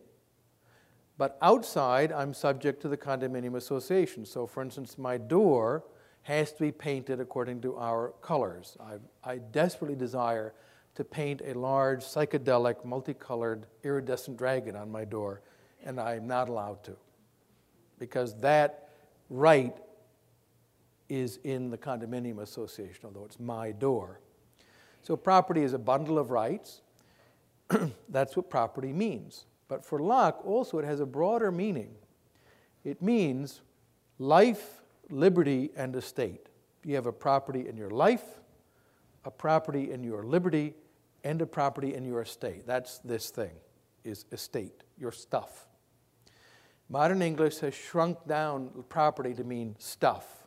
but 1.16 1.38
outside, 1.40 2.10
I'm 2.10 2.34
subject 2.34 2.82
to 2.82 2.88
the 2.88 2.96
condominium 2.96 3.56
association. 3.56 4.24
So, 4.26 4.46
for 4.46 4.62
instance, 4.62 4.98
my 4.98 5.16
door 5.16 5.84
has 6.22 6.52
to 6.52 6.60
be 6.60 6.72
painted 6.72 7.20
according 7.20 7.60
to 7.60 7.76
our 7.76 8.14
colors. 8.20 8.76
I, 8.80 8.96
I 9.22 9.38
desperately 9.38 9.96
desire 9.96 10.54
to 10.96 11.04
paint 11.04 11.42
a 11.44 11.54
large, 11.54 12.00
psychedelic, 12.00 12.84
multicolored, 12.84 13.66
iridescent 13.82 14.36
dragon 14.36 14.74
on 14.74 14.90
my 14.90 15.04
door, 15.04 15.42
and 15.84 16.00
I'm 16.00 16.26
not 16.26 16.48
allowed 16.48 16.82
to 16.84 16.96
because 17.98 18.34
that 18.40 18.88
right 19.30 19.76
is 21.08 21.38
in 21.44 21.70
the 21.70 21.78
condominium 21.78 22.40
association, 22.40 23.00
although 23.04 23.24
it's 23.24 23.38
my 23.38 23.70
door. 23.70 24.20
So, 25.02 25.16
property 25.16 25.62
is 25.62 25.74
a 25.74 25.78
bundle 25.78 26.18
of 26.18 26.30
rights. 26.30 26.80
That's 28.08 28.36
what 28.36 28.50
property 28.50 28.92
means. 28.92 29.44
But 29.74 29.84
for 29.84 29.98
Locke, 29.98 30.46
also, 30.46 30.78
it 30.78 30.84
has 30.84 31.00
a 31.00 31.04
broader 31.04 31.50
meaning. 31.50 31.96
It 32.84 33.02
means 33.02 33.60
life, 34.20 34.82
liberty, 35.10 35.72
and 35.76 35.96
estate. 35.96 36.46
You 36.84 36.94
have 36.94 37.06
a 37.06 37.12
property 37.12 37.68
in 37.68 37.76
your 37.76 37.90
life, 37.90 38.22
a 39.24 39.32
property 39.32 39.90
in 39.90 40.04
your 40.04 40.22
liberty, 40.22 40.74
and 41.24 41.42
a 41.42 41.46
property 41.46 41.92
in 41.92 42.04
your 42.04 42.22
estate. 42.22 42.68
That's 42.68 42.98
this 42.98 43.30
thing, 43.30 43.50
is 44.04 44.26
estate, 44.30 44.84
your 44.96 45.10
stuff. 45.10 45.66
Modern 46.88 47.20
English 47.20 47.58
has 47.58 47.74
shrunk 47.74 48.28
down 48.28 48.70
property 48.88 49.34
to 49.34 49.42
mean 49.42 49.74
stuff, 49.80 50.46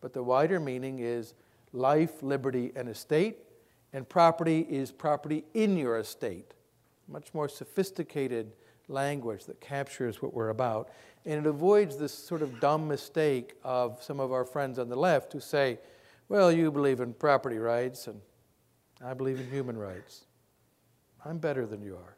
but 0.00 0.12
the 0.12 0.22
wider 0.22 0.60
meaning 0.60 1.00
is 1.00 1.34
life, 1.72 2.22
liberty, 2.22 2.70
and 2.76 2.88
estate, 2.88 3.38
and 3.92 4.08
property 4.08 4.60
is 4.60 4.92
property 4.92 5.42
in 5.54 5.76
your 5.76 5.98
estate 5.98 6.54
much 7.10 7.34
more 7.34 7.48
sophisticated 7.48 8.52
language 8.88 9.44
that 9.44 9.60
captures 9.60 10.22
what 10.22 10.32
we're 10.34 10.48
about. 10.50 10.90
And 11.24 11.34
it 11.34 11.46
avoids 11.46 11.96
this 11.98 12.12
sort 12.12 12.42
of 12.42 12.60
dumb 12.60 12.88
mistake 12.88 13.54
of 13.62 14.02
some 14.02 14.20
of 14.20 14.32
our 14.32 14.44
friends 14.44 14.78
on 14.78 14.88
the 14.88 14.96
left 14.96 15.32
who 15.32 15.40
say, 15.40 15.78
well, 16.28 16.50
you 16.50 16.70
believe 16.70 17.00
in 17.00 17.12
property 17.12 17.58
rights 17.58 18.06
and 18.06 18.20
I 19.04 19.14
believe 19.14 19.40
in 19.40 19.50
human 19.50 19.76
rights. 19.76 20.24
I'm 21.24 21.38
better 21.38 21.66
than 21.66 21.82
you 21.82 21.96
are. 21.96 22.16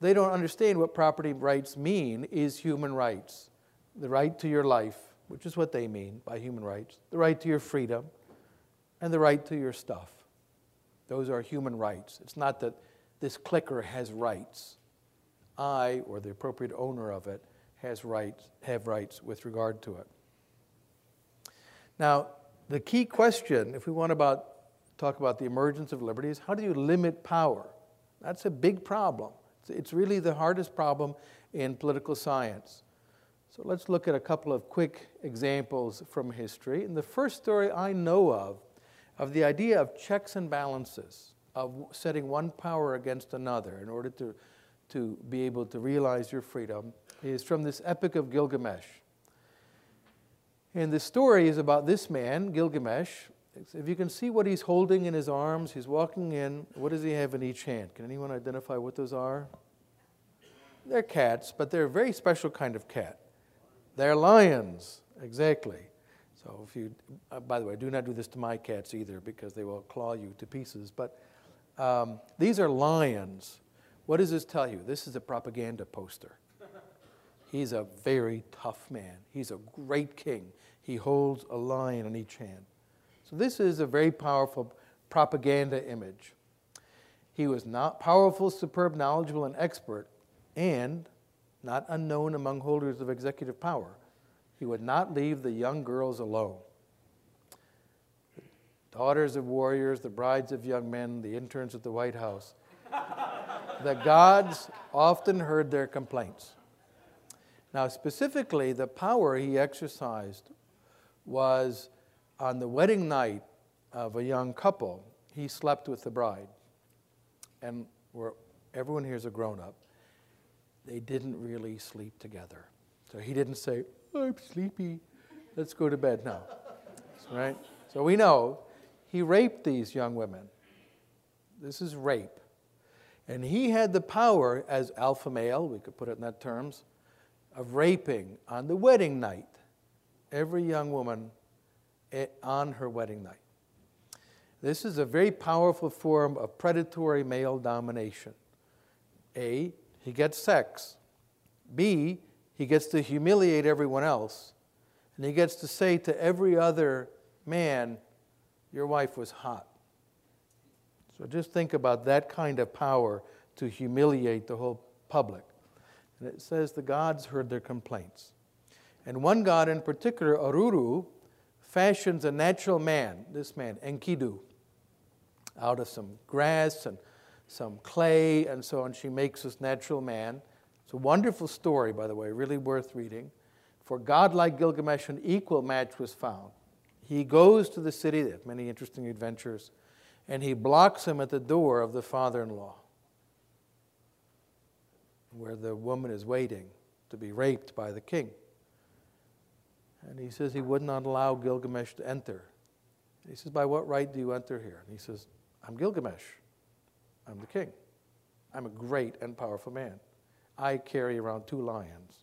They 0.00 0.14
don't 0.14 0.32
understand 0.32 0.78
what 0.78 0.94
property 0.94 1.32
rights 1.32 1.76
mean 1.76 2.24
is 2.24 2.58
human 2.58 2.92
rights. 2.92 3.50
The 3.94 4.08
right 4.08 4.36
to 4.40 4.48
your 4.48 4.64
life, 4.64 4.98
which 5.28 5.46
is 5.46 5.56
what 5.56 5.70
they 5.70 5.86
mean 5.86 6.20
by 6.24 6.38
human 6.38 6.64
rights, 6.64 6.98
the 7.10 7.18
right 7.18 7.40
to 7.40 7.48
your 7.48 7.60
freedom, 7.60 8.06
and 9.00 9.12
the 9.12 9.18
right 9.18 9.44
to 9.46 9.56
your 9.56 9.72
stuff. 9.72 10.10
Those 11.08 11.30
are 11.30 11.40
human 11.40 11.76
rights. 11.76 12.20
It's 12.22 12.36
not 12.36 12.60
that 12.60 12.74
this 13.22 13.36
clicker 13.36 13.80
has 13.80 14.12
rights. 14.12 14.78
I, 15.56 16.02
or 16.06 16.18
the 16.18 16.30
appropriate 16.30 16.72
owner 16.76 17.12
of 17.12 17.28
it, 17.28 17.44
has 17.76 18.04
rights, 18.04 18.48
have 18.62 18.88
rights 18.88 19.22
with 19.22 19.44
regard 19.44 19.80
to 19.82 19.96
it. 19.96 20.08
Now, 22.00 22.26
the 22.68 22.80
key 22.80 23.04
question, 23.04 23.76
if 23.76 23.86
we 23.86 23.92
want 23.92 24.10
to 24.10 24.42
talk 24.98 25.20
about 25.20 25.38
the 25.38 25.44
emergence 25.44 25.92
of 25.92 26.02
liberty, 26.02 26.30
is 26.30 26.40
how 26.40 26.54
do 26.54 26.64
you 26.64 26.74
limit 26.74 27.22
power? 27.22 27.68
That's 28.20 28.44
a 28.44 28.50
big 28.50 28.84
problem. 28.84 29.30
It's 29.68 29.92
really 29.92 30.18
the 30.18 30.34
hardest 30.34 30.74
problem 30.74 31.14
in 31.52 31.76
political 31.76 32.16
science. 32.16 32.82
So 33.54 33.62
let's 33.64 33.88
look 33.88 34.08
at 34.08 34.16
a 34.16 34.20
couple 34.20 34.52
of 34.52 34.68
quick 34.68 35.10
examples 35.22 36.02
from 36.10 36.32
history. 36.32 36.84
And 36.84 36.96
the 36.96 37.02
first 37.04 37.36
story 37.36 37.70
I 37.70 37.92
know 37.92 38.32
of, 38.32 38.58
of 39.16 39.32
the 39.32 39.44
idea 39.44 39.80
of 39.80 39.96
checks 39.96 40.34
and 40.34 40.50
balances 40.50 41.34
of 41.54 41.86
setting 41.92 42.28
one 42.28 42.50
power 42.50 42.94
against 42.94 43.34
another 43.34 43.80
in 43.82 43.88
order 43.88 44.10
to, 44.10 44.34
to 44.90 45.18
be 45.28 45.42
able 45.42 45.66
to 45.66 45.78
realize 45.78 46.32
your 46.32 46.42
freedom 46.42 46.92
is 47.22 47.42
from 47.42 47.62
this 47.62 47.80
epic 47.84 48.16
of 48.16 48.30
Gilgamesh. 48.30 48.86
And 50.74 50.92
the 50.92 51.00
story 51.00 51.48
is 51.48 51.58
about 51.58 51.86
this 51.86 52.08
man, 52.08 52.52
Gilgamesh. 52.52 53.10
If 53.74 53.86
you 53.86 53.94
can 53.94 54.08
see 54.08 54.30
what 54.30 54.46
he's 54.46 54.62
holding 54.62 55.04
in 55.04 55.12
his 55.12 55.28
arms, 55.28 55.72
he's 55.72 55.86
walking 55.86 56.32
in. 56.32 56.66
What 56.74 56.90
does 56.90 57.02
he 57.02 57.10
have 57.10 57.34
in 57.34 57.42
each 57.42 57.64
hand? 57.64 57.94
Can 57.94 58.06
anyone 58.06 58.30
identify 58.30 58.78
what 58.78 58.96
those 58.96 59.12
are? 59.12 59.46
They're 60.86 61.02
cats, 61.02 61.52
but 61.56 61.70
they're 61.70 61.84
a 61.84 61.90
very 61.90 62.12
special 62.12 62.48
kind 62.48 62.74
of 62.74 62.88
cat. 62.88 63.20
They're 63.96 64.16
lions, 64.16 65.02
exactly. 65.22 65.80
So 66.42 66.66
if 66.66 66.74
you, 66.74 66.94
uh, 67.30 67.40
by 67.40 67.60
the 67.60 67.66
way, 67.66 67.76
do 67.76 67.90
not 67.90 68.04
do 68.04 68.12
this 68.12 68.26
to 68.28 68.38
my 68.38 68.56
cats 68.56 68.94
either 68.94 69.20
because 69.20 69.52
they 69.52 69.64
will 69.64 69.82
claw 69.82 70.14
you 70.14 70.34
to 70.38 70.46
pieces. 70.46 70.90
But 70.90 71.18
um, 71.78 72.20
these 72.38 72.60
are 72.60 72.68
lions. 72.68 73.60
What 74.06 74.18
does 74.18 74.30
this 74.30 74.44
tell 74.44 74.68
you? 74.68 74.80
This 74.86 75.06
is 75.06 75.16
a 75.16 75.20
propaganda 75.20 75.84
poster. 75.84 76.38
He's 77.50 77.72
a 77.72 77.86
very 78.02 78.44
tough 78.50 78.90
man. 78.90 79.16
He's 79.30 79.50
a 79.50 79.58
great 79.74 80.16
king. 80.16 80.52
He 80.80 80.96
holds 80.96 81.44
a 81.50 81.56
lion 81.56 82.06
in 82.06 82.16
each 82.16 82.36
hand. 82.36 82.64
So, 83.24 83.36
this 83.36 83.60
is 83.60 83.78
a 83.78 83.86
very 83.86 84.10
powerful 84.10 84.72
propaganda 85.10 85.86
image. 85.88 86.34
He 87.34 87.46
was 87.46 87.64
not 87.64 88.00
powerful, 88.00 88.50
superb, 88.50 88.96
knowledgeable, 88.96 89.44
and 89.44 89.54
expert, 89.58 90.08
and 90.56 91.08
not 91.62 91.84
unknown 91.88 92.34
among 92.34 92.60
holders 92.60 93.00
of 93.00 93.08
executive 93.08 93.60
power. 93.60 93.96
he 94.58 94.64
would 94.64 94.80
not 94.80 95.12
leave 95.12 95.42
the 95.42 95.50
young 95.50 95.82
girls 95.82 96.20
alone. 96.20 96.56
Daughters 98.92 99.36
of 99.36 99.46
warriors, 99.46 100.00
the 100.00 100.10
brides 100.10 100.52
of 100.52 100.66
young 100.66 100.90
men, 100.90 101.22
the 101.22 101.34
interns 101.34 101.74
at 101.74 101.82
the 101.82 101.90
White 101.90 102.14
House. 102.14 102.54
the 103.82 103.94
gods 103.94 104.70
often 104.92 105.40
heard 105.40 105.70
their 105.70 105.86
complaints. 105.86 106.52
Now, 107.72 107.88
specifically, 107.88 108.74
the 108.74 108.86
power 108.86 109.36
he 109.38 109.58
exercised 109.58 110.50
was 111.24 111.88
on 112.38 112.58
the 112.58 112.68
wedding 112.68 113.08
night 113.08 113.42
of 113.94 114.16
a 114.16 114.22
young 114.22 114.52
couple, 114.52 115.02
he 115.34 115.48
slept 115.48 115.88
with 115.88 116.04
the 116.04 116.10
bride. 116.10 116.48
And 117.62 117.86
everyone 118.74 119.04
here 119.04 119.14
is 119.14 119.24
a 119.24 119.30
grown 119.30 119.58
up. 119.58 119.74
They 120.84 121.00
didn't 121.00 121.40
really 121.40 121.78
sleep 121.78 122.18
together. 122.18 122.66
So 123.10 123.18
he 123.18 123.32
didn't 123.32 123.54
say, 123.54 123.84
oh, 124.14 124.24
I'm 124.24 124.36
sleepy, 124.52 125.00
let's 125.56 125.72
go 125.72 125.88
to 125.88 125.96
bed. 125.96 126.24
No. 126.24 126.38
Right? 127.30 127.56
So 127.90 128.02
we 128.02 128.14
know 128.14 128.58
he 129.12 129.20
raped 129.20 129.62
these 129.62 129.94
young 129.94 130.14
women. 130.14 130.48
This 131.60 131.82
is 131.82 131.94
rape. 131.94 132.40
And 133.28 133.44
he 133.44 133.68
had 133.68 133.92
the 133.92 134.00
power 134.00 134.64
as 134.66 134.90
alpha 134.96 135.30
male, 135.30 135.68
we 135.68 135.78
could 135.78 135.98
put 135.98 136.08
it 136.08 136.12
in 136.12 136.22
that 136.22 136.40
terms, 136.40 136.84
of 137.54 137.74
raping 137.74 138.38
on 138.48 138.66
the 138.66 138.74
wedding 138.74 139.20
night 139.20 139.46
every 140.32 140.62
young 140.62 140.90
woman 140.90 141.30
eh, 142.10 142.26
on 142.42 142.72
her 142.72 142.88
wedding 142.88 143.22
night. 143.22 143.36
This 144.62 144.86
is 144.86 144.96
a 144.96 145.04
very 145.04 145.30
powerful 145.30 145.90
form 145.90 146.38
of 146.38 146.56
predatory 146.56 147.22
male 147.22 147.58
domination. 147.58 148.32
A, 149.36 149.74
he 150.00 150.12
gets 150.12 150.38
sex. 150.38 150.96
B, 151.74 152.22
he 152.54 152.64
gets 152.64 152.86
to 152.86 153.02
humiliate 153.02 153.66
everyone 153.66 154.04
else. 154.04 154.54
And 155.16 155.26
he 155.26 155.32
gets 155.32 155.54
to 155.56 155.66
say 155.68 155.98
to 155.98 156.18
every 156.22 156.56
other 156.56 157.10
man, 157.44 157.98
Your 158.72 158.86
wife 158.86 159.16
was 159.16 159.30
hot. 159.30 159.66
So 161.18 161.26
just 161.26 161.52
think 161.52 161.74
about 161.74 162.04
that 162.06 162.28
kind 162.28 162.58
of 162.58 162.72
power 162.72 163.22
to 163.56 163.68
humiliate 163.68 164.46
the 164.46 164.56
whole 164.56 164.82
public. 165.08 165.44
And 166.18 166.28
it 166.28 166.40
says 166.40 166.72
the 166.72 166.82
gods 166.82 167.26
heard 167.26 167.50
their 167.50 167.60
complaints. 167.60 168.32
And 169.04 169.22
one 169.22 169.42
god 169.42 169.68
in 169.68 169.82
particular, 169.82 170.36
Aruru, 170.36 171.06
fashions 171.60 172.24
a 172.24 172.32
natural 172.32 172.78
man, 172.78 173.24
this 173.32 173.56
man, 173.56 173.76
Enkidu, 173.84 174.38
out 175.60 175.80
of 175.80 175.88
some 175.88 176.18
grass 176.26 176.86
and 176.86 176.96
some 177.46 177.78
clay 177.82 178.46
and 178.46 178.64
so 178.64 178.82
on. 178.82 178.92
She 178.92 179.08
makes 179.08 179.42
this 179.42 179.60
natural 179.60 180.00
man. 180.00 180.40
It's 180.84 180.94
a 180.94 180.96
wonderful 180.96 181.48
story, 181.48 181.92
by 181.92 182.06
the 182.06 182.14
way, 182.14 182.30
really 182.30 182.58
worth 182.58 182.94
reading. 182.94 183.30
For 183.84 183.98
godlike 183.98 184.58
Gilgamesh, 184.58 185.08
an 185.08 185.20
equal 185.22 185.62
match 185.62 185.98
was 185.98 186.14
found. 186.14 186.50
He 187.12 187.24
goes 187.24 187.68
to 187.70 187.80
the 187.80 187.92
city, 187.92 188.22
they 188.22 188.30
have 188.30 188.46
many 188.46 188.70
interesting 188.70 189.06
adventures, 189.06 189.70
and 190.28 190.42
he 190.42 190.54
blocks 190.54 191.06
him 191.06 191.20
at 191.20 191.28
the 191.28 191.38
door 191.38 191.82
of 191.82 191.92
the 191.92 192.00
father 192.00 192.42
in 192.42 192.48
law, 192.48 192.76
where 195.36 195.54
the 195.54 195.76
woman 195.76 196.10
is 196.10 196.24
waiting 196.24 196.70
to 197.10 197.18
be 197.18 197.30
raped 197.30 197.74
by 197.74 197.92
the 197.92 198.00
king. 198.00 198.30
And 200.08 200.18
he 200.18 200.30
says 200.30 200.54
he 200.54 200.62
would 200.62 200.80
not 200.80 201.04
allow 201.04 201.34
Gilgamesh 201.34 201.92
to 201.94 202.08
enter. 202.08 202.44
He 203.28 203.36
says, 203.36 203.52
By 203.52 203.66
what 203.66 203.86
right 203.86 204.10
do 204.10 204.18
you 204.18 204.32
enter 204.32 204.58
here? 204.58 204.82
And 204.86 204.98
he 204.98 204.98
says, 204.98 205.26
I'm 205.68 205.76
Gilgamesh. 205.76 206.24
I'm 207.28 207.38
the 207.40 207.46
king. 207.46 207.72
I'm 208.54 208.64
a 208.64 208.70
great 208.70 209.16
and 209.20 209.36
powerful 209.36 209.70
man. 209.70 210.00
I 210.56 210.78
carry 210.78 211.18
around 211.18 211.46
two 211.46 211.60
lions. 211.60 212.21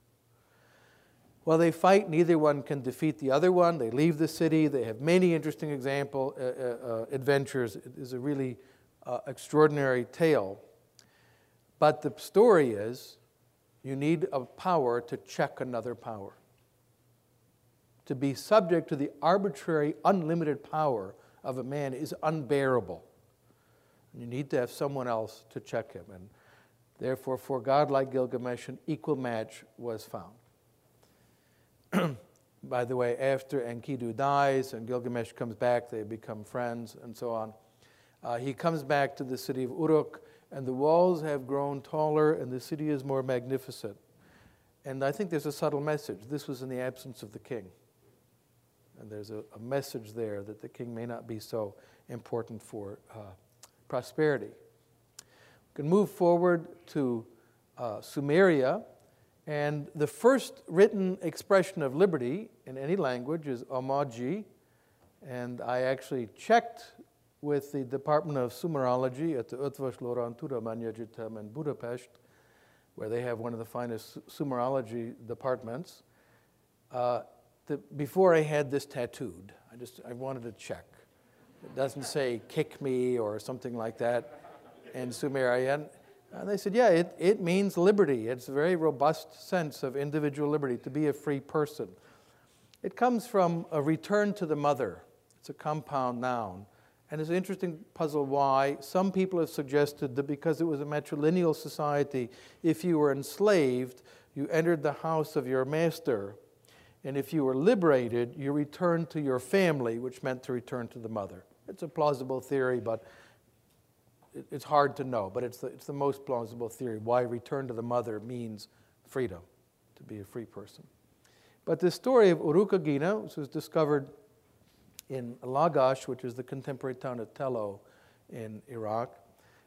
While 1.49 1.57
they 1.57 1.71
fight, 1.71 2.11
neither 2.11 2.37
one 2.37 2.61
can 2.61 2.83
defeat 2.83 3.17
the 3.17 3.31
other 3.31 3.51
one. 3.51 3.79
They 3.79 3.89
leave 3.89 4.19
the 4.19 4.27
city. 4.27 4.67
They 4.67 4.83
have 4.83 5.01
many 5.01 5.33
interesting 5.33 5.71
example 5.71 6.35
uh, 6.39 6.43
uh, 6.43 6.45
uh 6.45 7.05
adventures. 7.11 7.75
It 7.75 7.93
is 7.97 8.13
a 8.13 8.19
really 8.19 8.55
uh, 9.07 9.21
extraordinary 9.25 10.05
tale. 10.11 10.61
But 11.79 12.03
the 12.03 12.13
story 12.17 12.73
is 12.73 13.17
you 13.81 13.95
need 13.95 14.27
a 14.31 14.41
power 14.41 15.01
to 15.01 15.17
check 15.17 15.59
another 15.59 15.95
power 15.95 16.33
to 18.05 18.13
be 18.13 18.35
subject 18.35 18.87
to 18.89 18.95
the 18.95 19.09
arbitrary, 19.19 19.95
unlimited 20.05 20.61
power 20.61 21.15
of 21.43 21.57
a 21.57 21.63
man 21.63 21.95
is 21.95 22.13
unbearable. 22.21 23.03
You 24.13 24.27
need 24.27 24.51
to 24.51 24.57
have 24.59 24.69
someone 24.69 25.07
else 25.07 25.45
to 25.49 25.59
check 25.59 25.93
him. 25.93 26.05
And 26.13 26.29
therefore, 26.99 27.39
for 27.39 27.59
God 27.59 27.89
like 27.89 28.11
Gilgamesh, 28.11 28.67
an 28.67 28.77
equal 28.85 29.15
match 29.15 29.63
was 29.79 30.05
found. 30.05 30.38
By 32.63 32.85
the 32.85 32.95
way, 32.95 33.17
after 33.17 33.61
Enkidu 33.61 34.15
dies 34.15 34.73
and 34.73 34.87
Gilgamesh 34.87 35.31
comes 35.33 35.55
back, 35.55 35.89
they 35.89 36.03
become 36.03 36.43
friends 36.43 36.97
and 37.01 37.15
so 37.15 37.31
on. 37.31 37.53
Uh, 38.23 38.37
he 38.37 38.53
comes 38.53 38.83
back 38.83 39.15
to 39.15 39.23
the 39.23 39.37
city 39.37 39.63
of 39.63 39.71
Uruk, 39.71 40.21
and 40.51 40.65
the 40.65 40.73
walls 40.73 41.21
have 41.21 41.47
grown 41.47 41.81
taller, 41.81 42.33
and 42.33 42.51
the 42.51 42.59
city 42.59 42.89
is 42.89 43.03
more 43.03 43.23
magnificent. 43.23 43.95
And 44.83 45.03
I 45.03 45.11
think 45.11 45.29
there's 45.29 45.45
a 45.45 45.51
subtle 45.51 45.81
message. 45.81 46.19
This 46.29 46.47
was 46.47 46.61
in 46.61 46.69
the 46.69 46.79
absence 46.79 47.23
of 47.23 47.31
the 47.31 47.39
king. 47.39 47.65
And 48.99 49.09
there's 49.09 49.31
a, 49.31 49.43
a, 49.55 49.59
message 49.59 50.13
there 50.13 50.43
that 50.43 50.61
the 50.61 50.67
king 50.67 50.93
may 50.93 51.05
not 51.05 51.27
be 51.27 51.39
so 51.39 51.75
important 52.09 52.61
for 52.61 52.99
uh, 53.13 53.19
prosperity. 53.87 54.47
We 54.47 55.73
can 55.75 55.87
move 55.87 56.09
forward 56.09 56.67
to 56.87 57.25
uh, 57.77 57.99
Sumeria. 57.99 58.83
And 59.49 59.87
the 59.95 60.05
first 60.05 60.61
written 60.67 61.17
expression 61.23 61.81
of 61.81 61.95
liberty 61.95 62.51
in 62.67 62.77
any 62.77 62.95
language 62.95 63.47
is 63.47 63.63
amagi. 63.63 64.43
And 65.27 65.59
I 65.61 65.81
actually 65.81 66.29
checked 66.37 66.93
with 67.41 67.71
the 67.71 67.83
Department 67.83 68.37
of 68.37 68.53
Sumerology 68.53 69.39
at 69.39 69.49
the 69.49 69.57
Eötvös 69.57 69.97
Loránd 70.01 70.37
Tudományegyetem 70.37 71.39
in 71.39 71.49
Budapest, 71.49 72.09
where 72.93 73.09
they 73.09 73.21
have 73.21 73.39
one 73.39 73.51
of 73.51 73.57
the 73.57 73.65
finest 73.65 74.19
Sumerology 74.27 75.15
departments. 75.25 76.03
Uh, 76.91 77.21
the, 77.65 77.77
before 77.97 78.35
I 78.35 78.41
had 78.41 78.69
this 78.69 78.85
tattooed, 78.85 79.51
I 79.73 79.77
just 79.77 79.99
I 80.07 80.13
wanted 80.13 80.43
to 80.43 80.51
check. 80.51 80.85
It 81.63 81.75
doesn't 81.75 82.03
say 82.03 82.43
kick 82.49 82.79
me 82.83 83.17
or 83.17 83.39
something 83.39 83.75
like 83.75 83.97
that 83.97 84.41
in 84.93 85.11
Sumerian. 85.11 85.87
And 86.31 86.47
they 86.47 86.57
said, 86.57 86.75
yeah, 86.75 86.89
it, 86.89 87.15
it 87.17 87.41
means 87.41 87.77
liberty. 87.77 88.27
It's 88.27 88.49
a 88.49 88.53
very 88.53 88.75
robust 88.75 89.47
sense 89.47 89.83
of 89.83 89.95
individual 89.95 90.49
liberty, 90.49 90.77
to 90.77 90.89
be 90.89 91.07
a 91.07 91.13
free 91.13 91.39
person. 91.39 91.87
It 92.83 92.95
comes 92.95 93.27
from 93.27 93.65
a 93.71 93.81
return 93.81 94.33
to 94.35 94.45
the 94.45 94.55
mother. 94.55 95.03
It's 95.39 95.49
a 95.49 95.53
compound 95.53 96.21
noun. 96.21 96.65
And 97.11 97.19
it's 97.19 97.29
an 97.29 97.35
interesting 97.35 97.79
puzzle 97.95 98.25
why 98.25 98.77
some 98.79 99.11
people 99.11 99.39
have 99.39 99.49
suggested 99.49 100.15
that 100.15 100.23
because 100.23 100.61
it 100.61 100.65
was 100.65 100.79
a 100.79 100.85
matrilineal 100.85 101.55
society, 101.55 102.29
if 102.61 102.83
you 102.83 102.99
were 102.99 103.11
enslaved, 103.11 104.03
you 104.35 104.47
entered 104.49 104.83
the 104.83 104.93
house 104.93 105.35
of 105.35 105.47
your 105.47 105.65
master 105.65 106.35
and 107.03 107.17
if 107.17 107.31
you 107.31 107.45
were 107.45 107.55
liberated, 107.55 108.35
you 108.37 108.51
returned 108.51 109.09
to 109.11 109.21
your 109.21 109.39
family, 109.39 109.99
which 109.99 110.21
meant 110.21 110.43
to 110.43 110.53
return 110.53 110.87
to 110.89 110.99
the 110.99 111.09
mother. 111.09 111.45
It's 111.67 111.83
a 111.83 111.87
plausible 111.87 112.41
theory, 112.41 112.79
but 112.79 113.03
it's 114.51 114.65
hard 114.65 114.95
to 114.97 115.03
know. 115.03 115.31
But 115.33 115.43
it's 115.43 115.57
the, 115.57 115.67
it's 115.67 115.85
the 115.85 115.93
most 115.93 116.25
plausible 116.25 116.69
theory 116.69 116.97
why 116.97 117.21
return 117.21 117.67
to 117.67 117.73
the 117.73 117.81
mother 117.83 118.19
means 118.19 118.67
freedom, 119.07 119.41
to 119.95 120.03
be 120.03 120.19
a 120.19 120.23
free 120.23 120.45
person. 120.45 120.83
But 121.65 121.79
the 121.79 121.91
story 121.91 122.29
of 122.29 122.39
Urukagina, 122.39 123.21
which 123.21 123.35
was 123.35 123.47
discovered 123.47 124.07
in 125.09 125.35
Lagash, 125.43 126.07
which 126.07 126.23
is 126.23 126.35
the 126.35 126.43
contemporary 126.43 126.95
town 126.95 127.19
of 127.19 127.33
Tello 127.33 127.81
in 128.31 128.61
Iraq, 128.67 129.13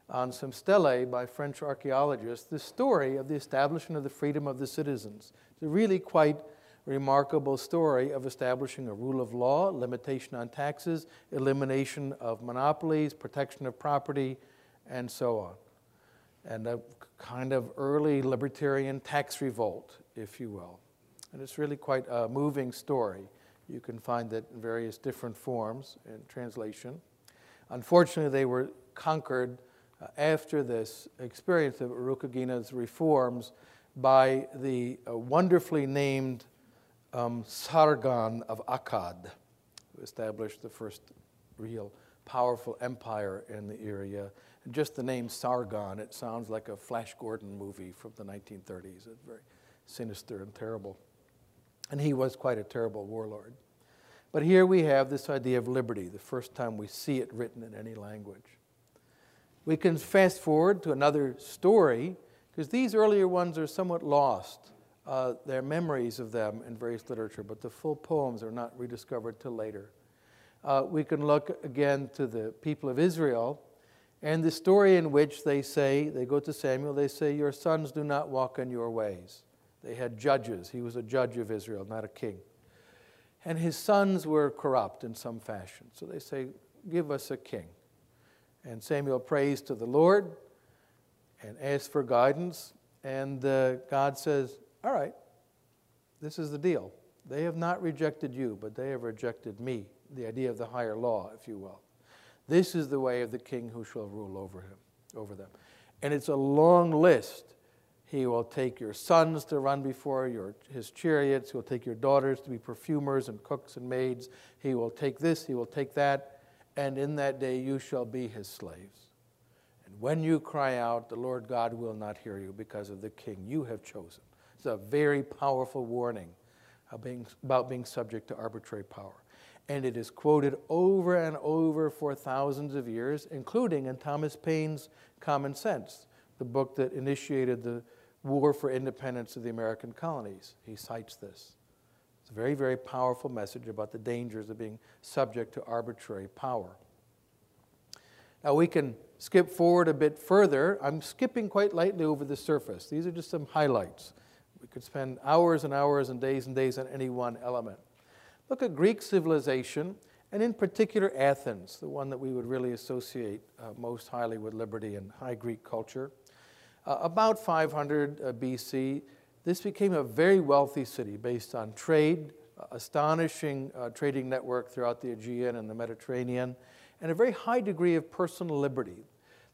on 0.09 0.33
some 0.33 0.53
stelae 0.53 1.05
by 1.05 1.27
French 1.27 1.63
archaeologists, 1.63 2.47
the 2.47 2.59
story 2.59 3.17
of 3.17 3.29
the 3.29 3.35
establishment 3.35 3.97
of 3.97 4.05
the 4.05 4.11
freedom 4.11 4.47
of 4.47 4.59
the 4.59 4.67
citizens. 4.67 5.33
It's 5.53 5.63
a 5.63 5.69
really 5.69 5.99
quite 5.99 6.37
remarkable 6.87 7.57
story 7.57 8.13
of 8.13 8.27
establishing 8.27 8.89
a 8.89 8.95
rule 8.95 9.21
of 9.21 9.33
law, 9.33 9.69
limitation 9.69 10.35
on 10.35 10.49
taxes, 10.49 11.07
elimination 11.31 12.13
of 12.21 12.43
monopolies, 12.43 13.15
protection 13.15 13.67
of 13.67 13.79
property, 13.79 14.37
and 14.93 15.11
so 15.11 15.39
on. 15.39 15.55
And 16.45 16.67
a 16.67 16.81
kind 17.19 17.53
of 17.53 17.71
early 17.77 18.23
libertarian 18.23 19.01
tax 19.01 19.41
revolt, 19.41 19.99
if 20.15 20.39
you 20.39 20.51
will. 20.51 20.79
And 21.33 21.41
it's 21.41 21.57
really 21.57 21.77
quite 21.77 22.05
a 22.11 22.29
moving 22.29 22.73
story. 22.73 23.23
You 23.69 23.81
can 23.81 23.99
find 23.99 24.33
it 24.33 24.45
in 24.55 24.61
various 24.61 24.99
different 24.99 25.37
forms 25.37 25.97
in 26.07 26.21
translation. 26.29 27.01
Unfortunately, 27.71 28.31
they 28.31 28.45
were 28.45 28.71
conquered 28.95 29.59
uh, 30.01 30.09
after 30.19 30.63
this 30.63 31.09
experience 31.21 31.81
of 31.81 31.91
Urukagina's 31.91 32.73
reforms 32.73 33.53
by 33.97 34.47
the 34.55 34.99
uh, 35.09 35.17
wonderfully 35.17 35.87
named 35.87 36.45
um, 37.15 37.45
Sargon 37.47 38.43
of 38.49 38.61
Akkad, 38.67 39.31
who 39.97 40.03
established 40.03 40.61
the 40.61 40.69
first 40.69 41.13
real 41.57 41.93
powerful 42.25 42.77
empire 42.81 43.45
in 43.49 43.69
the 43.69 43.81
area. 43.81 44.31
Just 44.71 44.95
the 44.95 45.03
name 45.03 45.29
Sargon, 45.29 45.99
it 45.99 46.15
sounds 46.15 46.49
like 46.49 46.69
a 46.69 46.77
Flash 46.77 47.15
Gordon 47.19 47.59
movie 47.59 47.93
from 47.93 48.13
the 48.17 48.25
1930s. 48.25 49.09
It's 49.09 49.23
very 49.27 49.41
sinister 49.87 50.41
and 50.41 50.55
terrible. 50.55 50.97
And 51.91 52.01
he 52.01 52.13
was 52.13 52.37
quite 52.37 52.59
a 52.59 52.63
terrible 52.63 53.05
warlord. 53.05 53.55
But 54.31 54.45
here 54.45 54.65
we 54.65 54.85
have 54.85 55.11
this 55.11 55.29
idea 55.29 55.59
of 55.59 55.67
liberty, 55.67 56.09
the 56.09 56.19
first 56.19 56.55
time 56.55 56.77
we 56.77 56.87
see 56.87 57.19
it 57.19 57.33
written 57.35 57.63
in 57.65 57.75
any 57.75 57.95
language. 57.95 58.57
We 59.65 59.77
can 59.77 59.97
fast 59.97 60.41
forward 60.41 60.83
to 60.85 60.93
another 60.93 61.35
story, 61.39 62.17
because 62.51 62.69
these 62.69 62.95
earlier 62.95 63.27
ones 63.27 63.59
are 63.59 63.67
somewhat 63.67 64.03
lost. 64.03 64.71
Uh, 65.07 65.35
there 65.45 65.59
are 65.59 65.63
memories 65.63 66.21
of 66.21 66.31
them 66.31 66.63
in 66.67 66.77
various 66.77 67.11
literature, 67.11 67.43
but 67.43 67.61
the 67.61 67.69
full 67.69 67.97
poems 67.97 68.43
are 68.43 68.53
not 68.53 68.73
rediscovered 68.79 69.41
till 69.41 69.55
later. 69.55 69.91
Uh, 70.65 70.85
we 70.89 71.03
can 71.03 71.27
look 71.27 71.59
again 71.65 72.09
to 72.15 72.27
the 72.27 72.55
people 72.63 72.89
of 72.89 72.99
Israel 72.99 73.61
and 74.23 74.45
the 74.45 74.51
story 74.53 74.97
in 74.97 75.11
which 75.11 75.43
they 75.43 75.63
say, 75.63 76.09
they 76.09 76.25
go 76.25 76.39
to 76.39 76.53
Samuel, 76.53 76.95
they 76.95 77.09
say, 77.09 77.35
Your 77.35 77.51
sons 77.51 77.91
do 77.91 78.05
not 78.05 78.29
walk 78.29 78.59
in 78.59 78.71
your 78.71 78.91
ways. 78.91 79.43
They 79.83 79.97
had 79.97 80.17
judges. 80.17 80.71
He 80.71 80.81
was 80.81 80.95
a 80.95 81.03
judge 81.03 81.37
of 81.39 81.51
Israel, 81.51 81.85
not 81.89 82.05
a 82.05 82.09
king. 82.09 82.39
And 83.45 83.59
his 83.59 83.77
sons 83.77 84.25
were 84.25 84.51
corrupt 84.51 85.03
in 85.03 85.17
some 85.17 85.41
fashion. 85.41 85.89
So 85.93 86.07
they 86.07 86.21
say, 86.21 86.47
Give 86.89 87.11
us 87.11 87.33
a 87.33 87.37
king. 87.37 87.67
And 88.65 88.81
Samuel 88.81 89.19
prays 89.19 89.61
to 89.63 89.75
the 89.75 89.87
Lord 89.87 90.37
and 91.43 91.57
asks 91.61 91.89
for 91.89 92.05
guidance. 92.05 92.75
And 93.03 93.45
uh, 93.45 93.77
God 93.91 94.17
says, 94.17 94.59
All 94.85 94.93
right, 94.93 95.15
this 96.21 96.39
is 96.39 96.53
the 96.53 96.59
deal. 96.59 96.93
They 97.29 97.43
have 97.43 97.57
not 97.57 97.83
rejected 97.83 98.33
you, 98.33 98.57
but 98.61 98.77
they 98.77 98.91
have 98.91 99.03
rejected 99.03 99.59
me, 99.59 99.87
the 100.15 100.27
idea 100.27 100.49
of 100.49 100.59
the 100.59 100.67
higher 100.67 100.97
law, 100.97 101.33
if 101.35 101.49
you 101.49 101.59
will. 101.59 101.81
This 102.49 102.75
is 102.75 102.89
the 102.89 103.01
way 103.01 103.23
of 103.23 103.31
the 103.31 103.39
king 103.39 103.71
who 103.73 103.85
shall 103.85 104.07
rule 104.07 104.37
over 104.37 104.61
him, 104.61 104.79
over 105.17 105.35
them. 105.35 105.49
And 106.03 106.13
it's 106.13 106.29
a 106.29 106.37
long 106.37 106.91
list. 106.91 107.55
He 108.05 108.27
will 108.27 108.45
take 108.45 108.81
your 108.81 108.93
sons 108.93 109.45
to 109.47 109.59
run 109.59 109.83
before 109.83 110.29
your, 110.29 110.55
his 110.73 110.91
chariots. 110.91 111.53
He 111.53 111.57
will 111.57 111.63
take 111.63 111.87
your 111.87 111.95
daughters 111.95 112.41
to 112.41 112.51
be 112.51 112.59
perfumers 112.59 113.29
and 113.29 113.43
cooks 113.43 113.77
and 113.77 113.89
maids. 113.89 114.29
He 114.59 114.75
will 114.75 114.91
take 114.91 115.19
this, 115.19 115.47
he 115.47 115.55
will 115.55 115.67
take 115.67 115.95
that. 115.95 116.41
And 116.77 116.99
in 116.99 117.17
that 117.17 117.39
day 117.39 117.59
you 117.59 117.79
shall 117.79 118.05
be 118.05 118.29
his 118.29 118.49
slaves. 118.49 119.09
And 119.87 119.99
when 120.01 120.23
you 120.23 120.41
cry 120.41 120.79
out, 120.79 121.09
the 121.09 121.17
Lord 121.17 121.47
God 121.49 121.73
will 121.73 121.95
not 121.95 122.19
hear 122.19 122.39
you 122.39 122.53
because 122.57 122.91
of 122.91 123.01
the 123.01 123.11
king 123.11 123.45
you 123.47 123.65
have 123.65 123.83
chosen. 123.83 124.23
It's 124.57 124.67
a 124.67 124.77
very 124.77 125.23
powerful 125.23 125.85
warning 125.85 126.29
about 126.91 127.69
being 127.71 127.85
subject 127.85 128.29
to 128.29 128.37
arbitrary 128.37 128.85
power 128.85 129.22
and 129.69 129.85
it 129.85 129.97
is 129.97 130.11
quoted 130.11 130.57
over 130.69 131.17
and 131.17 131.37
over 131.39 131.91
for 131.91 132.15
thousands 132.15 132.75
of 132.75 132.89
years, 132.89 133.27
including 133.31 133.87
in 133.87 133.97
Thomas 133.97 134.37
Paine's 134.37 134.89
Common 135.21 135.55
Sense, 135.55 136.07
the 136.39 136.45
book 136.45 136.77
that 136.77 136.93
initiated 136.93 137.63
the 137.63 137.83
war 138.23 138.53
for 138.53 138.71
independence 138.71 139.37
of 139.37 139.43
the 139.43 139.51
American 139.51 139.93
colonies. 139.93 140.55
He 140.65 140.77
cites 140.77 141.17
this. 141.17 141.53
It's 142.23 142.31
a 142.31 142.35
very, 142.35 142.55
very 142.55 142.77
powerful 142.77 143.31
message 143.31 143.67
about 143.67 143.93
the 143.93 143.99
dangers 143.99 144.49
of 144.51 144.59
being 144.59 144.79
subject 145.01 145.55
to 145.55 145.65
arbitrary 145.65 146.29
power. 146.29 146.77
Now, 148.45 148.55
we 148.55 148.67
can 148.67 148.97
skip 149.19 149.49
forward 149.49 149.89
a 149.89 149.95
bit 149.95 150.19
further. 150.19 150.79
I'm 150.83 151.01
skipping 151.01 151.49
quite 151.49 151.75
lightly 151.75 152.05
over 152.05 152.25
the 152.25 152.37
surface. 152.37 152.87
These 152.87 153.07
are 153.07 153.13
just 153.13 153.31
some 153.31 153.47
highlights. 153.47 154.13
We 154.61 154.69
could 154.69 154.83
spend 154.83 155.19
hours 155.25 155.65
and 155.65 155.73
hours 155.73 156.09
and 156.09 156.21
days 156.21 156.47
and 156.47 156.55
days 156.55 156.79
on 156.79 156.89
any 156.89 157.09
one 157.09 157.39
element. 157.43 157.79
Look 158.53 158.63
at 158.63 158.77
Greek 158.77 159.01
civilization, 159.01 159.97
and 160.31 160.43
in 160.43 160.53
particular 160.53 161.11
Athens, 161.17 161.79
the 161.79 161.89
one 161.89 162.11
that 162.11 162.19
we 162.19 162.33
would 162.33 162.45
really 162.45 162.73
associate 162.73 163.41
uh, 163.59 163.71
most 163.79 164.09
highly 164.09 164.37
with 164.37 164.53
liberty 164.53 164.97
and 164.97 165.11
high 165.19 165.35
Greek 165.35 165.65
culture. 165.65 166.11
Uh, 166.85 166.99
about 167.01 167.43
500 167.43 168.21
uh, 168.21 168.33
BC, 168.35 169.01
this 169.45 169.63
became 169.63 169.95
a 169.95 170.03
very 170.03 170.39
wealthy 170.39 170.85
city 170.85 171.17
based 171.17 171.55
on 171.55 171.73
trade, 171.73 172.35
uh, 172.61 172.67
astonishing 172.73 173.73
uh, 173.75 173.89
trading 173.89 174.29
network 174.29 174.71
throughout 174.71 175.01
the 175.01 175.13
Aegean 175.13 175.57
and 175.57 175.71
the 175.71 175.75
Mediterranean, 175.75 176.55
and 177.01 177.11
a 177.11 177.15
very 177.15 177.33
high 177.33 177.63
degree 177.63 177.95
of 177.95 178.11
personal 178.11 178.59
liberty. 178.59 179.07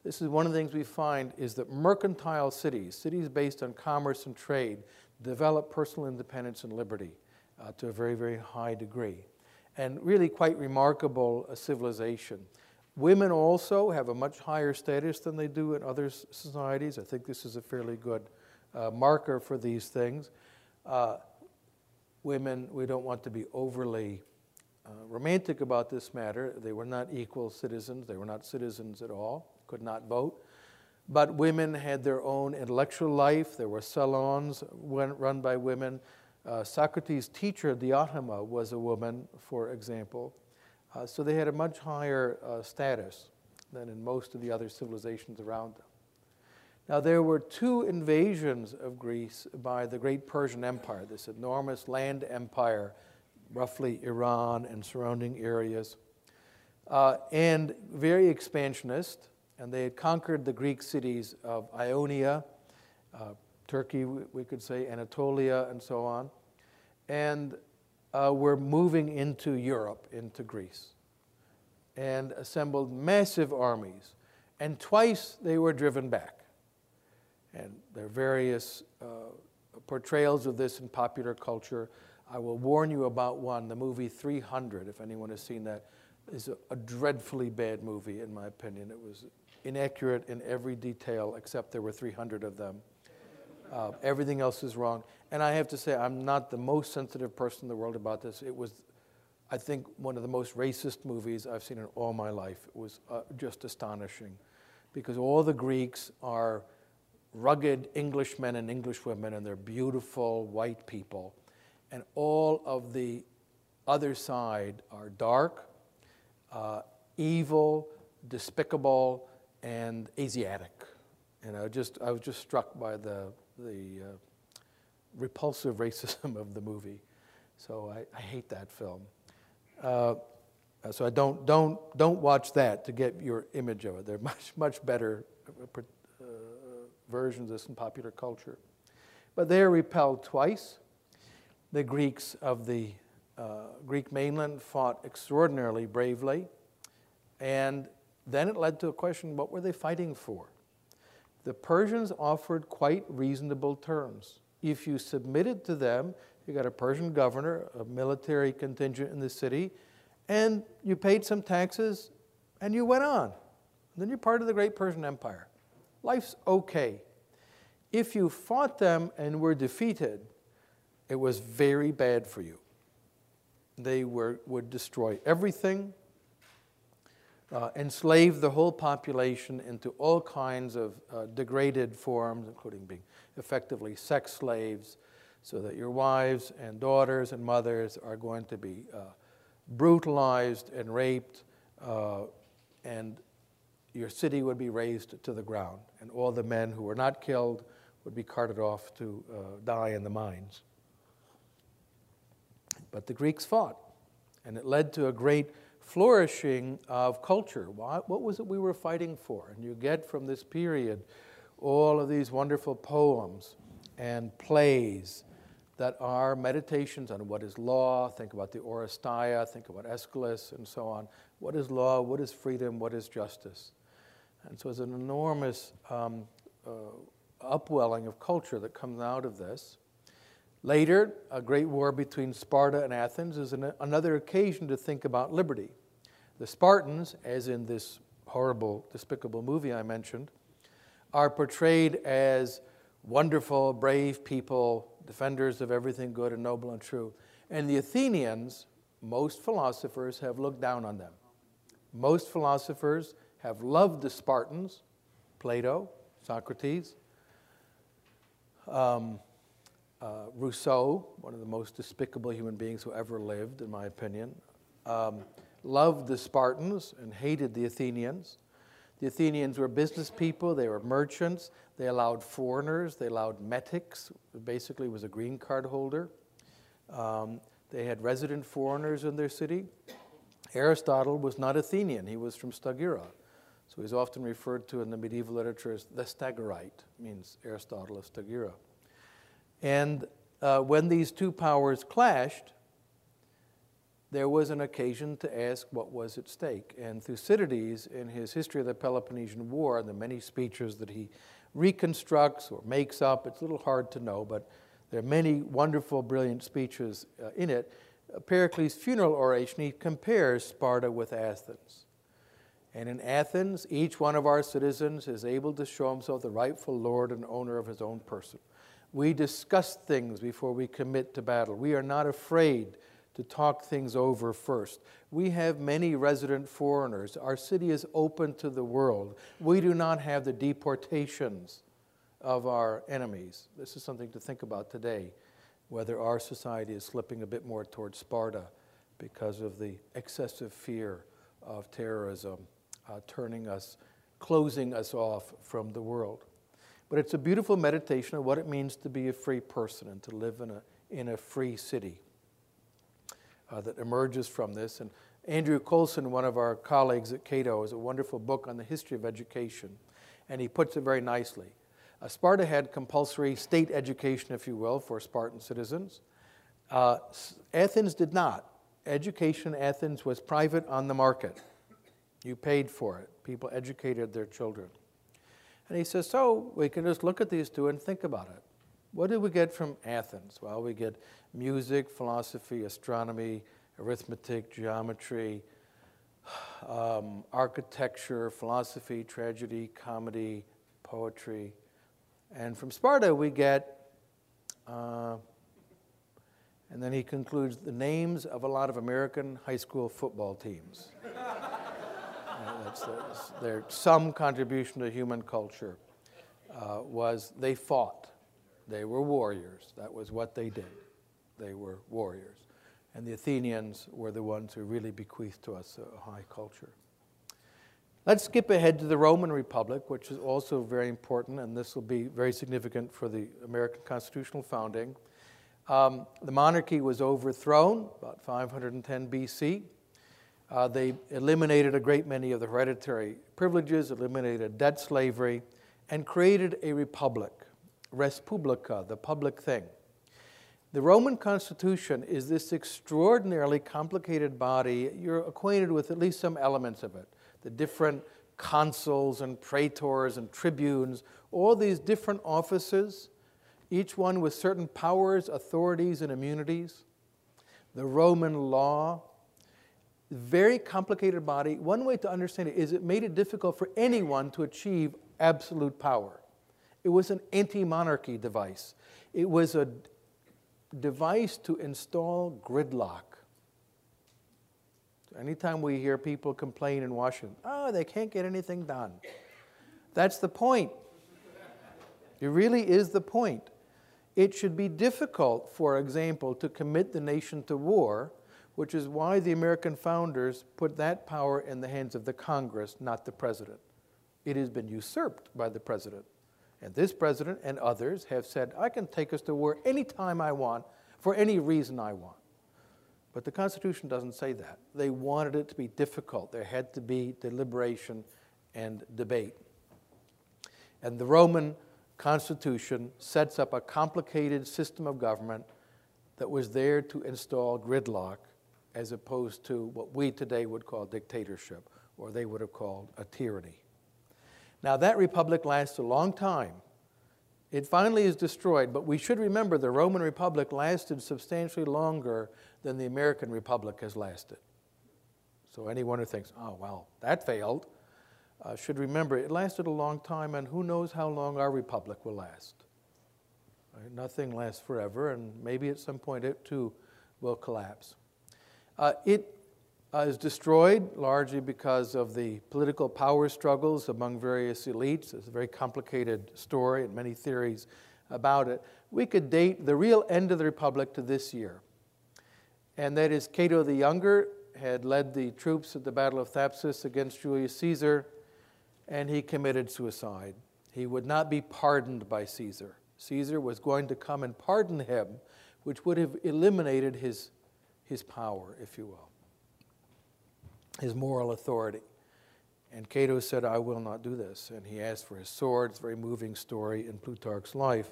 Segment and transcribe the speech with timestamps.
[0.03, 3.75] This is one of the things we find is that mercantile cities, cities based on
[3.75, 4.79] commerce and trade,
[5.23, 7.13] develop personal independence and liberty
[7.61, 9.25] uh, to a very, very high degree.
[9.77, 12.41] And really quite remarkable uh, civilization.
[12.97, 16.99] Women also have a much higher status than they do in other societies.
[16.99, 18.23] I think this is a fairly good
[18.75, 20.31] uh, marker for these things.
[20.85, 21.19] Uh,
[22.25, 24.21] women, we don't want to be overly
[24.85, 26.55] uh, romantic about this matter.
[26.63, 30.45] They were not equal citizens, they were not citizens at all, could not vote.
[31.09, 33.57] But women had their own intellectual life.
[33.57, 36.01] There were salons run by women.
[36.47, 40.35] Uh, Socrates' teacher, Diotima, was a woman, for example.
[40.95, 43.31] Uh, so they had a much higher uh, status
[43.73, 45.85] than in most of the other civilizations around them.
[46.89, 52.25] Now, there were two invasions of Greece by the great Persian Empire, this enormous land
[52.31, 52.95] empire,
[53.53, 55.97] roughly Iran and surrounding areas,
[56.89, 59.29] uh, and very expansionist.
[59.59, 62.45] And they had conquered the Greek cities of Ionia,
[63.13, 63.35] uh,
[63.69, 66.31] Turkey, we could say, Anatolia, and so on
[67.09, 67.57] and
[68.13, 70.89] uh, were moving into Europe, into Greece,
[71.97, 74.15] and assembled massive armies.
[74.61, 76.41] And twice they were driven back.
[77.55, 79.31] And there are various uh,
[79.87, 81.91] portrayals of this in popular culture.
[82.31, 83.69] I will warn you about one.
[83.69, 85.87] The movie 300, if anyone has seen that,
[86.31, 88.91] is a, a dreadfully bad movie, in my opinion.
[88.91, 89.25] It was
[89.65, 92.77] inaccurate in every detail, except there were 300 of them.
[93.73, 95.03] Uh, everything else is wrong.
[95.31, 98.23] And I have to say, I'm not the most sensitive person in the world about
[98.23, 98.43] this.
[98.43, 98.73] It was,
[99.51, 102.67] I think, one of the most racist movies I've seen in all my life.
[102.67, 104.37] It was uh, just astonishing
[104.93, 106.63] because all the Greeks are
[107.35, 111.35] rugged Englishmen and Englishwomen, and they're beautiful white people.
[111.93, 113.25] And all of the
[113.87, 115.69] other side are dark,
[116.53, 116.83] uh,
[117.17, 117.89] evil,
[118.29, 119.29] despicable,
[119.63, 120.85] and Asiatic.
[121.43, 124.17] And I, just, I was just struck by the, the uh,
[125.17, 127.01] repulsive racism of the movie.
[127.57, 129.03] So I, I hate that film.
[129.83, 130.15] Uh,
[130.91, 134.07] so I don't, don't, don't watch that to get your image of it.
[134.07, 136.25] There are much, much better uh, uh,
[137.11, 138.59] versions of this in popular culture.
[139.35, 140.79] But they are repelled twice.
[141.73, 142.93] The Greeks of the
[143.37, 146.47] uh, Greek mainland fought extraordinarily bravely.
[147.41, 147.89] And
[148.27, 150.47] then it led to a question what were they fighting for?
[151.49, 156.15] The Persians offered quite reasonable terms if you submitted to them,
[156.47, 159.71] you got a Persian governor, a military contingent in the city,
[160.29, 162.11] and you paid some taxes
[162.61, 163.33] and you went on.
[163.97, 165.49] then you're part of the great Persian Empire.
[166.03, 167.01] Life's okay.
[167.93, 170.27] If you fought them and were defeated,
[171.09, 172.59] it was very bad for you.
[173.79, 175.95] They were, would destroy everything,
[177.51, 183.03] uh, enslave the whole population into all kinds of uh, degraded forms, including being
[183.37, 184.99] effectively sex slaves,
[185.43, 188.99] so that your wives and daughters and mothers are going to be uh,
[189.69, 191.45] brutalized and raped,
[191.81, 192.23] uh,
[192.85, 193.19] and
[193.95, 197.21] your city would be razed to the ground, and all the men who were not
[197.21, 197.65] killed
[198.05, 200.63] would be carted off to uh, die in the mines.
[202.91, 203.79] But the Greeks fought,
[204.45, 205.51] and it led to a great
[205.89, 207.71] flourishing of culture.
[207.71, 209.53] What was it we were fighting for?
[209.55, 211.03] And you get from this period
[211.57, 213.57] all of these wonderful poems
[213.97, 215.25] and plays
[215.79, 218.11] that are meditations on what is law.
[218.11, 221.09] Think about the Oresteia, think about Aeschylus, and so on.
[221.39, 222.03] What is law?
[222.03, 222.79] What is freedom?
[222.79, 223.73] What is justice?
[224.49, 226.25] And so it's an enormous um,
[226.67, 226.71] uh,
[227.41, 229.79] upwelling of culture that comes out of this.
[230.63, 235.33] Later, a great war between Sparta and Athens is an, another occasion to think about
[235.33, 235.71] liberty.
[236.39, 240.31] The Spartans, as in this horrible, despicable movie I mentioned,
[241.13, 242.61] are portrayed as
[243.03, 247.13] wonderful, brave people, defenders of everything good and noble and true.
[247.51, 248.67] And the Athenians,
[249.03, 251.13] most philosophers have looked down on them.
[251.93, 254.83] Most philosophers have loved the Spartans,
[255.39, 255.89] Plato,
[256.23, 256.95] Socrates,
[258.69, 259.19] um,
[260.03, 264.35] uh, Rousseau, one of the most despicable human beings who ever lived, in my opinion,
[264.87, 265.25] um,
[265.69, 268.39] loved the Spartans and hated the Athenians.
[269.01, 274.11] The Athenians were business people, they were merchants, they allowed foreigners, they allowed metics,
[274.45, 276.09] basically was a green card holder.
[276.91, 277.41] Um,
[277.71, 279.67] they had resident foreigners in their city.
[280.55, 283.07] Aristotle was not Athenian, he was from Stagira.
[283.69, 288.11] So he's often referred to in the medieval literature as the Stagirite, means Aristotle of
[288.11, 288.53] Stagira.
[289.63, 290.07] And
[290.41, 292.55] uh, when these two powers clashed,
[294.11, 296.75] there was an occasion to ask what was at stake.
[296.81, 301.11] And Thucydides, in his History of the Peloponnesian War, the many speeches that he
[301.55, 304.49] reconstructs or makes up, it's a little hard to know, but
[304.91, 307.73] there are many wonderful, brilliant speeches uh, in it.
[308.27, 311.85] Pericles' funeral oration, he compares Sparta with Athens.
[312.75, 316.79] And in Athens, each one of our citizens is able to show himself the rightful
[316.79, 318.39] lord and owner of his own person.
[318.93, 321.55] We discuss things before we commit to battle.
[321.55, 322.79] We are not afraid
[323.19, 324.79] to talk things over first.
[325.11, 327.17] We have many resident foreigners.
[327.17, 329.17] Our city is open to the world.
[329.41, 331.65] We do not have the deportations
[332.21, 333.49] of our enemies.
[333.59, 335.11] This is something to think about today,
[335.69, 338.45] whether our society is slipping a bit more towards Sparta
[338.99, 341.05] because of the excessive fear
[341.43, 342.39] of terrorism
[342.89, 343.79] uh, turning us,
[344.21, 346.25] closing us off from the world.
[346.89, 350.01] But it's a beautiful meditation of what it means to be a free person and
[350.05, 351.99] to live in a, in a free city
[353.51, 354.81] uh, that emerges from this.
[354.81, 354.91] And
[355.27, 358.97] Andrew Coulson, one of our colleagues at Cato, has a wonderful book on the history
[358.97, 359.71] of education,
[360.29, 361.47] and he puts it very nicely.
[362.01, 366.01] Uh, Sparta had compulsory state education, if you will, for Spartan citizens.
[366.71, 366.99] Uh,
[367.53, 368.47] Athens did not.
[368.87, 371.43] Education in Athens was private on the market.
[372.25, 373.11] You paid for it.
[373.25, 374.69] People educated their children.
[375.69, 378.43] And he says, so we can just look at these two and think about it.
[378.93, 380.39] What did we get from Athens?
[380.41, 380.97] Well, we get
[381.35, 383.43] music, philosophy, astronomy,
[383.79, 385.43] arithmetic, geometry,
[386.67, 390.45] um, architecture, philosophy, tragedy, comedy,
[390.83, 391.53] poetry.
[392.35, 393.91] And from Sparta, we get,
[394.67, 395.17] uh,
[396.71, 400.89] and then he concludes, the names of a lot of American high school football teams.
[402.65, 405.79] That's, that's their some contribution to human culture
[406.55, 408.09] uh, was they fought.
[408.69, 409.73] They were warriors.
[409.77, 410.67] That was what they did.
[411.39, 412.37] They were warriors.
[412.95, 416.71] And the Athenians were the ones who really bequeathed to us a high culture.
[418.07, 421.83] Let's skip ahead to the Roman Republic, which is also very important, and this will
[421.83, 424.97] be very significant for the American constitutional founding.
[425.69, 429.63] Um, the monarchy was overthrown about 510 BC.
[430.51, 435.43] Uh, they eliminated a great many of the hereditary privileges, eliminated debt slavery,
[435.91, 437.33] and created a republic,
[437.93, 439.65] res publica, the public thing.
[440.73, 444.91] The Roman Constitution is this extraordinarily complicated body.
[444.95, 447.09] You're acquainted with at least some elements of it
[447.43, 448.03] the different
[448.37, 453.11] consuls and praetors and tribunes, all these different offices,
[453.71, 456.85] each one with certain powers, authorities, and immunities.
[457.75, 459.03] The Roman law,
[460.11, 461.57] very complicated body.
[461.57, 465.79] One way to understand it is it made it difficult for anyone to achieve absolute
[465.79, 466.21] power.
[466.85, 468.75] It was an anti monarchy device.
[469.13, 469.69] It was a
[470.79, 473.03] device to install gridlock.
[475.19, 478.93] Anytime we hear people complain in Washington, oh, they can't get anything done.
[479.95, 480.71] That's the point.
[482.21, 483.51] It really is the point.
[484.17, 488.13] It should be difficult, for example, to commit the nation to war,
[488.57, 492.77] which is why the American founders put that power in the hands of the Congress,
[492.81, 493.59] not the president.
[494.25, 496.05] It has been usurped by the president.
[496.61, 500.33] And this president and others have said, I can take us to war anytime I
[500.33, 500.65] want,
[500.99, 502.17] for any reason I want.
[503.13, 504.59] But the Constitution doesn't say that.
[504.75, 506.33] They wanted it to be difficult.
[506.33, 508.05] There had to be deliberation
[508.55, 509.35] and debate.
[510.83, 511.55] And the Roman
[511.97, 515.45] Constitution sets up a complicated system of government
[516.17, 518.19] that was there to install gridlock
[518.75, 523.05] as opposed to what we today would call dictatorship, or they would have called a
[523.05, 523.61] tyranny.
[524.63, 526.55] Now, that republic lasts a long time.
[527.51, 532.31] It finally is destroyed, but we should remember the Roman Republic lasted substantially longer
[532.63, 534.39] than the American Republic has lasted.
[535.55, 537.67] So, anyone who thinks, oh, well, that failed,
[538.43, 542.05] uh, should remember it lasted a long time, and who knows how long our republic
[542.05, 542.65] will last.
[543.75, 543.91] Right?
[543.93, 546.73] Nothing lasts forever, and maybe at some point it too
[547.21, 547.95] will collapse.
[548.79, 549.38] Uh, it
[549.95, 555.15] uh, is destroyed largely because of the political power struggles among various elites.
[555.15, 557.67] It's a very complicated story and many theories
[558.11, 558.63] about it.
[558.91, 561.61] We could date the real end of the Republic to this year,
[562.77, 564.29] and that is Cato the Younger
[564.59, 568.07] had led the troops at the Battle of Thapsus against Julius Caesar,
[568.89, 570.35] and he committed suicide.
[570.71, 572.77] He would not be pardoned by Caesar.
[572.99, 575.07] Caesar was going to come and pardon him,
[575.63, 577.31] which would have eliminated his,
[577.85, 579.08] his power, if you will
[580.81, 581.81] his moral authority.
[582.73, 584.51] And Cato said, I will not do this.
[584.55, 585.71] And he asked for his sword.
[585.71, 587.91] It's a very moving story in Plutarch's life.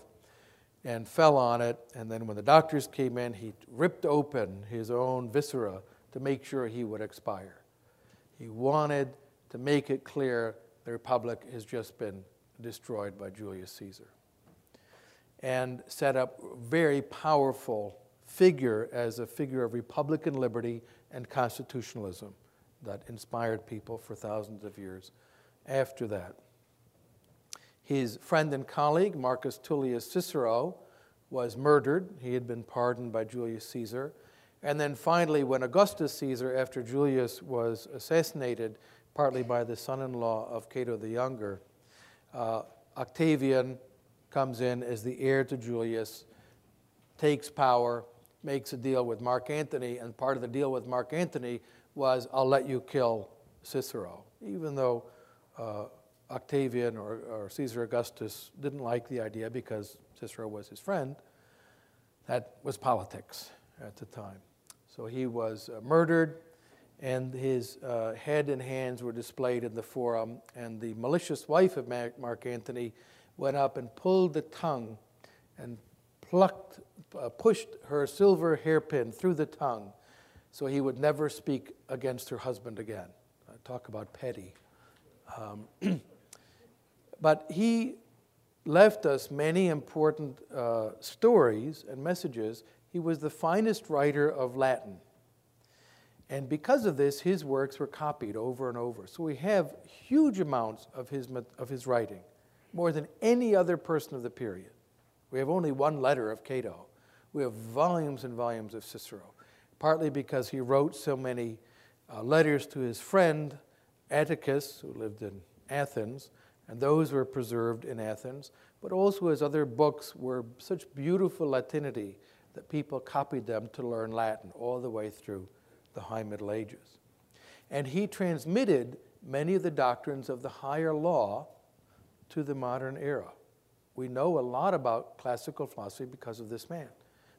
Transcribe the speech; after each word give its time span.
And 0.84 1.09
fell 1.09 1.37
on 1.37 1.61
it. 1.61 1.78
And 1.95 2.11
then 2.11 2.26
when 2.26 2.37
the 2.37 2.43
doctors 2.43 2.87
came 2.87 3.18
in, 3.18 3.32
he 3.32 3.53
ripped 3.68 4.05
open 4.05 4.64
his 4.70 4.91
own 4.91 5.30
viscera 5.30 5.82
to 6.12 6.20
make 6.20 6.45
sure 6.45 6.68
he 6.68 6.84
would 6.84 7.01
expire. 7.01 7.62
He 8.39 8.49
wanted 8.49 9.09
to 9.51 9.59
make 9.59 9.91
it 9.91 10.05
clear 10.05 10.57
the 10.84 10.93
Republic 10.93 11.43
has 11.53 11.64
just 11.64 11.99
been 11.99 12.22
destroyed 12.61 13.18
by 13.18 13.30
Julius 13.30 13.72
Caesar. 13.72 14.09
And 15.41 15.82
set 15.87 16.16
up 16.16 16.41
a 16.43 16.57
very 16.57 17.03
powerful 17.03 17.99
figure 18.26 18.89
as 18.93 19.18
a 19.18 19.26
figure 19.26 19.64
of 19.64 19.74
Republican 19.74 20.34
liberty 20.34 20.82
and 21.11 21.28
constitutionalism 21.28 22.34
that 22.85 23.03
inspired 23.09 23.66
people 23.66 23.99
for 23.99 24.14
thousands 24.14 24.64
of 24.64 24.79
years 24.79 25.12
after 25.66 26.07
that. 26.07 26.35
His 27.83 28.18
friend 28.20 28.53
and 28.53 28.66
colleague, 28.66 29.14
Marcus 29.14 29.59
Tullius 29.59 30.11
Cicero, 30.11 30.77
was 31.31 31.57
murdered. 31.57 32.09
He 32.20 32.35
had 32.35 32.47
been 32.47 32.62
pardoned 32.62 33.12
by 33.12 33.24
Julius 33.24 33.68
Caesar. 33.70 34.12
And 34.62 34.81
then 34.81 34.95
finally, 34.95 35.45
when 35.45 35.62
Augustus 35.62 36.12
Caesar, 36.18 36.57
after 36.57 36.83
Julius 36.83 37.43
was 37.43 37.87
assassinated, 37.95 38.79
partly 39.14 39.43
by 39.43 39.64
the 39.64 39.77
son 39.77 40.03
in 40.03 40.12
law 40.12 40.49
of 40.51 40.68
Cato 40.68 40.97
the 40.97 41.09
Younger, 41.09 41.61
uh, 42.35 42.62
Octavian 42.97 43.79
comes 44.31 44.61
in 44.61 44.83
as 44.83 45.03
the 45.03 45.20
heir 45.20 45.45
to 45.45 45.57
Julius, 45.57 46.24
takes 47.18 47.49
power, 47.49 48.05
makes 48.43 48.72
a 48.72 48.77
deal 48.77 49.07
with 49.07 49.20
Mark 49.20 49.51
Antony, 49.51 49.99
and 49.99 50.16
part 50.16 50.37
of 50.37 50.43
the 50.43 50.49
deal 50.49 50.72
with 50.72 50.87
Mark 50.87 51.12
Antony 51.12 51.61
was, 51.97 52.28
I'll 52.32 52.49
let 52.49 52.68
you 52.68 52.80
kill 52.80 53.28
Cicero, 53.62 54.22
even 54.47 54.74
though 54.74 55.05
uh, 55.59 55.86
Octavian 56.30 56.97
or, 56.97 57.20
or, 57.30 57.49
Caesar 57.51 57.82
Augustus 57.82 58.51
didn't 58.61 58.80
like 58.80 59.09
the 59.09 59.20
idea 59.20 59.49
because 59.49 59.97
Cicero 60.18 60.47
was 60.47 60.68
his 60.68 60.78
friend. 60.78 61.16
That 62.26 62.57
was 62.62 62.76
politics 62.76 63.51
at 63.80 63.97
the 63.97 64.07
time. 64.07 64.38
So 64.94 65.07
he 65.07 65.26
was 65.26 65.68
uh, 65.68 65.80
murdered, 65.82 66.42
and 67.01 67.32
his 67.32 67.78
uh, 67.82 68.14
head 68.14 68.51
and 68.51 68.61
hands 68.61 69.03
were 69.03 69.12
displayed 69.12 69.64
in 69.64 69.74
the 69.74 69.82
forum. 69.82 70.38
And 70.55 70.80
the 70.80 70.94
malicious 70.94 71.49
wife 71.49 71.76
of 71.76 71.88
Mark 71.88 72.47
Antony 72.47 72.92
went 73.36 73.57
up 73.57 73.76
and 73.76 73.94
pulled 73.97 74.34
the 74.34 74.42
tongue 74.42 74.99
and 75.59 75.78
plucked, 76.20 76.80
uh, 77.18 77.28
pushed 77.28 77.68
her 77.86 78.07
silver 78.07 78.57
hairpin 78.57 79.12
through 79.12 79.34
the 79.34 79.47
tongue 79.47 79.92
so 80.57 80.64
he 80.64 80.80
would 80.80 80.98
never 80.98 81.28
speak 81.28 81.72
against 81.90 82.30
her 82.30 82.38
husband 82.38 82.78
again. 82.78 83.09
Uh, 83.46 83.52
talk 83.62 83.88
about 83.88 84.11
petty. 84.14 84.54
Um, 85.36 85.68
but 87.20 87.44
he 87.50 87.96
left 88.64 89.04
us 89.04 89.30
many 89.30 89.68
important 89.68 90.38
uh, 90.50 90.92
stories 91.00 91.84
and 91.86 92.02
messages. 92.02 92.64
He 92.90 92.98
was 92.98 93.18
the 93.18 93.28
finest 93.28 93.90
writer 93.90 94.30
of 94.30 94.57
Latin. 94.57 94.96
And 96.30 96.48
because 96.48 96.86
of 96.86 96.96
this, 96.96 97.20
his 97.20 97.44
works 97.44 97.78
were 97.78 97.86
copied 97.86 98.34
over 98.34 98.70
and 98.70 98.78
over. 98.78 99.07
So 99.07 99.24
we 99.24 99.36
have 99.36 99.74
huge 99.86 100.40
amounts 100.40 100.86
of 100.94 101.11
his, 101.11 101.28
of 101.59 101.68
his 101.68 101.86
writing, 101.86 102.22
more 102.72 102.92
than 102.92 103.09
any 103.20 103.54
other 103.54 103.76
person 103.76 104.14
of 104.14 104.22
the 104.22 104.30
period. 104.30 104.70
We 105.30 105.38
have 105.38 105.50
only 105.50 105.72
one 105.72 106.00
letter 106.00 106.30
of 106.30 106.44
Cato. 106.44 106.86
We 107.34 107.42
have 107.42 107.52
volumes 107.52 108.24
and 108.24 108.32
volumes 108.32 108.72
of 108.72 108.86
Cicero 108.86 109.34
partly 109.79 110.11
because 110.11 110.49
he 110.49 110.61
wrote 110.61 110.97
so 110.97 111.16
many 111.16 111.59
uh, 112.12 112.22
letters 112.22 112.66
to 112.68 112.81
his 112.81 113.01
friend 113.01 113.59
Atticus, 114.11 114.81
who 114.81 114.93
lived 114.93 115.22
in 115.22 115.41
Athens, 115.68 116.31
and 116.68 116.81
those 116.81 117.12
were 117.12 117.24
preserved 117.24 117.85
in 117.85 117.99
Athens, 118.01 118.51
but 118.81 118.93
also 118.93 119.29
his 119.29 119.43
other 119.43 119.64
books 119.64 120.14
were 120.14 120.45
such 120.59 120.93
beautiful 120.95 121.49
Latinity 121.49 122.18
that 122.55 122.68
people 122.68 123.01
copied 123.01 123.47
them 123.47 123.68
to 123.72 123.87
learn 123.87 124.12
Latin 124.12 124.51
all 124.55 124.81
the 124.81 124.91
way 124.91 125.11
through 125.11 125.49
the 125.95 126.01
High 126.01 126.22
Middle 126.22 126.53
Ages. 126.53 126.99
And 127.70 127.87
he 127.87 128.07
transmitted 128.07 128.97
many 129.27 129.55
of 129.55 129.62
the 129.62 129.70
doctrines 129.70 130.29
of 130.29 130.43
the 130.43 130.49
higher 130.49 130.95
law 130.95 131.49
to 132.31 132.43
the 132.43 132.55
modern 132.55 132.97
era. 132.97 133.33
We 133.95 134.09
know 134.09 134.39
a 134.39 134.41
lot 134.41 134.74
about 134.74 135.18
classical 135.18 135.66
philosophy 135.66 136.05
because 136.05 136.39
of 136.39 136.49
this 136.49 136.70
man. 136.70 136.89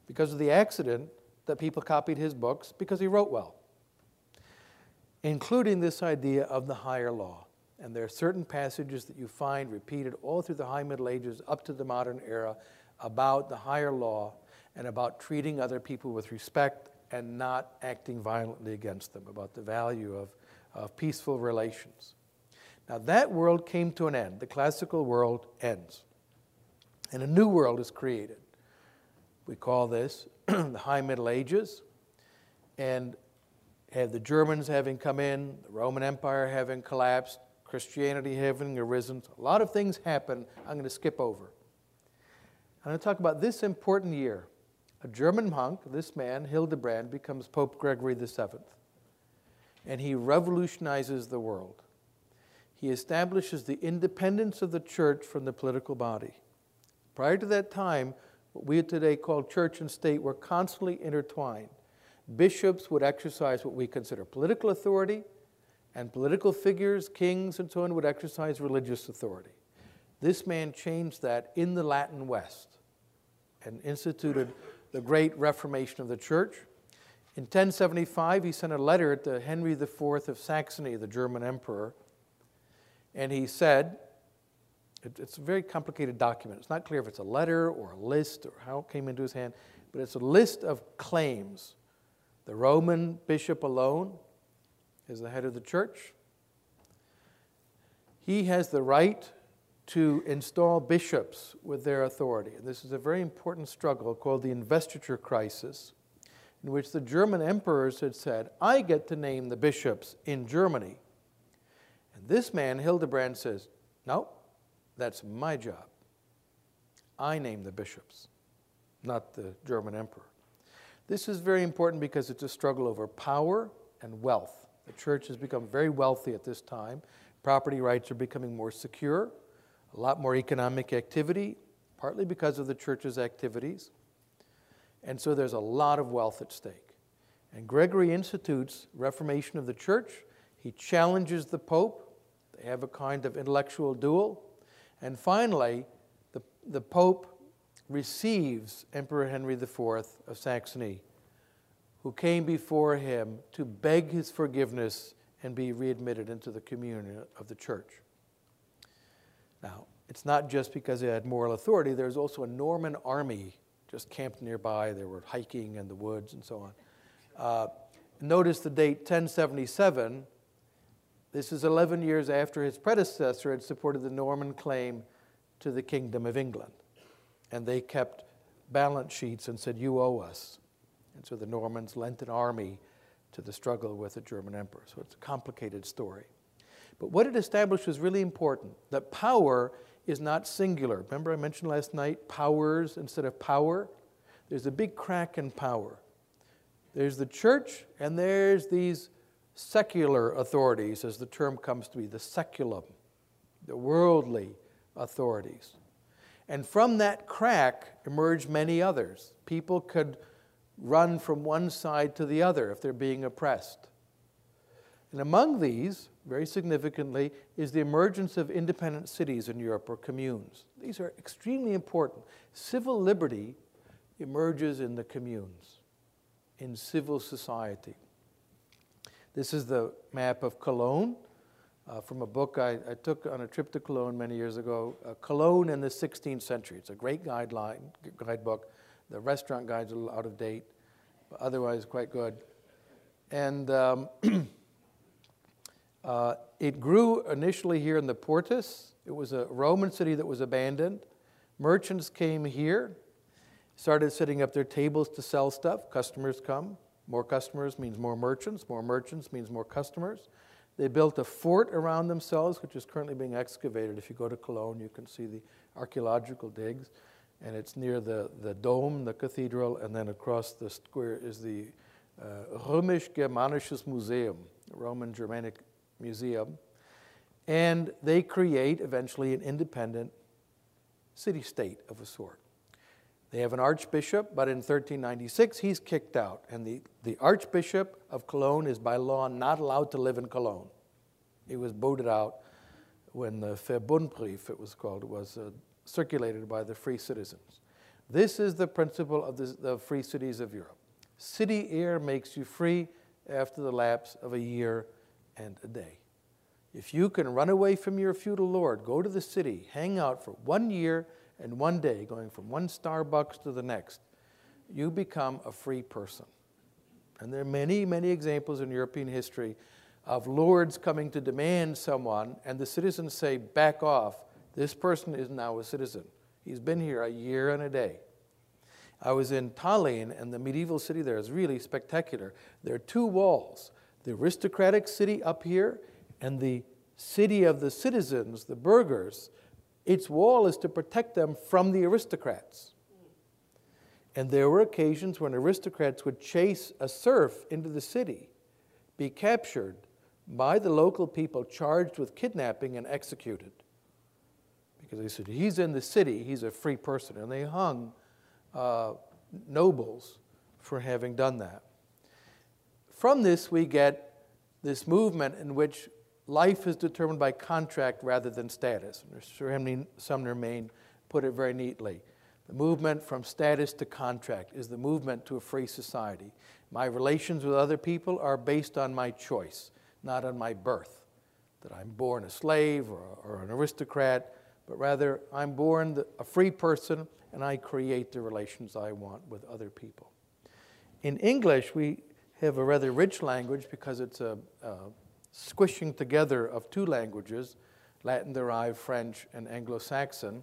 Because 0.06 0.32
of 0.32 0.38
the 0.38 0.50
accident 0.50 1.08
that 1.48 1.58
people 1.58 1.82
copied 1.82 2.16
his 2.16 2.32
books 2.32 2.72
because 2.78 3.00
he 3.00 3.06
wrote 3.06 3.30
well, 3.30 3.56
including 5.22 5.80
this 5.80 6.02
idea 6.02 6.44
of 6.44 6.66
the 6.66 6.74
higher 6.74 7.10
law. 7.10 7.46
And 7.80 7.94
there 7.94 8.04
are 8.04 8.08
certain 8.08 8.44
passages 8.44 9.04
that 9.04 9.16
you 9.16 9.28
find 9.28 9.70
repeated 9.70 10.14
all 10.22 10.42
through 10.42 10.56
the 10.56 10.66
High 10.66 10.82
Middle 10.82 11.08
Ages 11.08 11.42
up 11.46 11.64
to 11.66 11.72
the 11.72 11.84
modern 11.84 12.20
era 12.26 12.56
about 13.00 13.48
the 13.48 13.56
higher 13.56 13.92
law 13.92 14.34
and 14.74 14.86
about 14.86 15.20
treating 15.20 15.60
other 15.60 15.78
people 15.78 16.12
with 16.12 16.32
respect 16.32 16.88
and 17.12 17.38
not 17.38 17.72
acting 17.82 18.22
violently 18.22 18.72
against 18.72 19.12
them, 19.12 19.24
about 19.28 19.54
the 19.54 19.62
value 19.62 20.14
of, 20.14 20.28
of 20.74 20.96
peaceful 20.96 21.38
relations. 21.38 22.14
Now, 22.88 22.98
that 22.98 23.30
world 23.30 23.66
came 23.66 23.92
to 23.92 24.08
an 24.08 24.14
end. 24.14 24.40
The 24.40 24.46
classical 24.46 25.04
world 25.04 25.46
ends, 25.60 26.02
and 27.12 27.22
a 27.22 27.26
new 27.26 27.48
world 27.48 27.80
is 27.80 27.90
created. 27.90 28.38
We 29.48 29.56
call 29.56 29.88
this 29.88 30.26
the 30.46 30.78
High 30.78 31.00
Middle 31.00 31.30
Ages, 31.30 31.80
and 32.76 33.16
have 33.92 34.12
the 34.12 34.20
Germans 34.20 34.68
having 34.68 34.98
come 34.98 35.18
in, 35.18 35.56
the 35.64 35.70
Roman 35.70 36.02
Empire 36.02 36.46
having 36.46 36.82
collapsed, 36.82 37.38
Christianity 37.64 38.34
having 38.34 38.78
arisen. 38.78 39.22
A 39.38 39.40
lot 39.40 39.62
of 39.62 39.70
things 39.72 40.00
happen 40.04 40.44
I'm 40.66 40.74
going 40.74 40.84
to 40.84 40.90
skip 40.90 41.18
over. 41.18 41.50
I'm 42.84 42.90
going 42.90 42.98
to 42.98 43.02
talk 43.02 43.20
about 43.20 43.40
this 43.40 43.62
important 43.62 44.12
year, 44.12 44.48
a 45.02 45.08
German 45.08 45.48
monk, 45.48 45.80
this 45.90 46.14
man, 46.14 46.44
Hildebrand, 46.44 47.10
becomes 47.10 47.48
Pope 47.48 47.78
Gregory 47.78 48.14
VII. 48.14 48.58
And 49.86 49.98
he 49.98 50.14
revolutionizes 50.14 51.28
the 51.28 51.40
world. 51.40 51.82
He 52.74 52.90
establishes 52.90 53.64
the 53.64 53.78
independence 53.80 54.60
of 54.60 54.72
the 54.72 54.80
church 54.80 55.24
from 55.24 55.46
the 55.46 55.54
political 55.54 55.94
body. 55.94 56.34
Prior 57.14 57.38
to 57.38 57.46
that 57.46 57.70
time, 57.70 58.14
what 58.58 58.66
we 58.66 58.82
today 58.82 59.14
call 59.14 59.44
church 59.44 59.80
and 59.80 59.88
state 59.88 60.20
were 60.20 60.34
constantly 60.34 61.00
intertwined. 61.00 61.68
Bishops 62.34 62.90
would 62.90 63.04
exercise 63.04 63.64
what 63.64 63.74
we 63.74 63.86
consider 63.86 64.24
political 64.24 64.70
authority, 64.70 65.22
and 65.94 66.12
political 66.12 66.52
figures, 66.52 67.08
kings, 67.08 67.60
and 67.60 67.70
so 67.70 67.84
on, 67.84 67.94
would 67.94 68.04
exercise 68.04 68.60
religious 68.60 69.08
authority. 69.08 69.52
This 70.20 70.44
man 70.44 70.72
changed 70.72 71.22
that 71.22 71.52
in 71.54 71.74
the 71.74 71.84
Latin 71.84 72.26
West 72.26 72.78
and 73.64 73.80
instituted 73.84 74.52
the 74.90 75.00
great 75.00 75.38
Reformation 75.38 76.00
of 76.00 76.08
the 76.08 76.16
church. 76.16 76.56
In 77.36 77.44
1075, 77.44 78.42
he 78.42 78.50
sent 78.50 78.72
a 78.72 78.78
letter 78.78 79.14
to 79.14 79.38
Henry 79.38 79.74
IV 79.74 80.28
of 80.28 80.36
Saxony, 80.36 80.96
the 80.96 81.06
German 81.06 81.44
emperor, 81.44 81.94
and 83.14 83.30
he 83.30 83.46
said, 83.46 83.98
it's 85.04 85.38
a 85.38 85.40
very 85.40 85.62
complicated 85.62 86.18
document. 86.18 86.60
It's 86.60 86.70
not 86.70 86.84
clear 86.84 87.00
if 87.00 87.06
it's 87.06 87.20
a 87.20 87.24
letter 87.24 87.70
or 87.70 87.92
a 87.92 87.96
list 87.96 88.46
or 88.46 88.52
how 88.64 88.80
it 88.80 88.92
came 88.92 89.08
into 89.08 89.22
his 89.22 89.32
hand, 89.32 89.54
but 89.92 90.00
it's 90.00 90.16
a 90.16 90.20
list 90.20 90.64
of 90.64 90.82
claims. 90.96 91.74
The 92.46 92.54
Roman 92.54 93.18
bishop 93.26 93.62
alone 93.62 94.14
is 95.08 95.20
the 95.20 95.30
head 95.30 95.44
of 95.44 95.54
the 95.54 95.60
church. 95.60 96.12
He 98.26 98.44
has 98.44 98.68
the 98.68 98.82
right 98.82 99.30
to 99.86 100.22
install 100.26 100.80
bishops 100.80 101.56
with 101.62 101.84
their 101.84 102.04
authority. 102.04 102.50
And 102.56 102.66
this 102.66 102.84
is 102.84 102.92
a 102.92 102.98
very 102.98 103.22
important 103.22 103.68
struggle 103.68 104.14
called 104.14 104.42
the 104.42 104.50
investiture 104.50 105.16
crisis, 105.16 105.92
in 106.62 106.70
which 106.70 106.92
the 106.92 107.00
German 107.00 107.40
emperors 107.40 108.00
had 108.00 108.14
said, 108.14 108.50
I 108.60 108.82
get 108.82 109.08
to 109.08 109.16
name 109.16 109.48
the 109.48 109.56
bishops 109.56 110.16
in 110.26 110.46
Germany. 110.46 110.96
And 112.14 112.28
this 112.28 112.52
man, 112.52 112.78
Hildebrand, 112.78 113.36
says, 113.36 113.68
No, 114.04 114.28
that's 114.98 115.24
my 115.24 115.56
job. 115.56 115.86
I 117.18 117.38
name 117.38 117.62
the 117.62 117.72
bishops, 117.72 118.28
not 119.02 119.34
the 119.34 119.54
German 119.66 119.94
emperor. 119.94 120.26
This 121.06 121.28
is 121.28 121.40
very 121.40 121.62
important 121.62 122.00
because 122.00 122.28
it's 122.28 122.42
a 122.42 122.48
struggle 122.48 122.86
over 122.86 123.06
power 123.06 123.70
and 124.02 124.20
wealth. 124.20 124.66
The 124.86 124.92
church 124.92 125.28
has 125.28 125.36
become 125.38 125.66
very 125.66 125.88
wealthy 125.88 126.34
at 126.34 126.44
this 126.44 126.60
time. 126.60 127.00
Property 127.42 127.80
rights 127.80 128.10
are 128.10 128.14
becoming 128.14 128.54
more 128.54 128.70
secure 128.70 129.30
a 129.96 130.00
lot 130.00 130.20
more 130.20 130.36
economic 130.36 130.92
activity, 130.92 131.56
partly 131.96 132.24
because 132.24 132.58
of 132.58 132.66
the 132.66 132.74
church's 132.74 133.18
activities. 133.18 133.90
And 135.02 135.20
so 135.20 135.34
there's 135.34 135.52
a 135.52 135.58
lot 135.58 135.98
of 135.98 136.10
wealth 136.10 136.42
at 136.42 136.52
stake. 136.52 136.94
And 137.54 137.66
Gregory 137.66 138.12
institutes 138.12 138.86
reformation 138.94 139.58
of 139.58 139.66
the 139.66 139.74
church. 139.74 140.10
He 140.62 140.72
challenges 140.72 141.46
the 141.46 141.58
pope. 141.58 142.20
They 142.56 142.68
have 142.68 142.82
a 142.82 142.88
kind 142.88 143.24
of 143.24 143.36
intellectual 143.36 143.94
duel. 143.94 144.42
And 145.00 145.18
finally, 145.18 145.84
the, 146.32 146.42
the 146.66 146.80
pope 146.80 147.38
receives 147.88 148.86
Emperor 148.92 149.28
Henry 149.28 149.54
IV 149.54 149.78
of 150.26 150.36
Saxony, 150.36 151.00
who 152.02 152.12
came 152.12 152.44
before 152.44 152.96
him 152.96 153.38
to 153.52 153.64
beg 153.64 154.10
his 154.10 154.30
forgiveness 154.30 155.14
and 155.42 155.54
be 155.54 155.72
readmitted 155.72 156.28
into 156.28 156.50
the 156.50 156.60
communion 156.60 157.22
of 157.38 157.48
the 157.48 157.54
church. 157.54 158.00
Now, 159.62 159.86
it's 160.08 160.24
not 160.24 160.48
just 160.48 160.72
because 160.72 161.00
he 161.00 161.06
had 161.06 161.24
moral 161.24 161.52
authority, 161.52 161.94
there's 161.94 162.16
also 162.16 162.42
a 162.42 162.46
Norman 162.46 162.96
army 163.04 163.54
just 163.90 164.10
camped 164.10 164.42
nearby. 164.42 164.92
They 164.92 165.04
were 165.04 165.22
hiking 165.26 165.76
in 165.76 165.88
the 165.88 165.94
woods 165.94 166.34
and 166.34 166.44
so 166.44 166.58
on. 166.58 166.72
Uh, 167.36 167.66
notice 168.20 168.60
the 168.60 168.70
date 168.70 168.98
1077. 168.98 170.26
This 171.32 171.52
is 171.52 171.64
11 171.64 172.02
years 172.02 172.30
after 172.30 172.64
his 172.64 172.78
predecessor 172.78 173.50
had 173.50 173.62
supported 173.62 174.02
the 174.02 174.10
Norman 174.10 174.54
claim 174.54 175.02
to 175.60 175.70
the 175.70 175.82
Kingdom 175.82 176.24
of 176.24 176.36
England. 176.36 176.72
And 177.52 177.66
they 177.66 177.80
kept 177.80 178.24
balance 178.70 179.12
sheets 179.12 179.48
and 179.48 179.58
said, 179.58 179.78
You 179.78 180.00
owe 180.00 180.18
us. 180.18 180.58
And 181.16 181.26
so 181.26 181.36
the 181.36 181.46
Normans 181.46 181.96
lent 181.96 182.22
an 182.22 182.30
army 182.30 182.78
to 183.32 183.42
the 183.42 183.52
struggle 183.52 183.96
with 183.96 184.14
the 184.14 184.20
German 184.22 184.54
emperor. 184.54 184.82
So 184.86 185.02
it's 185.02 185.14
a 185.14 185.18
complicated 185.18 185.84
story. 185.84 186.24
But 186.98 187.12
what 187.12 187.26
it 187.26 187.36
established 187.36 187.86
was 187.86 187.98
really 187.98 188.22
important 188.22 188.72
that 188.90 189.12
power 189.12 189.72
is 190.06 190.20
not 190.20 190.48
singular. 190.48 191.02
Remember, 191.02 191.32
I 191.32 191.36
mentioned 191.36 191.70
last 191.70 191.92
night 191.92 192.28
powers 192.28 192.96
instead 192.96 193.24
of 193.24 193.38
power? 193.38 193.88
There's 194.48 194.66
a 194.66 194.70
big 194.70 194.94
crack 194.94 195.36
in 195.36 195.50
power. 195.50 195.98
There's 196.94 197.18
the 197.18 197.26
church, 197.26 197.84
and 198.00 198.18
there's 198.18 198.66
these 198.66 199.10
secular 199.58 200.32
authorities, 200.34 201.04
as 201.04 201.18
the 201.18 201.26
term 201.26 201.56
comes 201.56 201.88
to 201.88 201.98
be, 201.98 202.06
the 202.06 202.18
seculum, 202.18 202.84
the 203.66 203.76
worldly 203.76 204.50
authorities. 204.96 205.72
And 206.48 206.64
from 206.64 206.98
that 206.98 207.26
crack 207.26 207.98
emerge 208.06 208.46
many 208.46 208.80
others. 208.80 209.32
People 209.46 209.80
could 209.80 210.16
run 210.78 211.18
from 211.18 211.42
one 211.42 211.70
side 211.70 212.14
to 212.16 212.24
the 212.24 212.40
other 212.40 212.70
if 212.70 212.80
they're 212.80 212.92
being 212.92 213.24
oppressed. 213.24 213.88
And 215.10 215.20
among 215.20 215.58
these, 215.58 216.08
very 216.24 216.46
significantly, 216.46 217.32
is 217.56 217.72
the 217.72 217.80
emergence 217.80 218.36
of 218.36 218.52
independent 218.52 219.08
cities 219.08 219.48
in 219.48 219.58
Europe 219.58 219.90
or 219.90 219.96
communes. 219.96 220.66
These 220.80 221.00
are 221.00 221.12
extremely 221.18 221.72
important. 221.72 222.22
Civil 222.52 223.00
liberty 223.00 223.56
emerges 224.20 224.78
in 224.78 224.94
the 224.94 225.04
communes, 225.04 225.80
in 226.58 226.76
civil 226.76 227.18
society. 227.18 227.96
This 229.34 229.52
is 229.54 229.66
the 229.66 229.92
map 230.12 230.42
of 230.42 230.58
Cologne 230.58 231.16
uh, 231.88 232.00
from 232.00 232.22
a 232.22 232.26
book 232.26 232.58
I, 232.58 232.78
I, 232.88 232.94
took 233.02 233.26
on 233.26 233.42
a 233.42 233.46
trip 233.46 233.70
to 233.72 233.80
Cologne 233.80 234.18
many 234.18 234.36
years 234.36 234.56
ago. 234.56 234.96
Uh, 235.04 235.14
Cologne 235.20 235.68
in 235.70 235.80
the 235.80 235.88
16th 235.88 236.42
century. 236.42 236.78
It's 236.78 236.90
a 236.90 236.94
great 236.94 237.24
guideline, 237.24 237.80
guidebook. 238.16 238.70
The 239.10 239.20
restaurant 239.20 239.66
guide's 239.66 239.92
are 239.92 239.96
a 239.96 239.98
little 239.98 240.18
out 240.18 240.26
of 240.26 240.36
date, 240.36 240.64
but 241.30 241.40
otherwise 241.40 241.84
quite 241.84 242.10
good. 242.10 242.34
And 243.30 243.70
um, 243.70 244.08
Uh, 246.08 246.36
it 246.58 246.80
grew 246.80 247.22
initially 247.30 247.80
here 247.80 247.98
in 247.98 248.06
the 248.06 248.14
Portus. 248.14 248.92
It 249.04 249.14
was 249.14 249.32
a 249.32 249.44
Roman 249.50 249.90
city 249.90 250.14
that 250.14 250.26
was 250.26 250.40
abandoned. 250.40 251.00
Merchants 251.58 252.08
came 252.08 252.46
here, 252.46 252.96
started 253.76 254.10
setting 254.10 254.40
up 254.40 254.52
their 254.54 254.64
tables 254.64 255.10
to 255.10 255.22
sell 255.22 255.50
stuff. 255.50 255.90
Customers 255.90 256.40
come. 256.40 256.78
More 257.08 257.24
customers 257.24 257.78
means 257.78 257.98
more 257.98 258.16
merchants. 258.16 258.68
More 258.68 258.82
merchants 258.82 259.32
means 259.32 259.50
more 259.50 259.64
customers. 259.64 260.28
They 260.76 260.86
built 260.86 261.18
a 261.18 261.24
fort 261.24 261.70
around 261.72 262.08
themselves, 262.08 262.62
which 262.62 262.76
is 262.76 262.84
currently 262.84 263.14
being 263.14 263.34
excavated. 263.34 263.98
If 263.98 264.08
you 264.08 264.14
go 264.14 264.28
to 264.28 264.36
Cologne, 264.36 264.78
you 264.78 264.90
can 264.90 265.06
see 265.06 265.26
the 265.26 265.40
archaeological 265.74 266.50
digs. 266.50 266.90
And 267.44 267.56
it's 267.56 267.76
near 267.76 268.00
the, 268.00 268.30
the 268.42 268.54
dome, 268.54 269.04
the 269.04 269.14
cathedral, 269.14 269.78
and 269.78 269.94
then 269.94 270.08
across 270.08 270.52
the 270.52 270.68
square 270.68 271.18
is 271.22 271.40
the 271.40 271.66
uh, 272.20 272.58
Römisch-Germanisches 272.66 273.86
Museum, 273.86 274.36
Roman 274.72 275.12
Germanic 275.12 275.60
museum, 276.00 276.58
and 277.46 277.92
they 278.02 278.22
create 278.22 278.80
eventually 278.80 279.34
an 279.34 279.40
independent 279.40 280.12
city 281.14 281.42
state 281.42 281.78
of 281.88 282.00
a 282.00 282.06
sort. 282.06 282.40
They 283.30 283.40
have 283.40 283.52
an 283.52 283.60
archbishop, 283.60 284.34
but 284.34 284.48
in 284.48 284.56
1396 284.56 285.58
he's 285.58 285.78
kicked 285.78 286.16
out, 286.16 286.44
and 286.50 286.66
the, 286.66 286.82
the 287.02 287.16
archbishop 287.20 288.02
of 288.10 288.26
Cologne 288.26 288.66
is 288.66 288.78
by 288.78 288.96
law 288.96 289.28
not 289.28 289.58
allowed 289.60 289.90
to 289.90 289.98
live 289.98 290.16
in 290.16 290.26
Cologne. 290.26 290.68
He 291.46 291.56
was 291.56 291.72
booted 291.72 292.08
out 292.08 292.36
when 293.12 293.40
the 293.40 293.54
Verbundbrief, 293.54 294.48
it 294.48 294.58
was 294.58 294.74
called, 294.74 295.04
was 295.04 295.36
uh, 295.36 295.50
circulated 295.84 296.48
by 296.48 296.62
the 296.62 296.74
free 296.74 296.98
citizens. 296.98 297.60
This 298.08 298.40
is 298.40 298.54
the 298.54 298.66
principle 298.66 299.22
of 299.22 299.36
the, 299.36 299.56
the 299.60 299.78
free 299.78 300.02
cities 300.02 300.40
of 300.40 300.54
Europe. 300.54 300.76
City 301.18 301.68
air 301.70 301.98
makes 301.98 302.36
you 302.36 302.44
free 302.44 302.88
after 303.28 303.60
the 303.60 303.72
lapse 303.72 304.16
of 304.22 304.32
a 304.32 304.40
year 304.40 304.86
and 305.36 305.56
a 305.62 305.66
day. 305.66 305.98
If 306.72 306.94
you 306.94 307.10
can 307.10 307.28
run 307.28 307.48
away 307.48 307.76
from 307.76 307.98
your 307.98 308.14
feudal 308.14 308.48
lord, 308.48 308.84
go 308.84 309.02
to 309.02 309.08
the 309.08 309.20
city, 309.20 309.68
hang 309.72 309.98
out 309.98 310.24
for 310.24 310.32
one 310.44 310.70
year 310.70 311.06
and 311.40 311.58
one 311.58 311.80
day, 311.80 312.04
going 312.04 312.30
from 312.30 312.48
one 312.48 312.68
Starbucks 312.68 313.42
to 313.44 313.52
the 313.52 313.62
next, 313.62 314.00
you 314.72 314.90
become 314.90 315.40
a 315.44 315.52
free 315.52 315.82
person. 315.82 316.26
And 317.20 317.32
there 317.32 317.40
are 317.40 317.44
many, 317.44 317.84
many 317.84 318.10
examples 318.10 318.60
in 318.60 318.70
European 318.70 319.08
history 319.08 319.56
of 320.04 320.26
lords 320.26 320.78
coming 320.78 321.10
to 321.10 321.20
demand 321.20 321.76
someone, 321.76 322.36
and 322.44 322.58
the 322.58 322.66
citizens 322.66 323.14
say, 323.14 323.36
back 323.36 323.82
off. 323.82 324.24
This 324.54 324.74
person 324.74 325.14
is 325.14 325.28
now 325.30 325.58
a 325.58 325.64
citizen. 325.64 326.04
He's 326.44 326.60
been 326.60 326.80
here 326.80 327.02
a 327.02 327.08
year 327.08 327.50
and 327.50 327.62
a 327.62 327.68
day. 327.68 328.00
I 329.00 329.12
was 329.12 329.30
in 329.30 329.50
Tallinn, 329.50 330.18
and 330.20 330.32
the 330.32 330.38
medieval 330.38 330.78
city 330.78 331.02
there 331.02 331.18
is 331.18 331.30
really 331.30 331.58
spectacular. 331.58 332.34
There 332.64 332.74
are 332.74 332.80
two 332.80 333.06
walls 333.06 333.70
the 334.04 334.12
aristocratic 334.12 334.88
city 334.88 335.22
up 335.22 335.42
here 335.42 335.80
and 336.20 336.40
the 336.40 336.62
city 336.96 337.44
of 337.44 337.60
the 337.60 337.70
citizens, 337.70 338.44
the 338.44 338.56
burghers, 338.56 339.28
its 339.88 340.10
wall 340.10 340.46
is 340.46 340.58
to 340.58 340.68
protect 340.68 341.14
them 341.14 341.34
from 341.48 341.72
the 341.72 341.82
aristocrats. 341.84 342.72
And 344.14 344.30
there 344.30 344.50
were 344.50 344.60
occasions 344.60 345.18
when 345.18 345.34
aristocrats 345.34 346.04
would 346.04 346.20
chase 346.20 346.72
a 346.78 346.88
serf 346.88 347.46
into 347.50 347.70
the 347.70 347.80
city, 347.80 348.28
be 348.98 349.08
captured 349.08 349.76
by 350.26 350.58
the 350.58 350.68
local 350.68 351.06
people, 351.06 351.42
charged 351.42 351.98
with 351.98 352.14
kidnapping, 352.14 352.76
and 352.76 352.86
executed. 352.86 353.52
Because 354.82 354.98
they 354.98 355.08
said, 355.08 355.26
he's 355.26 355.58
in 355.58 355.72
the 355.72 355.80
city, 355.80 356.22
he's 356.22 356.42
a 356.42 356.50
free 356.50 356.76
person. 356.76 357.16
And 357.16 357.32
they 357.32 357.44
hung 357.44 357.92
uh, 358.54 358.92
nobles 359.48 360.18
for 360.60 360.80
having 360.80 361.16
done 361.16 361.38
that. 361.38 361.62
From 362.92 363.22
this, 363.22 363.50
we 363.50 363.64
get 363.64 364.12
this 364.62 364.86
movement 364.86 365.36
in 365.40 365.54
which 365.54 365.88
life 366.28 366.66
is 366.66 366.76
determined 366.76 367.18
by 367.18 367.32
contract 367.32 368.04
rather 368.04 368.30
than 368.30 368.48
status. 368.48 369.02
Sir 369.20 369.84
Sumner 369.96 370.34
Maine 370.34 370.70
put 371.08 371.24
it 371.24 371.32
very 371.32 371.54
neatly. 371.54 372.02
The 372.46 372.54
movement 372.54 373.02
from 373.02 373.24
status 373.24 373.72
to 373.74 373.84
contract 373.84 374.54
is 374.54 374.68
the 374.68 374.76
movement 374.76 375.26
to 375.26 375.36
a 375.36 375.40
free 375.40 375.66
society. 375.66 376.32
My 376.70 376.84
relations 376.84 377.44
with 377.44 377.54
other 377.54 377.76
people 377.76 378.18
are 378.20 378.36
based 378.36 378.78
on 378.78 378.94
my 378.94 379.10
choice, 379.10 379.70
not 380.02 380.24
on 380.24 380.38
my 380.38 380.52
birth. 380.52 381.00
That 381.62 381.72
I'm 381.72 381.88
born 381.88 382.24
a 382.24 382.30
slave 382.30 382.90
or, 382.90 383.18
or 383.24 383.42
an 383.42 383.50
aristocrat, 383.50 384.34
but 384.66 384.78
rather 384.78 385.20
I'm 385.32 385.54
born 385.54 386.04
a 386.18 386.24
free 386.24 386.50
person 386.50 387.08
and 387.32 387.42
I 387.42 387.56
create 387.56 388.12
the 388.12 388.20
relations 388.20 388.76
I 388.76 388.92
want 388.92 389.26
with 389.28 389.44
other 389.46 389.70
people. 389.70 390.10
In 391.02 391.18
English, 391.18 391.74
we 391.74 392.02
have 392.40 392.58
a 392.58 392.64
rather 392.64 392.92
rich 392.92 393.22
language 393.22 393.66
because 393.70 394.00
it's 394.00 394.20
a, 394.20 394.38
a 394.62 394.76
squishing 395.32 395.94
together 395.94 396.46
of 396.46 396.70
two 396.70 396.86
languages 396.86 397.56
Latin 398.04 398.32
derived 398.32 398.78
French 398.78 399.26
and 399.34 399.48
Anglo 399.48 399.78
Saxon. 399.78 400.42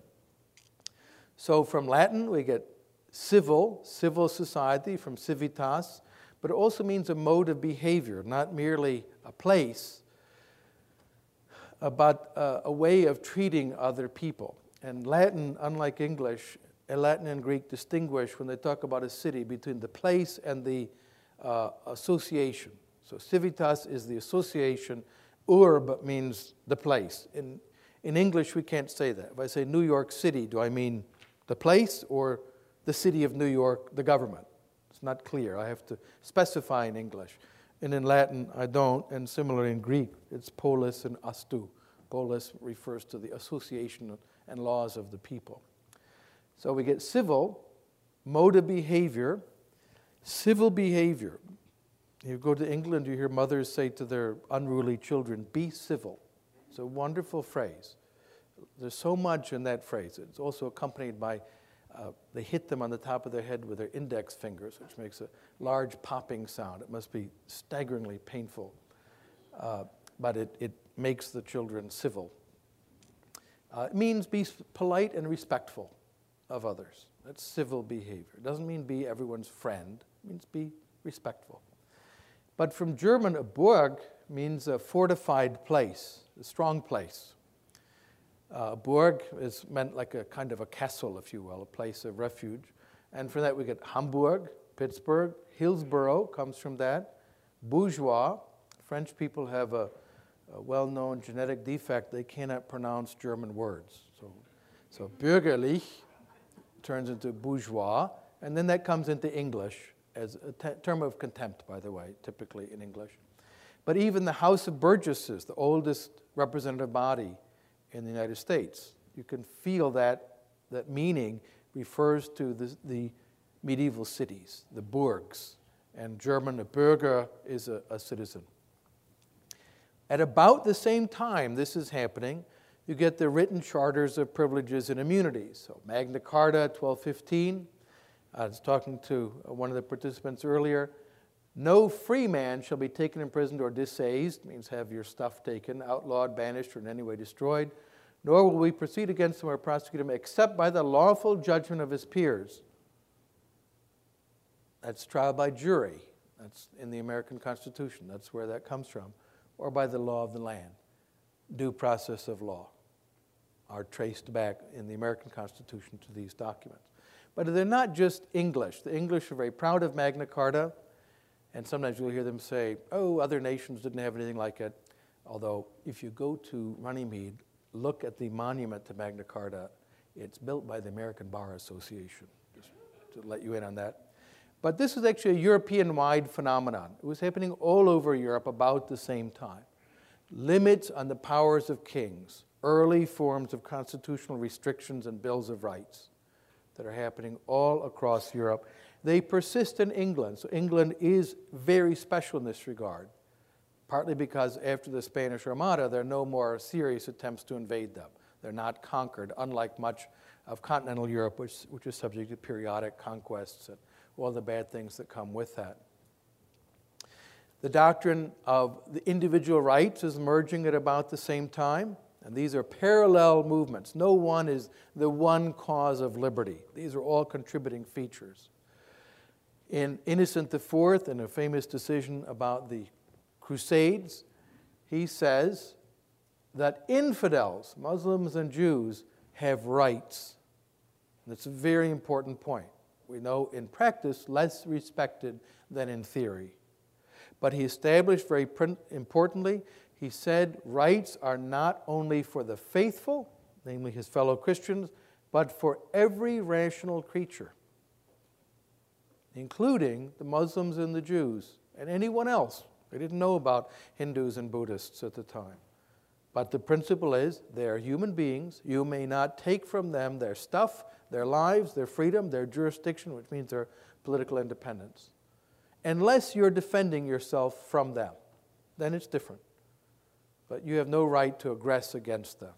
So 1.38 1.64
from 1.64 1.88
Latin, 1.88 2.30
we 2.30 2.44
get 2.44 2.66
civil, 3.12 3.82
civil 3.84 4.28
society, 4.28 4.98
from 4.98 5.18
civitas, 5.18 6.02
but 6.42 6.52
it 6.52 6.54
also 6.54 6.84
means 6.84 7.10
a 7.10 7.16
mode 7.16 7.50
of 7.50 7.62
behavior, 7.62 8.24
not 8.26 8.54
merely 8.54 9.06
a 9.26 9.32
place, 9.32 10.02
uh, 11.82 11.90
but 11.90 12.32
uh, 12.36 12.62
a 12.66 12.72
way 12.72 13.06
of 13.06 13.22
treating 13.22 13.74
other 13.76 14.08
people. 14.08 14.56
And 14.84 15.08
Latin, 15.08 15.58
unlike 15.60 16.02
English, 16.02 16.58
Latin 16.88 17.28
and 17.28 17.42
Greek 17.42 17.70
distinguish 17.70 18.38
when 18.38 18.48
they 18.48 18.58
talk 18.58 18.84
about 18.84 19.04
a 19.04 19.10
city 19.10 19.44
between 19.44 19.80
the 19.80 19.88
place 19.88 20.40
and 20.44 20.64
the 20.64 20.88
uh, 21.42 21.72
association. 21.88 22.72
So 23.06 23.18
civitas 23.18 23.86
is 23.86 24.08
the 24.08 24.18
association. 24.18 25.04
Urb 25.50 26.04
means 26.04 26.54
the 26.68 26.76
place. 26.76 27.28
In, 27.34 27.60
in 28.04 28.18
English, 28.18 28.56
we 28.56 28.64
can't 28.64 28.90
say 28.90 29.12
that. 29.14 29.32
If 29.34 29.40
I 29.40 29.48
say 29.48 29.64
New 29.64 29.82
York 29.82 30.12
City, 30.12 30.48
do 30.48 30.60
I 30.60 30.70
mean 30.70 31.04
the 31.48 31.56
place 31.56 32.04
or 32.10 32.42
the 32.86 32.94
city 32.94 33.24
of 33.24 33.36
New 33.36 33.46
York, 33.46 33.96
the 33.96 34.04
government? 34.04 34.46
It's 34.90 35.04
not 35.04 35.24
clear. 35.24 35.58
I 35.58 35.68
have 35.68 35.86
to 35.88 35.98
specify 36.22 36.86
in 36.86 36.96
English. 36.96 37.38
And 37.82 37.94
in 37.94 38.04
Latin, 38.04 38.50
I 38.56 38.66
don't. 38.66 39.10
And 39.12 39.30
similarly 39.30 39.72
in 39.72 39.82
Greek, 39.82 40.10
it's 40.32 40.50
polis 40.50 41.06
and 41.06 41.18
astu. 41.22 41.68
Polis 42.10 42.54
refers 42.60 43.06
to 43.06 43.20
the 43.20 43.36
association 43.36 44.18
and 44.48 44.60
laws 44.60 44.98
of 44.98 45.12
the 45.12 45.18
people. 45.18 45.62
So 46.58 46.74
we 46.74 46.84
get 46.84 47.02
civil, 47.02 47.66
mode 48.24 48.56
of 48.56 48.68
behavior, 48.68 49.42
civil 50.24 50.72
behavior. 50.72 51.40
You 52.26 52.40
go 52.40 52.56
to 52.56 52.70
England, 52.70 53.06
you 53.06 53.14
hear 53.14 53.30
mothers 53.30 53.72
say 53.72 53.90
to 53.90 54.06
their 54.06 54.38
unruly 54.50 54.98
children, 54.98 55.46
be 55.54 55.70
civil. 55.70 56.20
It's 56.70 56.80
a 56.80 56.86
wonderful 56.86 57.44
phrase. 57.44 57.96
There's 58.80 58.96
so 58.96 59.16
much 59.16 59.54
in 59.54 59.64
that 59.64 59.86
phrase. 59.86 60.18
It's 60.18 60.40
also 60.40 60.66
accompanied 60.66 61.20
by 61.20 61.42
uh, 61.96 62.12
they 62.34 62.42
hit 62.42 62.68
them 62.68 62.82
on 62.82 62.90
the 62.90 62.98
top 62.98 63.26
of 63.28 63.32
their 63.32 63.44
head 63.44 63.64
with 63.64 63.78
their 63.78 63.90
index 63.94 64.34
fingers, 64.34 64.80
which 64.82 64.98
makes 64.98 65.22
a 65.22 65.30
large 65.60 66.02
popping 66.02 66.48
sound. 66.48 66.82
It 66.82 66.90
must 66.90 67.14
be 67.14 67.30
staggeringly 67.46 68.18
painful, 68.26 68.74
uh, 69.58 69.84
but 70.20 70.36
it, 70.36 70.56
it 70.60 70.72
makes 70.98 71.30
the 71.30 71.44
children 71.44 71.92
civil. 71.92 72.32
Uh, 73.72 73.84
it 73.84 73.96
means 73.96 74.26
be 74.26 74.46
polite 74.74 75.14
and 75.14 75.30
respectful 75.30 75.96
of 76.50 76.66
others. 76.66 77.06
That's 77.24 77.44
civil 77.44 77.84
behavior. 77.84 78.34
It 78.36 78.44
doesn't 78.44 78.66
mean 78.66 78.84
be 78.84 79.08
everyone's 79.08 79.48
friend, 79.48 80.04
it 80.24 80.28
means 80.28 80.44
be 80.46 80.72
respectful. 81.04 81.62
But 82.58 82.74
from 82.74 82.96
German, 82.96 83.36
a 83.36 83.44
Burg 83.44 84.00
means 84.30 84.68
a 84.68 84.80
fortified 84.80 85.66
place, 85.66 86.22
a 86.40 86.44
strong 86.44 86.82
place. 86.82 87.34
Uh, 88.54 88.76
Burg 88.76 89.24
is 89.40 89.66
meant 89.70 89.96
like 89.96 90.14
a 90.14 90.24
kind 90.24 90.52
of 90.52 90.62
a 90.62 90.66
castle, 90.66 91.18
if 91.18 91.34
you 91.34 91.42
will, 91.42 91.64
a 91.64 91.66
place 91.66 92.06
of 92.06 92.20
refuge. 92.20 92.64
And 93.12 93.30
from 93.32 93.42
that 93.42 93.56
we 93.56 93.66
get 93.66 93.80
Hamburg, 93.84 94.50
Pittsburgh, 94.78 95.34
Hillsborough 95.52 96.26
comes 96.28 96.58
from 96.58 96.78
that. 96.78 97.18
Bourgeois, 97.64 98.38
French 98.84 99.16
people 99.18 99.48
have 99.48 99.74
a, 99.74 99.90
a 100.54 100.62
well 100.62 100.88
known 100.88 101.22
genetic 101.22 101.66
defect, 101.66 102.12
they 102.12 102.24
cannot 102.24 102.70
pronounce 102.70 103.16
German 103.16 103.56
words. 103.56 104.02
So, 104.20 104.32
so 104.90 105.12
bürgerlich 105.20 105.84
turns 106.84 107.10
into 107.10 107.32
bourgeois, 107.34 108.10
and 108.42 108.56
then 108.56 108.68
that 108.68 108.86
comes 108.86 109.10
into 109.10 109.34
English 109.36 109.95
as 110.16 110.36
a 110.36 110.52
te- 110.54 110.80
term 110.82 111.02
of 111.02 111.20
contempt, 111.20 111.68
by 111.68 111.80
the 111.80 111.92
way, 111.92 112.16
typically 112.24 112.72
in 112.72 112.82
English. 112.82 113.12
But 113.84 113.98
even 113.98 114.26
the 114.26 114.32
House 114.32 114.68
of 114.68 114.80
Burgesses, 114.80 115.46
the 115.46 115.54
oldest 115.56 116.10
representative 116.36 116.92
body 116.92 117.32
in 117.92 118.04
the 118.04 118.10
United 118.10 118.38
States, 118.38 118.94
you 119.16 119.24
can 119.24 119.44
feel 119.44 119.92
that, 119.92 120.38
that 120.72 120.90
meaning 120.90 121.40
refers 121.74 122.30
to 122.30 122.54
the, 122.54 122.76
the 122.84 123.12
medieval 123.64 124.06
cities, 124.06 124.66
the 124.72 124.82
burgs, 124.82 125.56
and 125.98 126.20
German, 126.20 126.60
a 126.60 126.66
Bürger 126.66 127.30
is 127.46 127.68
a, 127.68 127.82
a 127.90 128.00
citizen. 128.00 128.42
At 130.10 130.22
about 130.22 130.64
the 130.64 130.74
same 130.74 131.08
time 131.08 131.56
this 131.56 131.76
is 131.76 131.90
happening, 131.90 132.44
you 132.88 132.94
get 132.94 133.18
the 133.18 133.30
written 133.30 133.62
charters 133.62 134.18
of 134.18 134.34
privileges 134.34 134.90
and 134.90 135.00
immunities. 135.00 135.64
So 135.66 135.82
Magna 135.86 136.20
Carta, 136.20 136.72
1215. 136.78 137.68
I 138.38 138.48
was 138.48 138.60
talking 138.60 139.00
to 139.08 139.28
one 139.46 139.70
of 139.70 139.76
the 139.76 139.82
participants 139.82 140.44
earlier. 140.44 140.92
No 141.56 141.88
free 141.88 142.28
man 142.28 142.62
shall 142.62 142.78
be 142.78 142.90
taken 142.90 143.22
imprisoned 143.22 143.62
or 143.62 143.72
disseized, 143.72 144.44
means 144.44 144.68
have 144.68 144.92
your 144.92 145.06
stuff 145.06 145.42
taken, 145.42 145.82
outlawed, 145.82 146.36
banished, 146.36 146.76
or 146.76 146.80
in 146.80 146.88
any 146.88 147.02
way 147.02 147.16
destroyed. 147.16 147.72
Nor 148.26 148.44
will 148.44 148.60
we 148.60 148.72
proceed 148.72 149.10
against 149.10 149.42
him 149.42 149.50
or 149.50 149.58
prosecute 149.58 150.02
him 150.02 150.10
except 150.10 150.58
by 150.58 150.70
the 150.70 150.84
lawful 150.84 151.38
judgment 151.38 151.82
of 151.82 151.90
his 151.90 152.04
peers. 152.04 152.62
That's 154.82 155.06
trial 155.06 155.32
by 155.32 155.52
jury. 155.52 156.02
That's 156.40 156.68
in 156.78 156.92
the 156.92 157.00
American 157.00 157.40
Constitution. 157.40 158.08
That's 158.10 158.34
where 158.34 158.48
that 158.48 158.66
comes 158.66 158.88
from. 158.88 159.14
Or 159.58 159.72
by 159.72 159.88
the 159.88 159.98
law 159.98 160.24
of 160.24 160.34
the 160.34 160.40
land, 160.40 160.72
due 161.56 161.72
process 161.72 162.28
of 162.28 162.42
law 162.42 162.68
are 163.70 163.86
traced 163.86 164.34
back 164.34 164.60
in 164.74 164.88
the 164.88 164.94
American 164.94 165.32
Constitution 165.32 165.98
to 166.00 166.12
these 166.12 166.34
documents. 166.34 166.84
But 167.36 167.54
they're 167.54 167.66
not 167.66 167.94
just 167.94 168.24
English. 168.34 168.82
The 168.82 168.96
English 168.96 169.30
are 169.32 169.36
very 169.36 169.52
proud 169.52 169.84
of 169.84 169.94
Magna 169.94 170.26
Carta, 170.26 170.72
and 171.54 171.68
sometimes 171.68 172.00
you'll 172.00 172.10
hear 172.10 172.24
them 172.24 172.40
say, 172.40 172.78
oh, 172.92 173.20
other 173.20 173.42
nations 173.42 173.82
didn't 173.82 174.00
have 174.00 174.16
anything 174.16 174.38
like 174.38 174.62
it. 174.62 174.74
Although, 175.26 175.68
if 175.86 176.02
you 176.02 176.12
go 176.12 176.38
to 176.38 176.76
Runnymede, 176.80 177.44
look 177.74 178.04
at 178.06 178.18
the 178.18 178.30
monument 178.30 178.86
to 178.86 178.94
Magna 178.94 179.24
Carta. 179.24 179.70
It's 180.16 180.38
built 180.38 180.66
by 180.66 180.80
the 180.80 180.88
American 180.88 181.28
Bar 181.28 181.56
Association, 181.56 182.28
just 182.56 182.70
to 183.14 183.28
let 183.28 183.44
you 183.44 183.54
in 183.54 183.64
on 183.64 183.76
that. 183.76 184.02
But 184.62 184.78
this 184.78 184.96
is 184.96 185.04
actually 185.04 185.38
a 185.38 185.42
European 185.42 185.96
wide 185.96 186.32
phenomenon. 186.32 186.92
It 187.04 187.06
was 187.06 187.20
happening 187.20 187.52
all 187.54 187.90
over 187.90 188.16
Europe 188.16 188.48
about 188.48 188.88
the 188.88 188.98
same 188.98 189.30
time. 189.30 189.64
Limits 190.32 190.90
on 190.90 191.10
the 191.10 191.16
powers 191.16 191.70
of 191.70 191.84
kings 191.84 192.46
early 192.64 193.06
forms 193.06 193.54
of 193.54 193.62
constitutional 193.62 194.38
restrictions 194.38 195.06
and 195.06 195.22
bills 195.22 195.50
of 195.50 195.64
rights 195.64 196.10
that 196.76 196.86
are 196.86 196.92
happening 196.92 197.38
all 197.48 197.84
across 197.84 198.34
Europe. 198.34 198.68
They 199.04 199.22
persist 199.22 199.80
in 199.80 199.92
England. 199.92 200.40
So 200.40 200.50
England 200.52 200.96
is 201.00 201.36
very 201.54 201.96
special 201.96 202.40
in 202.40 202.46
this 202.46 202.68
regard, 202.68 203.10
partly 203.88 204.16
because 204.16 204.58
after 204.58 204.90
the 204.90 205.02
Spanish 205.02 205.46
Armada, 205.46 205.88
there 205.90 206.02
are 206.02 206.04
no 206.04 206.26
more 206.26 206.58
serious 206.60 207.08
attempts 207.08 207.44
to 207.46 207.56
invade 207.56 207.94
them. 207.94 208.10
They're 208.42 208.52
not 208.52 208.82
conquered, 208.82 209.32
unlike 209.38 209.80
much 209.80 210.08
of 210.48 210.62
continental 210.62 211.10
Europe, 211.10 211.40
which, 211.40 211.64
which 211.70 211.88
is 211.88 211.96
subject 211.96 212.30
to 212.32 212.38
periodic 212.38 212.98
conquests 212.98 213.70
and 213.70 213.78
all 214.18 214.32
the 214.32 214.42
bad 214.42 214.72
things 214.72 214.98
that 214.98 215.10
come 215.10 215.34
with 215.34 215.56
that. 215.56 215.78
The 217.62 217.70
doctrine 217.70 218.32
of 218.46 218.82
the 218.92 219.08
individual 219.10 219.62
rights 219.62 220.04
is 220.04 220.18
emerging 220.18 220.68
at 220.68 220.76
about 220.76 221.10
the 221.10 221.18
same 221.18 221.50
time. 221.50 221.98
And 222.26 222.36
these 222.36 222.56
are 222.56 222.64
parallel 222.64 223.44
movements. 223.44 223.94
No 223.94 224.14
one 224.14 224.50
is 224.50 224.70
the 224.96 225.10
one 225.10 225.54
cause 225.54 226.02
of 226.02 226.18
liberty. 226.18 226.58
These 226.74 226.96
are 226.96 227.02
all 227.02 227.24
contributing 227.24 227.86
features. 227.86 228.50
In 229.70 230.00
Innocent 230.08 230.52
IV, 230.52 231.08
in 231.08 231.20
a 231.20 231.28
famous 231.28 231.68
decision 231.68 232.26
about 232.28 232.70
the 232.70 232.88
Crusades, 233.40 234.24
he 234.90 235.06
says 235.06 235.76
that 236.56 236.84
infidels, 236.88 237.76
Muslims 237.78 238.36
and 238.36 238.52
Jews, 238.52 239.04
have 239.34 239.66
rights. 239.66 240.36
That's 241.28 241.46
a 241.46 241.52
very 241.52 241.92
important 241.92 242.42
point. 242.42 242.68
We 243.08 243.20
know 243.20 243.52
in 243.54 243.68
practice 243.68 244.28
less 244.28 244.66
respected 244.66 245.40
than 245.70 245.90
in 245.90 246.04
theory. 246.04 246.54
But 247.40 247.54
he 247.54 247.64
established 247.64 248.28
very 248.28 248.48
importantly, 248.90 249.62
he 250.00 250.10
said 250.10 250.60
rights 250.66 251.18
are 251.22 251.38
not 251.38 251.84
only 251.88 252.22
for 252.24 252.44
the 252.44 252.58
faithful, 252.58 253.30
namely 253.64 253.92
his 253.92 254.08
fellow 254.08 254.36
Christians, 254.36 254.90
but 255.32 255.52
for 255.52 255.80
every 255.94 256.42
rational 256.42 257.02
creature, 257.02 257.54
including 259.34 260.12
the 260.18 260.24
Muslims 260.24 260.78
and 260.78 260.94
the 260.94 261.02
Jews 261.02 261.58
and 261.78 261.90
anyone 261.90 262.28
else. 262.28 262.64
They 262.92 262.98
didn't 262.98 263.20
know 263.20 263.36
about 263.36 263.72
Hindus 263.96 264.38
and 264.38 264.52
Buddhists 264.52 265.04
at 265.04 265.14
the 265.14 265.24
time. 265.24 265.58
But 266.34 266.52
the 266.52 266.60
principle 266.60 267.14
is 267.14 267.42
they 267.54 267.66
are 267.66 267.78
human 267.78 268.14
beings. 268.14 268.62
You 268.64 268.84
may 268.84 269.06
not 269.06 269.38
take 269.38 269.66
from 269.66 269.92
them 269.92 270.20
their 270.20 270.36
stuff, 270.36 270.84
their 271.10 271.26
lives, 271.26 271.74
their 271.74 271.88
freedom, 271.88 272.30
their 272.30 272.46
jurisdiction, 272.46 273.14
which 273.14 273.32
means 273.32 273.52
their 273.52 273.70
political 274.04 274.38
independence, 274.38 275.10
unless 275.84 276.36
you're 276.36 276.50
defending 276.50 277.06
yourself 277.06 277.70
from 277.70 277.94
them. 277.94 278.14
Then 278.78 278.94
it's 278.94 279.08
different. 279.08 279.42
But 280.48 280.66
you 280.66 280.76
have 280.76 280.88
no 280.88 281.06
right 281.06 281.38
to 281.40 281.56
aggress 281.56 281.96
against 281.96 282.40
them. 282.40 282.54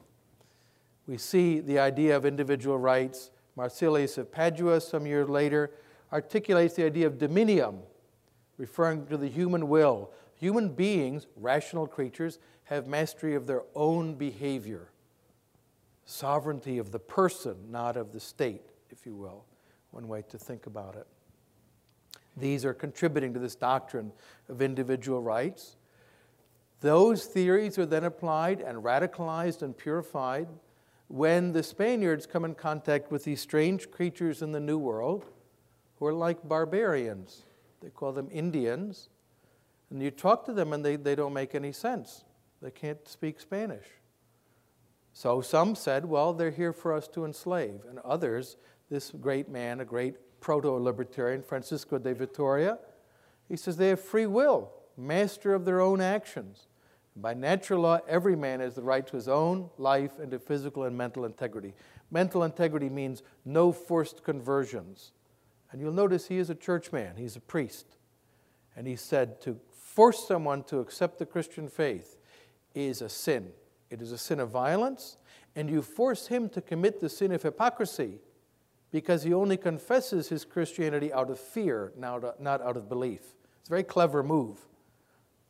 We 1.08 1.18
see 1.18 1.60
the 1.60 1.80
idea 1.80 2.18
of 2.18 2.26
individual 2.26 2.78
rights. 2.78 3.32
Marsilius 3.56 4.18
of 4.18 4.32
Padua, 4.32 4.82
some 4.82 5.06
years 5.06 5.30
later, 5.30 5.72
articulates 6.12 6.76
the 6.76 6.86
idea 6.86 7.08
of 7.08 7.18
dominium, 7.18 7.80
referring 8.58 9.08
to 9.08 9.18
the 9.18 9.30
human 9.30 9.70
will. 9.70 10.12
Human 10.36 10.70
beings, 10.70 11.28
rational 11.36 11.88
creatures, 11.88 12.40
have 12.66 12.88
mastery 12.88 13.36
of 13.36 13.48
their 13.48 13.64
own 13.74 14.16
behavior 14.16 14.90
sovereignty 16.08 16.78
of 16.78 16.92
the 16.92 17.00
person, 17.00 17.56
not 17.70 17.98
of 17.98 18.14
the 18.14 18.20
state, 18.20 18.64
if 18.90 19.06
you 19.06 19.14
will. 19.14 19.46
One 19.92 20.08
way 20.08 20.24
to 20.30 20.38
think 20.38 20.66
about 20.66 20.96
it. 20.96 21.06
These 22.38 22.66
are 22.66 22.74
contributing 22.74 23.34
to 23.34 23.40
this 23.40 23.56
doctrine 23.56 24.12
of 24.48 24.62
individual 24.62 25.22
rights. 25.22 25.76
Those 26.82 27.26
theories 27.26 27.78
are 27.78 27.86
then 27.86 28.04
applied 28.04 28.62
and 28.62 28.84
radicalized 28.84 29.62
and 29.62 29.76
purified 29.76 30.48
when 31.08 31.54
the 31.54 31.64
Spaniards 31.64 32.26
come 32.26 32.46
in 32.46 32.54
contact 32.54 33.12
with 33.12 33.24
these 33.24 33.42
strange 33.42 33.90
creatures 33.90 34.42
in 34.42 34.52
the 34.52 34.60
New 34.60 34.78
World 34.78 35.26
who 35.98 36.06
are 36.06 36.14
like 36.14 36.48
barbarians. 36.48 37.44
They 37.82 37.90
call 37.90 38.12
them 38.12 38.30
Indians. 38.32 39.10
And 39.90 40.02
you 40.02 40.12
talk 40.12 40.46
to 40.46 40.54
them 40.54 40.74
and 40.74 40.84
they, 40.84 40.98
they 40.98 41.16
don't 41.16 41.34
make 41.34 41.56
any 41.56 41.72
sense. 41.72 42.26
They 42.62 42.72
can't 42.72 43.08
speak 43.08 43.40
Spanish. 43.40 43.86
So 45.14 45.42
some 45.42 45.74
said, 45.74 46.06
well, 46.06 46.34
they're 46.34 46.52
here 46.52 46.74
for 46.74 46.94
us 46.94 47.08
to 47.10 47.26
enslave. 47.26 47.82
And 47.90 48.00
others, 48.00 48.58
this 48.90 49.12
great 49.12 49.50
man, 49.50 49.80
a 49.80 49.86
great 49.86 50.16
proto 50.42 50.72
libertarian, 50.72 51.42
Francisco 51.42 51.98
de 51.98 52.14
Vitoria, 52.14 52.78
he 53.48 53.56
says 53.56 53.78
they 53.78 53.90
have 53.90 54.02
free 54.02 54.28
will, 54.28 54.72
master 54.96 55.54
of 55.54 55.66
their 55.66 55.82
own 55.82 56.02
actions. 56.02 56.67
By 57.20 57.34
natural 57.34 57.82
law, 57.82 58.00
every 58.08 58.36
man 58.36 58.60
has 58.60 58.76
the 58.76 58.84
right 58.84 59.06
to 59.08 59.16
his 59.16 59.28
own 59.28 59.72
life 59.78 60.20
and 60.20 60.30
to 60.32 60.40
physical 60.40 60.84
and 60.84 60.96
mental 60.96 61.26
integrity. 61.26 61.74
Mental 62.12 62.44
integrity 62.44 62.90
means 62.90 63.24
no 63.44 63.72
forced 63.72 64.24
conversions. 64.24 65.14
And 65.72 65.82
you'll 65.82 65.92
notice 65.92 66.28
he 66.28 66.38
is 66.38 66.50
a 66.50 66.56
churchman, 66.56 67.16
he's 67.18 67.36
a 67.36 67.42
priest. 67.42 67.98
And 68.76 68.86
he 68.86 68.96
said 68.96 69.42
to 69.42 69.60
force 69.74 70.28
someone 70.28 70.64
to 70.66 70.80
accept 70.80 71.18
the 71.18 71.26
Christian 71.26 71.68
faith 71.68 72.18
is 72.76 73.02
a 73.02 73.10
sin. 73.10 73.50
It 73.90 74.02
is 74.02 74.12
a 74.12 74.18
sin 74.18 74.40
of 74.40 74.50
violence, 74.50 75.18
and 75.56 75.70
you 75.70 75.82
force 75.82 76.28
him 76.28 76.50
to 76.50 76.62
commit 76.62 77.00
the 77.00 77.10
sin 77.10 77.32
of 77.32 77.42
hypocrisy 77.42 78.20
because 78.92 79.24
he 79.24 79.34
only 79.34 79.58
confesses 79.58 80.30
his 80.30 80.46
Christianity 80.46 81.12
out 81.12 81.32
of 81.32 81.40
fear, 81.40 81.94
not 81.98 82.24
out 82.46 82.78
of 82.78 82.88
belief. 82.88 83.22
It's 83.60 83.70
a 83.70 83.72
very 83.72 83.84
clever 83.84 84.22
move 84.22 84.60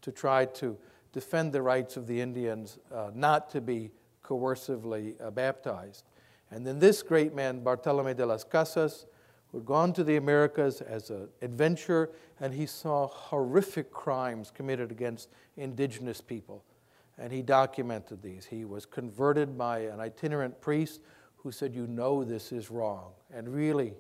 to 0.02 0.12
try 0.12 0.46
to 0.46 0.78
defend 1.14 1.54
the 1.54 1.62
rights 1.62 1.98
of 1.98 2.08
the 2.08 2.20
Indians 2.22 2.80
uh, 2.94 3.12
not 3.14 3.50
to 3.52 3.62
be 3.62 3.92
coercively 4.24 5.16
uh, 5.22 5.32
baptized. 5.32 6.04
And 6.52 6.66
then 6.66 6.80
this 6.80 7.02
great 7.02 7.34
man, 7.34 7.64
Bartolome 7.64 8.14
de 8.14 8.26
las 8.26 8.44
Casas, 8.44 9.06
who 9.52 9.60
had 9.60 9.66
gone 9.66 9.94
to 9.94 10.04
the 10.04 10.18
Americas 10.18 10.82
as 10.82 11.10
an 11.10 11.30
adventurer, 11.42 12.12
and 12.40 12.54
he 12.54 12.66
saw 12.66 13.08
horrific 13.08 13.92
crimes 13.92 14.52
committed 14.52 14.92
against 14.92 15.30
indigenous 15.56 16.22
people 16.22 16.64
and 17.18 17.32
he 17.32 17.42
documented 17.42 18.22
these. 18.22 18.46
He 18.46 18.66
was 18.66 18.86
converted 18.86 19.58
by 19.58 19.80
an 19.80 20.00
itinerant 20.00 20.60
priest 20.62 21.02
who 21.38 21.52
said, 21.52 21.74
You 21.74 21.88
know 21.88 22.24
this 22.24 22.52
is 22.52 22.70
wrong, 22.70 23.12
and 23.34 23.48
really 23.48 23.94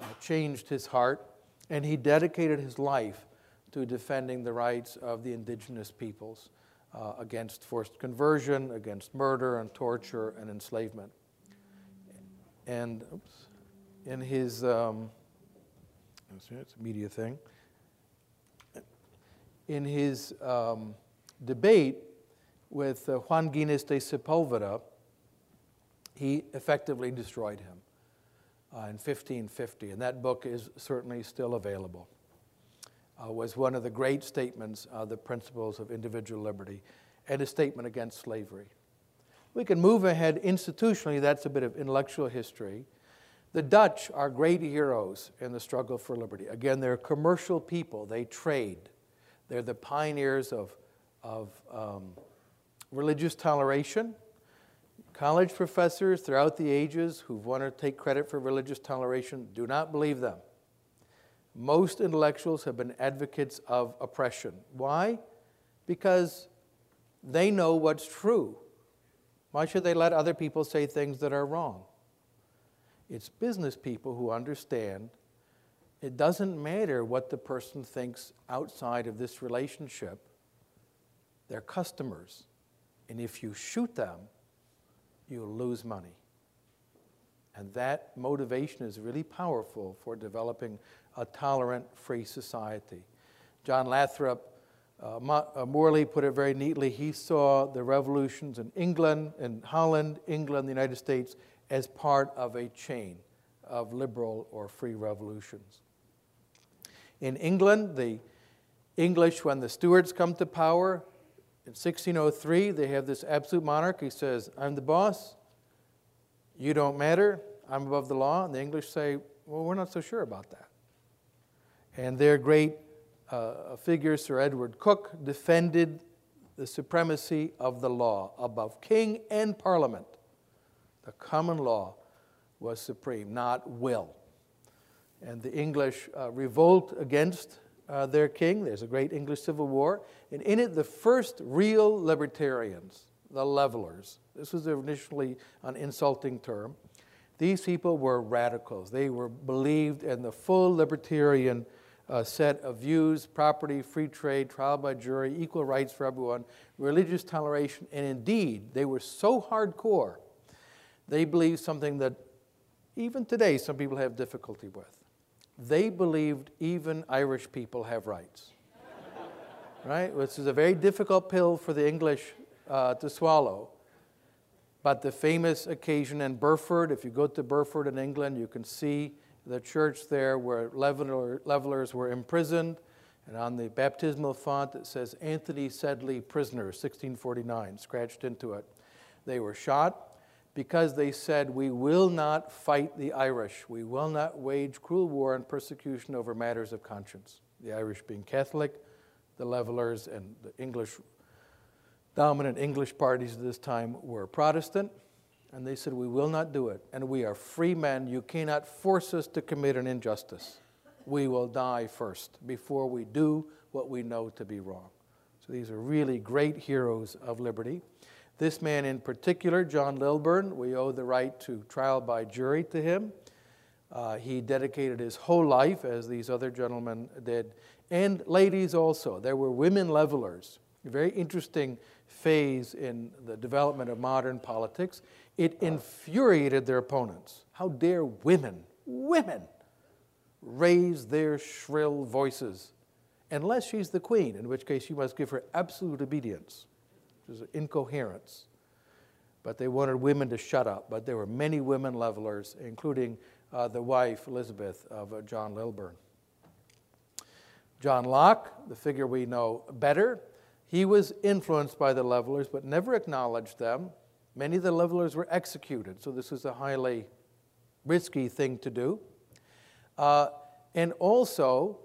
uh, 0.00 0.04
changed 0.20 0.68
his 0.68 0.86
heart. 0.86 1.26
And 1.70 1.84
he 1.84 1.96
dedicated 1.96 2.60
his 2.60 2.78
life 2.78 3.26
to 3.72 3.86
defending 3.86 4.44
the 4.44 4.52
rights 4.52 4.96
of 4.96 5.24
the 5.24 5.32
indigenous 5.32 5.90
peoples 5.90 6.50
uh, 6.94 7.14
against 7.18 7.64
forced 7.64 7.98
conversion, 7.98 8.70
against 8.72 9.14
murder 9.14 9.60
and 9.60 9.72
torture 9.74 10.34
and 10.38 10.50
enslavement. 10.50 11.10
And 12.66 13.02
oops, 13.12 13.46
in 14.06 14.20
his, 14.20 14.62
um, 14.62 15.10
it's 16.36 16.74
a 16.78 16.82
media 16.82 17.08
thing, 17.08 17.38
in 19.68 19.84
his 19.84 20.34
um, 20.42 20.94
debate, 21.44 21.96
with 22.72 23.06
uh, 23.08 23.18
Juan 23.18 23.52
Gines 23.52 23.84
de 23.84 23.98
Sepulveda, 23.98 24.80
he 26.14 26.44
effectively 26.54 27.10
destroyed 27.10 27.60
him 27.60 27.80
uh, 28.74 28.86
in 28.88 28.96
1550. 28.96 29.90
And 29.90 30.00
that 30.00 30.22
book 30.22 30.46
is 30.46 30.70
certainly 30.76 31.22
still 31.22 31.54
available. 31.54 32.08
Uh, 33.18 33.30
was 33.30 33.56
one 33.56 33.74
of 33.74 33.82
the 33.82 33.90
great 33.90 34.24
statements 34.24 34.86
of 34.90 35.08
the 35.08 35.16
principles 35.16 35.78
of 35.78 35.90
individual 35.90 36.42
liberty 36.42 36.82
and 37.28 37.40
a 37.40 37.46
statement 37.46 37.86
against 37.86 38.20
slavery. 38.20 38.66
We 39.54 39.64
can 39.64 39.80
move 39.80 40.04
ahead 40.04 40.42
institutionally, 40.42 41.20
that's 41.20 41.46
a 41.46 41.50
bit 41.50 41.62
of 41.62 41.76
intellectual 41.76 42.28
history. 42.28 42.86
The 43.52 43.62
Dutch 43.62 44.10
are 44.14 44.30
great 44.30 44.62
heroes 44.62 45.30
in 45.40 45.52
the 45.52 45.60
struggle 45.60 45.98
for 45.98 46.16
liberty. 46.16 46.46
Again, 46.46 46.80
they're 46.80 46.96
commercial 46.96 47.60
people, 47.60 48.06
they 48.06 48.24
trade. 48.24 48.88
They're 49.48 49.62
the 49.62 49.74
pioneers 49.74 50.52
of, 50.52 50.74
of 51.22 51.50
um, 51.70 52.14
religious 52.90 53.34
toleration. 53.34 54.14
College 55.12 55.54
professors 55.54 56.22
throughout 56.22 56.56
the 56.56 56.70
ages 56.70 57.20
who 57.20 57.34
want 57.34 57.62
to 57.62 57.70
take 57.70 57.98
credit 57.98 58.30
for 58.30 58.40
religious 58.40 58.78
toleration 58.78 59.46
do 59.52 59.66
not 59.66 59.92
believe 59.92 60.20
them. 60.20 60.38
Most 61.54 62.00
intellectuals 62.00 62.64
have 62.64 62.76
been 62.76 62.94
advocates 62.98 63.60
of 63.68 63.94
oppression. 64.00 64.54
Why? 64.72 65.18
Because 65.86 66.48
they 67.22 67.50
know 67.50 67.74
what's 67.76 68.06
true. 68.06 68.56
Why 69.50 69.66
should 69.66 69.84
they 69.84 69.94
let 69.94 70.12
other 70.12 70.32
people 70.32 70.64
say 70.64 70.86
things 70.86 71.18
that 71.18 71.32
are 71.32 71.46
wrong? 71.46 71.82
It's 73.10 73.28
business 73.28 73.76
people 73.76 74.14
who 74.14 74.30
understand 74.30 75.10
it 76.00 76.16
doesn't 76.16 76.60
matter 76.60 77.04
what 77.04 77.30
the 77.30 77.36
person 77.36 77.84
thinks 77.84 78.32
outside 78.48 79.06
of 79.06 79.18
this 79.18 79.40
relationship, 79.40 80.18
they're 81.48 81.60
customers. 81.60 82.44
And 83.08 83.20
if 83.20 83.42
you 83.42 83.54
shoot 83.54 83.94
them, 83.94 84.18
you'll 85.28 85.54
lose 85.54 85.84
money. 85.84 86.16
And 87.54 87.72
that 87.74 88.16
motivation 88.16 88.84
is 88.84 88.98
really 88.98 89.22
powerful 89.22 89.96
for 90.02 90.16
developing 90.16 90.78
a 91.16 91.24
tolerant, 91.24 91.84
free 91.94 92.24
society. 92.24 93.04
John 93.64 93.86
Lothrop 93.86 94.52
uh, 95.02 95.16
uh, 95.16 95.66
Motley 95.66 96.04
put 96.04 96.22
it 96.22 96.30
very 96.30 96.54
neatly. 96.54 96.88
He 96.88 97.10
saw 97.10 97.66
the 97.66 97.82
revolutions 97.82 98.58
in 98.58 98.70
England, 98.76 99.32
in 99.40 99.62
Holland, 99.62 100.20
England, 100.28 100.68
the 100.68 100.72
United 100.72 100.96
States 100.96 101.34
as 101.70 101.86
part 101.86 102.30
of 102.36 102.54
a 102.54 102.68
chain 102.68 103.16
of 103.64 103.92
liberal 103.92 104.46
or 104.52 104.68
free 104.68 104.94
revolutions. 104.94 105.80
In 107.20 107.36
England, 107.36 107.96
the 107.96 108.20
English, 108.96 109.44
when 109.44 109.60
the 109.60 109.68
Stuarts 109.68 110.12
come 110.12 110.34
to 110.34 110.46
power, 110.46 111.04
in 111.64 111.70
1603, 111.70 112.72
they 112.72 112.88
have 112.88 113.06
this 113.06 113.24
absolute 113.26 113.64
monarch. 113.64 114.00
He 114.00 114.10
says, 114.10 114.50
I'm 114.58 114.74
the 114.74 114.82
boss. 114.82 115.36
You 116.58 116.74
don't 116.74 116.98
matter. 116.98 117.40
I'm 117.70 117.86
above 117.86 118.08
the 118.08 118.16
law. 118.16 118.44
And 118.44 118.54
the 118.54 118.60
English 118.60 118.88
say, 118.88 119.16
Well, 119.46 119.64
we're 119.64 119.76
not 119.76 119.92
so 119.92 120.00
sure 120.00 120.22
about 120.22 120.50
that. 120.50 120.68
And 121.96 122.18
their 122.18 122.38
great 122.38 122.74
uh, 123.30 123.76
figure, 123.76 124.16
Sir 124.16 124.40
Edward 124.40 124.78
Coke, 124.78 125.10
defended 125.24 126.00
the 126.56 126.66
supremacy 126.66 127.52
of 127.58 127.80
the 127.80 127.90
law 127.90 128.32
above 128.38 128.80
king 128.80 129.20
and 129.30 129.58
parliament. 129.58 130.06
The 131.04 131.12
common 131.12 131.58
law 131.58 131.96
was 132.60 132.80
supreme, 132.80 133.34
not 133.34 133.68
will. 133.68 134.14
And 135.20 135.42
the 135.42 135.52
English 135.52 136.08
uh, 136.16 136.30
revolt 136.30 136.94
against 136.98 137.58
uh, 137.88 138.06
their 138.06 138.28
king. 138.28 138.64
There's 138.64 138.82
a 138.82 138.86
great 138.86 139.12
English 139.12 139.42
Civil 139.42 139.68
War. 139.68 140.02
And 140.30 140.42
in 140.42 140.60
it, 140.60 140.74
the 140.74 140.84
first 140.84 141.40
real 141.42 142.02
libertarians, 142.02 143.06
the 143.30 143.44
levelers, 143.44 144.18
this 144.34 144.52
was 144.52 144.66
initially 144.66 145.36
an 145.62 145.76
insulting 145.76 146.38
term. 146.40 146.74
These 147.38 147.62
people 147.62 147.98
were 147.98 148.20
radicals. 148.22 148.90
They 148.90 149.10
were 149.10 149.28
believed 149.28 150.04
in 150.04 150.22
the 150.22 150.32
full 150.32 150.74
libertarian 150.74 151.66
uh, 152.12 152.22
set 152.22 152.60
of 152.60 152.76
views 152.76 153.24
property, 153.24 153.80
free 153.80 154.06
trade, 154.06 154.50
trial 154.50 154.76
by 154.76 154.92
jury, 154.92 155.34
equal 155.38 155.64
rights 155.64 155.94
for 155.94 156.04
everyone, 156.04 156.44
religious 156.76 157.24
toleration, 157.24 157.86
and 157.90 158.04
indeed, 158.04 158.74
they 158.74 158.84
were 158.84 159.00
so 159.00 159.40
hardcore, 159.40 160.16
they 161.08 161.24
believed 161.24 161.58
something 161.58 161.96
that 161.98 162.14
even 162.96 163.24
today 163.24 163.56
some 163.56 163.76
people 163.76 163.96
have 163.96 164.14
difficulty 164.14 164.68
with. 164.68 164.98
They 165.58 165.88
believed 165.88 166.50
even 166.60 167.02
Irish 167.08 167.50
people 167.50 167.84
have 167.84 168.06
rights. 168.06 168.50
right? 169.84 170.12
Which 170.14 170.38
is 170.38 170.46
a 170.46 170.52
very 170.52 170.74
difficult 170.74 171.30
pill 171.30 171.56
for 171.56 171.72
the 171.72 171.88
English 171.88 172.34
uh, 172.68 172.92
to 172.94 173.08
swallow. 173.08 173.70
But 174.82 175.00
the 175.00 175.12
famous 175.12 175.66
occasion 175.66 176.20
in 176.20 176.36
Burford, 176.36 176.92
if 176.92 177.04
you 177.04 177.10
go 177.10 177.26
to 177.26 177.42
Burford 177.42 177.86
in 177.86 177.96
England, 177.96 178.36
you 178.36 178.48
can 178.48 178.64
see 178.64 179.14
the 179.46 179.60
church 179.60 180.08
there 180.08 180.38
where 180.38 180.70
leveler, 180.72 181.42
levelers 181.44 181.94
were 181.94 182.10
imprisoned. 182.10 182.78
And 183.26 183.36
on 183.36 183.56
the 183.56 183.68
baptismal 183.68 184.34
font, 184.34 184.74
it 184.74 184.86
says 184.86 185.14
Anthony 185.14 185.68
Sedley, 185.68 186.20
prisoner, 186.20 186.66
1649, 186.66 187.78
scratched 187.78 188.24
into 188.24 188.54
it. 188.54 188.64
They 189.26 189.38
were 189.38 189.54
shot 189.54 190.12
because 190.54 190.94
they 190.94 191.12
said, 191.12 191.50
We 191.50 191.70
will 191.70 192.10
not 192.10 192.50
fight 192.50 192.98
the 192.98 193.12
Irish. 193.12 193.64
We 193.68 193.84
will 193.84 194.08
not 194.08 194.38
wage 194.38 194.80
cruel 194.80 195.08
war 195.08 195.34
and 195.34 195.46
persecution 195.46 196.14
over 196.14 196.34
matters 196.34 196.72
of 196.72 196.82
conscience. 196.82 197.40
The 197.60 197.72
Irish 197.72 198.02
being 198.02 198.24
Catholic, 198.24 198.74
the 199.36 199.44
levelers 199.44 200.08
and 200.08 200.34
the 200.42 200.52
English, 200.58 200.96
dominant 202.16 202.58
English 202.58 202.98
parties 202.98 203.34
at 203.34 203.42
this 203.42 203.58
time 203.58 203.96
were 204.02 204.26
Protestant. 204.26 204.90
And 205.52 205.66
they 205.66 205.76
said, 205.76 205.92
We 205.92 206.08
will 206.08 206.28
not 206.28 206.52
do 206.52 206.68
it. 206.68 206.82
And 206.92 207.08
we 207.08 207.24
are 207.24 207.34
free 207.34 207.74
men. 207.74 208.06
You 208.06 208.22
cannot 208.22 208.66
force 208.66 209.14
us 209.14 209.26
to 209.28 209.42
commit 209.42 209.76
an 209.76 209.86
injustice. 209.86 210.60
We 211.04 211.28
will 211.28 211.46
die 211.46 211.86
first 211.86 212.38
before 212.46 212.88
we 212.88 213.04
do 213.04 213.46
what 213.72 213.88
we 213.88 214.02
know 214.02 214.30
to 214.30 214.44
be 214.44 214.60
wrong. 214.60 214.88
So 215.46 215.52
these 215.52 215.70
are 215.70 215.80
really 215.80 216.18
great 216.18 216.56
heroes 216.56 217.16
of 217.16 217.40
liberty. 217.40 217.82
This 218.38 218.62
man 218.62 218.84
in 218.84 219.00
particular, 219.00 219.64
John 219.64 219.96
Lilburne, 219.96 220.56
we 220.56 220.74
owe 220.74 220.92
the 220.92 221.04
right 221.04 221.38
to 221.40 221.62
trial 221.68 222.00
by 222.00 222.24
jury 222.24 222.64
to 222.64 222.80
him. 222.80 223.12
Uh, 223.90 224.16
he 224.16 224.40
dedicated 224.40 225.00
his 225.00 225.16
whole 225.16 225.46
life, 225.46 225.84
as 225.84 226.08
these 226.08 226.30
other 226.30 226.50
gentlemen 226.50 227.08
did, 227.24 227.54
and 227.90 228.22
ladies 228.26 228.74
also. 228.74 229.20
There 229.20 229.36
were 229.36 229.50
women 229.50 229.88
levelers, 229.88 230.60
a 230.86 230.90
very 230.90 231.10
interesting 231.10 231.76
phase 232.06 232.72
in 232.74 233.10
the 233.26 233.36
development 233.36 233.90
of 233.90 233.98
modern 233.98 234.38
politics. 234.38 235.02
It 235.36 235.58
infuriated 235.60 236.66
their 236.66 236.78
opponents. 236.78 237.44
How 237.52 237.68
dare 237.68 238.04
women, 238.04 238.64
women, 238.86 239.42
raise 240.40 241.06
their 241.06 241.38
shrill 241.38 242.04
voices? 242.04 242.72
Unless 243.30 243.68
she's 243.68 243.90
the 243.90 244.00
queen, 244.00 244.36
in 244.36 244.48
which 244.48 244.66
case 244.66 244.90
you 244.90 244.96
must 244.96 245.16
give 245.16 245.30
her 245.30 245.44
absolute 245.54 246.02
obedience, 246.02 246.66
which 247.26 247.38
is 247.38 247.48
incoherence. 247.54 248.46
But 249.42 249.58
they 249.58 249.68
wanted 249.68 249.96
women 249.96 250.28
to 250.30 250.38
shut 250.38 250.66
up. 250.66 250.90
But 250.90 251.06
there 251.06 251.16
were 251.16 251.26
many 251.26 251.60
women 251.60 251.94
levelers, 251.94 252.56
including 252.60 253.16
uh, 253.52 253.68
the 253.68 253.82
wife, 253.82 254.28
Elizabeth, 254.28 254.86
of 254.90 255.12
uh, 255.12 255.22
John 255.22 255.54
Lilburne. 255.54 255.96
John 257.80 258.04
Locke, 258.04 258.68
the 258.68 258.76
figure 258.76 259.08
we 259.08 259.26
know 259.26 259.64
better, 259.72 260.20
he 260.66 260.84
was 260.84 261.12
influenced 261.22 261.78
by 261.78 261.92
the 261.92 262.02
levelers 262.02 262.48
but 262.48 262.64
never 262.64 262.94
acknowledged 262.94 263.58
them. 263.58 263.90
Many 264.34 264.56
of 264.56 264.62
the 264.62 264.72
levelers 264.72 265.14
were 265.14 265.28
executed, 265.30 266.02
so 266.02 266.10
this 266.10 266.30
was 266.30 266.44
a 266.44 266.54
highly 266.54 267.06
risky 267.84 268.28
thing 268.28 268.58
to 268.58 268.70
do. 268.70 268.98
Uh, 269.98 270.28
and 270.74 270.92
also, 270.98 271.78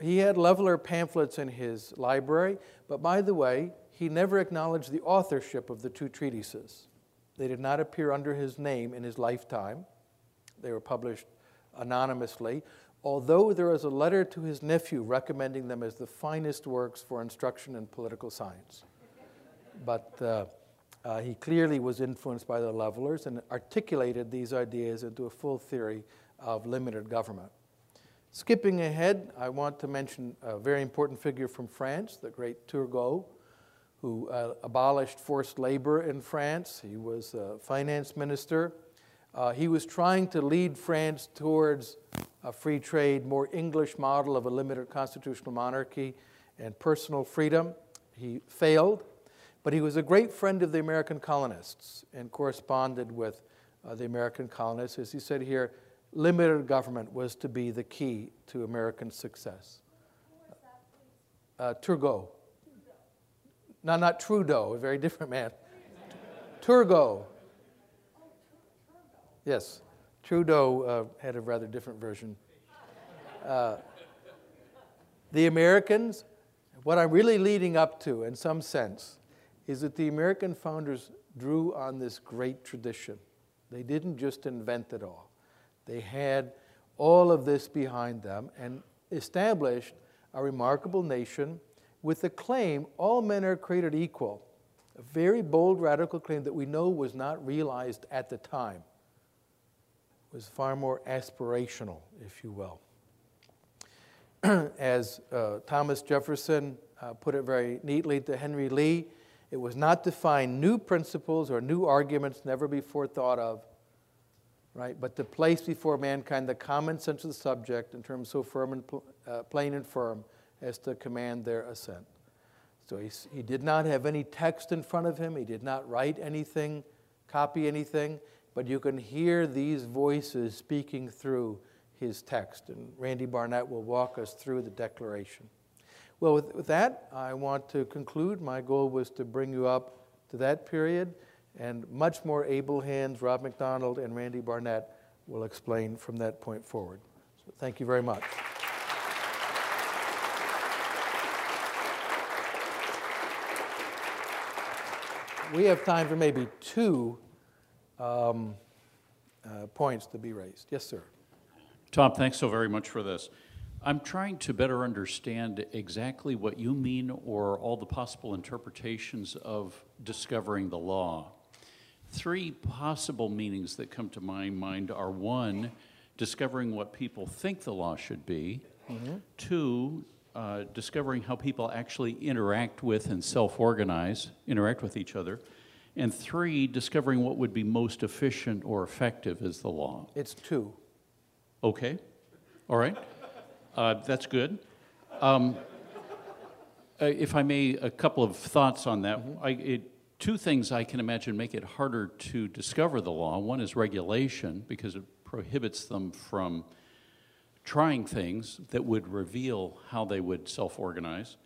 he 0.00 0.18
had 0.18 0.36
leveler 0.36 0.76
pamphlets 0.76 1.38
in 1.38 1.48
his 1.48 1.94
library, 1.96 2.58
but 2.88 3.02
by 3.02 3.22
the 3.22 3.32
way, 3.32 3.72
he 3.90 4.08
never 4.08 4.38
acknowledged 4.38 4.90
the 4.90 5.00
authorship 5.00 5.70
of 5.70 5.80
the 5.80 5.88
two 5.88 6.08
treatises. 6.08 6.88
They 7.38 7.48
did 7.48 7.60
not 7.60 7.80
appear 7.80 8.12
under 8.12 8.34
his 8.34 8.58
name 8.58 8.92
in 8.92 9.02
his 9.02 9.18
lifetime, 9.18 9.86
they 10.60 10.72
were 10.72 10.80
published 10.80 11.26
anonymously. 11.76 12.62
Although 13.02 13.52
there 13.52 13.70
is 13.72 13.84
a 13.84 13.90
letter 13.90 14.24
to 14.24 14.42
his 14.42 14.62
nephew 14.62 15.02
recommending 15.02 15.68
them 15.68 15.82
as 15.82 15.96
the 15.96 16.06
finest 16.06 16.66
works 16.66 17.02
for 17.02 17.20
instruction 17.20 17.76
in 17.76 17.86
political 17.86 18.30
science. 18.30 18.84
But 19.84 20.22
uh, 20.22 20.46
uh, 21.04 21.20
he 21.20 21.34
clearly 21.34 21.78
was 21.78 22.00
influenced 22.00 22.46
by 22.46 22.60
the 22.60 22.72
levelers 22.72 23.26
and 23.26 23.42
articulated 23.50 24.30
these 24.30 24.52
ideas 24.52 25.02
into 25.02 25.26
a 25.26 25.30
full 25.30 25.58
theory 25.58 26.02
of 26.38 26.66
limited 26.66 27.08
government. 27.08 27.50
Skipping 28.30 28.80
ahead, 28.80 29.30
I 29.38 29.48
want 29.48 29.78
to 29.80 29.86
mention 29.86 30.34
a 30.42 30.58
very 30.58 30.82
important 30.82 31.20
figure 31.20 31.46
from 31.46 31.68
France, 31.68 32.16
the 32.16 32.30
great 32.30 32.66
Turgot, 32.66 33.24
who 34.00 34.28
uh, 34.28 34.54
abolished 34.64 35.20
forced 35.20 35.58
labor 35.58 36.02
in 36.02 36.20
France. 36.20 36.82
He 36.86 36.96
was 36.96 37.34
a 37.34 37.58
finance 37.60 38.16
minister. 38.16 38.72
Uh, 39.34 39.52
he 39.52 39.68
was 39.68 39.86
trying 39.86 40.28
to 40.28 40.42
lead 40.42 40.76
France 40.76 41.28
towards 41.34 41.96
a 42.42 42.52
free 42.52 42.78
trade, 42.78 43.24
more 43.24 43.48
English 43.52 43.98
model 43.98 44.36
of 44.36 44.46
a 44.46 44.50
limited 44.50 44.90
constitutional 44.90 45.52
monarchy 45.52 46.14
and 46.58 46.78
personal 46.78 47.24
freedom. 47.24 47.74
He 48.16 48.40
failed. 48.48 49.04
But 49.64 49.72
he 49.72 49.80
was 49.80 49.96
a 49.96 50.02
great 50.02 50.30
friend 50.30 50.62
of 50.62 50.72
the 50.72 50.78
American 50.78 51.18
colonists 51.18 52.04
and 52.12 52.30
corresponded 52.30 53.10
with 53.10 53.40
uh, 53.84 53.94
the 53.94 54.04
American 54.04 54.46
colonists. 54.46 54.98
As 54.98 55.10
he 55.10 55.18
said 55.18 55.40
here, 55.40 55.72
limited 56.12 56.66
government 56.66 57.12
was 57.12 57.34
to 57.36 57.48
be 57.48 57.70
the 57.70 57.82
key 57.82 58.30
to 58.48 58.64
American 58.64 59.10
success. 59.10 59.80
Uh, 61.58 61.72
Turgot. 61.80 62.28
No, 63.82 63.96
not 63.96 64.20
Trudeau, 64.20 64.74
a 64.74 64.78
very 64.78 64.98
different 64.98 65.30
man. 65.30 65.50
Turgot. 66.60 67.24
Yes, 69.46 69.80
Trudeau 70.22 70.82
uh, 70.82 71.22
had 71.22 71.36
a 71.36 71.40
rather 71.40 71.66
different 71.66 72.00
version. 72.00 72.36
Uh, 73.46 73.76
the 75.32 75.46
Americans, 75.46 76.24
what 76.82 76.98
I'm 76.98 77.10
really 77.10 77.38
leading 77.38 77.76
up 77.76 78.00
to, 78.00 78.24
in 78.24 78.34
some 78.34 78.62
sense, 78.62 79.18
is 79.66 79.80
that 79.80 79.96
the 79.96 80.08
American 80.08 80.54
founders 80.54 81.10
drew 81.36 81.74
on 81.74 81.98
this 81.98 82.18
great 82.18 82.64
tradition. 82.64 83.18
They 83.70 83.82
didn't 83.82 84.18
just 84.18 84.46
invent 84.46 84.92
it 84.92 85.02
all, 85.02 85.30
they 85.86 86.00
had 86.00 86.52
all 86.96 87.32
of 87.32 87.44
this 87.44 87.66
behind 87.66 88.22
them 88.22 88.50
and 88.58 88.82
established 89.10 89.94
a 90.32 90.42
remarkable 90.42 91.02
nation 91.02 91.60
with 92.02 92.20
the 92.20 92.30
claim 92.30 92.86
all 92.98 93.22
men 93.22 93.44
are 93.44 93.56
created 93.56 93.94
equal. 93.94 94.44
A 94.96 95.02
very 95.02 95.42
bold, 95.42 95.80
radical 95.80 96.20
claim 96.20 96.44
that 96.44 96.52
we 96.52 96.66
know 96.66 96.88
was 96.88 97.14
not 97.14 97.44
realized 97.44 98.06
at 98.10 98.28
the 98.28 98.38
time. 98.38 98.84
It 100.30 100.36
was 100.36 100.46
far 100.46 100.76
more 100.76 101.00
aspirational, 101.08 101.98
if 102.24 102.44
you 102.44 102.52
will. 102.52 102.80
As 104.78 105.20
uh, 105.32 105.60
Thomas 105.66 106.02
Jefferson 106.02 106.76
uh, 107.00 107.14
put 107.14 107.34
it 107.34 107.42
very 107.42 107.80
neatly 107.82 108.20
to 108.20 108.36
Henry 108.36 108.68
Lee, 108.68 109.06
it 109.54 109.60
was 109.60 109.76
not 109.76 110.02
to 110.02 110.10
find 110.10 110.60
new 110.60 110.78
principles 110.78 111.48
or 111.48 111.60
new 111.60 111.84
arguments 111.84 112.42
never 112.44 112.66
before 112.66 113.06
thought 113.06 113.38
of, 113.38 113.62
right? 114.74 115.00
But 115.00 115.14
to 115.14 115.22
place 115.22 115.60
before 115.60 115.96
mankind 115.96 116.48
the 116.48 116.56
common 116.56 116.98
sense 116.98 117.22
of 117.22 117.28
the 117.28 117.34
subject 117.34 117.94
in 117.94 118.02
terms 118.02 118.30
so 118.30 118.42
firm 118.42 118.72
and 118.72 118.84
pl- 118.84 119.04
uh, 119.28 119.44
plain 119.44 119.74
and 119.74 119.86
firm 119.86 120.24
as 120.60 120.76
to 120.78 120.96
command 120.96 121.44
their 121.44 121.62
assent. 121.70 122.04
So 122.90 122.96
he, 122.96 123.12
he 123.32 123.42
did 123.44 123.62
not 123.62 123.86
have 123.86 124.06
any 124.06 124.24
text 124.24 124.72
in 124.72 124.82
front 124.82 125.06
of 125.06 125.18
him. 125.18 125.36
He 125.36 125.44
did 125.44 125.62
not 125.62 125.88
write 125.88 126.18
anything, 126.20 126.82
copy 127.28 127.68
anything, 127.68 128.18
but 128.56 128.66
you 128.66 128.80
can 128.80 128.98
hear 128.98 129.46
these 129.46 129.84
voices 129.84 130.56
speaking 130.56 131.08
through 131.08 131.60
his 132.00 132.22
text. 132.22 132.70
And 132.70 132.92
Randy 132.98 133.26
Barnett 133.26 133.68
will 133.68 133.84
walk 133.84 134.18
us 134.18 134.34
through 134.34 134.62
the 134.62 134.70
declaration. 134.70 135.48
Well, 136.20 136.34
with, 136.34 136.54
with 136.54 136.66
that, 136.68 137.08
I 137.12 137.34
want 137.34 137.68
to 137.70 137.84
conclude. 137.86 138.40
My 138.40 138.60
goal 138.60 138.88
was 138.88 139.10
to 139.10 139.24
bring 139.24 139.52
you 139.52 139.66
up 139.66 140.06
to 140.30 140.36
that 140.38 140.66
period, 140.66 141.14
and 141.58 141.88
much 141.90 142.24
more 142.24 142.44
able 142.44 142.80
hands, 142.80 143.20
Rob 143.22 143.42
McDonald 143.42 143.98
and 143.98 144.14
Randy 144.14 144.40
Barnett, 144.40 144.88
will 145.26 145.44
explain 145.44 145.96
from 145.96 146.16
that 146.16 146.40
point 146.40 146.64
forward. 146.64 147.00
So 147.44 147.52
thank 147.58 147.80
you 147.80 147.86
very 147.86 148.02
much. 148.02 148.22
We 155.54 155.64
have 155.64 155.84
time 155.84 156.08
for 156.08 156.16
maybe 156.16 156.48
two 156.60 157.18
um, 158.00 158.54
uh, 159.44 159.66
points 159.74 160.06
to 160.06 160.18
be 160.18 160.32
raised. 160.32 160.66
Yes, 160.70 160.84
sir. 160.84 161.02
Tom, 161.92 162.12
thanks 162.12 162.38
so 162.38 162.48
very 162.48 162.68
much 162.68 162.88
for 162.88 163.02
this. 163.04 163.28
I'm 163.86 164.00
trying 164.00 164.38
to 164.38 164.54
better 164.54 164.82
understand 164.82 165.66
exactly 165.72 166.36
what 166.36 166.58
you 166.58 166.72
mean 166.72 167.10
or 167.10 167.58
all 167.58 167.76
the 167.76 167.84
possible 167.84 168.32
interpretations 168.34 169.36
of 169.36 169.74
discovering 170.02 170.70
the 170.70 170.78
law. 170.78 171.32
three 172.10 172.52
possible 172.52 173.28
meanings 173.28 173.76
that 173.76 173.90
come 173.90 174.08
to 174.08 174.20
my 174.20 174.48
mind 174.48 174.90
are 174.90 175.10
one, 175.10 175.72
discovering 176.16 176.74
what 176.74 176.92
people 176.92 177.26
think 177.26 177.60
the 177.62 177.74
law 177.74 177.96
should 177.96 178.24
be, 178.24 178.60
two, 179.36 180.04
uh, 180.34 180.64
discovering 180.72 181.22
how 181.22 181.36
people 181.36 181.70
actually 181.72 182.12
interact 182.20 182.82
with 182.82 183.10
and 183.10 183.22
self 183.22 183.58
organize, 183.60 184.30
interact 184.46 184.82
with 184.82 184.96
each 184.96 185.14
other, 185.16 185.40
and 185.96 186.14
three, 186.14 186.66
discovering 186.66 187.20
what 187.20 187.36
would 187.36 187.52
be 187.52 187.64
most 187.64 188.02
efficient 188.02 188.62
or 188.64 188.82
effective 188.82 189.42
as 189.42 189.58
the 189.60 189.70
law. 189.70 190.06
It's 190.14 190.34
two. 190.34 190.72
Okay, 191.62 191.98
all 192.68 192.76
right, 192.76 192.96
uh, 193.76 193.94
that's 193.94 194.26
good. 194.26 194.58
Um, 195.20 195.56
uh, 197.00 197.06
if 197.06 197.34
I 197.34 197.42
may, 197.42 197.74
a 197.74 197.90
couple 197.90 198.22
of 198.22 198.36
thoughts 198.36 198.86
on 198.86 199.02
that. 199.02 199.20
I, 199.42 199.50
it, 199.50 199.90
two 200.18 200.36
things 200.36 200.70
I 200.70 200.84
can 200.84 201.00
imagine 201.00 201.36
make 201.36 201.54
it 201.54 201.64
harder 201.64 202.06
to 202.06 202.48
discover 202.48 203.00
the 203.00 203.10
law. 203.10 203.38
One 203.38 203.60
is 203.60 203.74
regulation, 203.74 204.64
because 204.68 204.94
it 204.94 205.02
prohibits 205.24 205.86
them 205.86 206.12
from 206.12 206.64
trying 207.64 208.04
things 208.04 208.60
that 208.70 208.84
would 208.84 209.08
reveal 209.08 209.78
how 209.88 210.04
they 210.04 210.20
would 210.20 210.48
self 210.48 210.78
organize. 210.78 211.36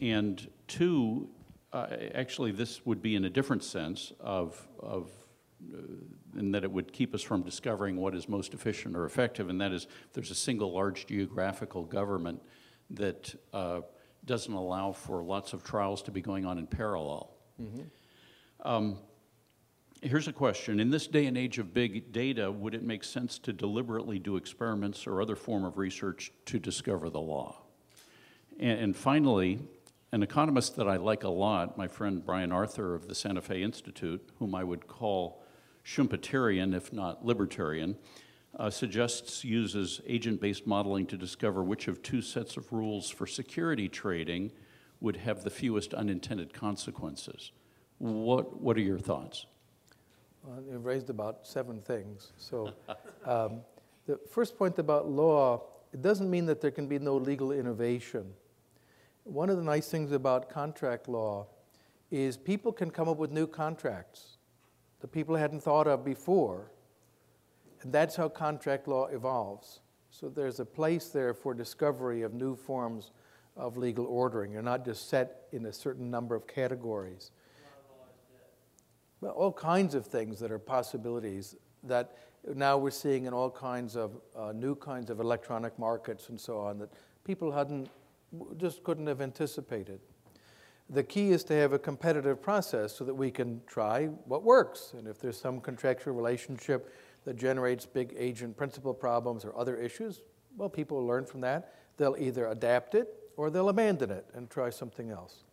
And 0.00 0.50
two, 0.66 1.28
uh, 1.72 1.86
actually, 2.14 2.52
this 2.52 2.84
would 2.84 3.00
be 3.00 3.14
in 3.14 3.24
a 3.24 3.30
different 3.30 3.64
sense 3.64 4.12
of, 4.20 4.66
of 4.78 5.10
in 6.36 6.52
that 6.52 6.64
it 6.64 6.70
would 6.70 6.92
keep 6.92 7.14
us 7.14 7.22
from 7.22 7.42
discovering 7.42 7.96
what 7.96 8.14
is 8.14 8.28
most 8.28 8.54
efficient 8.54 8.96
or 8.96 9.04
effective, 9.04 9.48
and 9.48 9.60
that 9.60 9.72
is 9.72 9.86
there's 10.12 10.30
a 10.30 10.34
single 10.34 10.72
large 10.72 11.06
geographical 11.06 11.84
government 11.84 12.40
that 12.90 13.34
uh, 13.52 13.80
doesn't 14.24 14.52
allow 14.52 14.92
for 14.92 15.22
lots 15.22 15.52
of 15.52 15.62
trials 15.62 16.02
to 16.02 16.10
be 16.10 16.20
going 16.20 16.44
on 16.44 16.58
in 16.58 16.66
parallel. 16.66 17.30
Um, 18.64 18.98
here's 20.02 20.28
a 20.28 20.32
question 20.32 20.80
In 20.80 20.90
this 20.90 21.06
day 21.06 21.26
and 21.26 21.36
age 21.36 21.58
of 21.58 21.74
big 21.74 22.12
data, 22.12 22.50
would 22.50 22.74
it 22.74 22.82
make 22.82 23.04
sense 23.04 23.38
to 23.40 23.52
deliberately 23.52 24.18
do 24.18 24.36
experiments 24.36 25.06
or 25.06 25.20
other 25.20 25.36
form 25.36 25.64
of 25.64 25.78
research 25.78 26.32
to 26.46 26.58
discover 26.58 27.10
the 27.10 27.20
law? 27.20 27.62
And, 28.58 28.78
and 28.78 28.96
finally, 28.96 29.60
an 30.12 30.22
economist 30.22 30.76
that 30.76 30.88
I 30.88 30.96
like 30.96 31.24
a 31.24 31.28
lot, 31.28 31.76
my 31.76 31.88
friend 31.88 32.24
Brian 32.24 32.52
Arthur 32.52 32.94
of 32.94 33.08
the 33.08 33.14
Santa 33.14 33.42
Fe 33.42 33.62
Institute, 33.62 34.30
whom 34.38 34.54
I 34.54 34.62
would 34.62 34.86
call 34.86 35.43
Schumpeterian, 35.84 36.74
if 36.74 36.92
not 36.92 37.24
libertarian, 37.24 37.96
uh, 38.58 38.70
suggests 38.70 39.44
uses 39.44 40.00
agent 40.06 40.40
based 40.40 40.66
modeling 40.66 41.06
to 41.06 41.16
discover 41.16 41.62
which 41.62 41.88
of 41.88 42.02
two 42.02 42.22
sets 42.22 42.56
of 42.56 42.72
rules 42.72 43.10
for 43.10 43.26
security 43.26 43.88
trading 43.88 44.52
would 45.00 45.16
have 45.16 45.44
the 45.44 45.50
fewest 45.50 45.92
unintended 45.92 46.54
consequences. 46.54 47.52
What, 47.98 48.60
what 48.60 48.76
are 48.76 48.80
your 48.80 48.98
thoughts? 48.98 49.46
Well, 50.42 50.62
you've 50.70 50.84
raised 50.84 51.10
about 51.10 51.46
seven 51.46 51.80
things. 51.80 52.32
So, 52.36 52.72
um, 53.24 53.60
the 54.06 54.18
first 54.30 54.56
point 54.56 54.78
about 54.78 55.08
law, 55.08 55.62
it 55.92 56.02
doesn't 56.02 56.30
mean 56.30 56.46
that 56.46 56.60
there 56.60 56.70
can 56.70 56.86
be 56.86 56.98
no 56.98 57.16
legal 57.16 57.52
innovation. 57.52 58.32
One 59.24 59.48
of 59.48 59.56
the 59.56 59.62
nice 59.62 59.88
things 59.88 60.12
about 60.12 60.50
contract 60.50 61.08
law 61.08 61.46
is 62.10 62.36
people 62.36 62.72
can 62.72 62.90
come 62.90 63.08
up 63.08 63.16
with 63.16 63.30
new 63.30 63.46
contracts 63.46 64.33
that 65.04 65.12
people 65.12 65.36
hadn't 65.36 65.60
thought 65.60 65.86
of 65.86 66.02
before. 66.02 66.70
And 67.82 67.92
that's 67.92 68.16
how 68.16 68.26
contract 68.30 68.88
law 68.88 69.04
evolves. 69.08 69.80
So 70.08 70.30
there's 70.30 70.60
a 70.60 70.64
place 70.64 71.08
there 71.08 71.34
for 71.34 71.52
discovery 71.52 72.22
of 72.22 72.32
new 72.32 72.56
forms 72.56 73.10
of 73.54 73.76
legal 73.76 74.06
ordering. 74.06 74.50
You're 74.50 74.62
not 74.62 74.82
just 74.82 75.10
set 75.10 75.42
in 75.52 75.66
a 75.66 75.72
certain 75.74 76.10
number 76.10 76.34
of 76.34 76.46
categories. 76.46 77.32
Well, 79.20 79.32
all 79.32 79.52
kinds 79.52 79.94
of 79.94 80.06
things 80.06 80.40
that 80.40 80.50
are 80.50 80.58
possibilities 80.58 81.54
that 81.82 82.16
now 82.54 82.78
we're 82.78 82.90
seeing 82.90 83.26
in 83.26 83.34
all 83.34 83.50
kinds 83.50 83.96
of 83.96 84.12
uh, 84.34 84.52
new 84.52 84.74
kinds 84.74 85.10
of 85.10 85.20
electronic 85.20 85.78
markets 85.78 86.30
and 86.30 86.40
so 86.40 86.56
on 86.60 86.78
that 86.78 86.88
people 87.24 87.52
hadn't 87.52 87.90
just 88.56 88.82
couldn't 88.82 89.06
have 89.06 89.20
anticipated. 89.20 90.00
The 90.90 91.02
key 91.02 91.30
is 91.30 91.44
to 91.44 91.54
have 91.54 91.72
a 91.72 91.78
competitive 91.78 92.42
process 92.42 92.94
so 92.94 93.04
that 93.04 93.14
we 93.14 93.30
can 93.30 93.62
try 93.66 94.06
what 94.26 94.42
works. 94.42 94.92
And 94.96 95.08
if 95.08 95.18
there's 95.18 95.40
some 95.40 95.60
contractual 95.60 96.14
relationship 96.14 96.92
that 97.24 97.36
generates 97.36 97.86
big 97.86 98.14
agent 98.18 98.56
principal 98.56 98.92
problems 98.92 99.44
or 99.44 99.56
other 99.56 99.76
issues, 99.76 100.20
well, 100.56 100.68
people 100.68 100.98
will 100.98 101.06
learn 101.06 101.24
from 101.24 101.40
that. 101.40 101.74
They'll 101.96 102.16
either 102.18 102.46
adapt 102.48 102.94
it 102.94 103.08
or 103.36 103.50
they'll 103.50 103.70
abandon 103.70 104.10
it 104.10 104.26
and 104.34 104.50
try 104.50 104.70
something 104.70 105.10
else. 105.10 105.44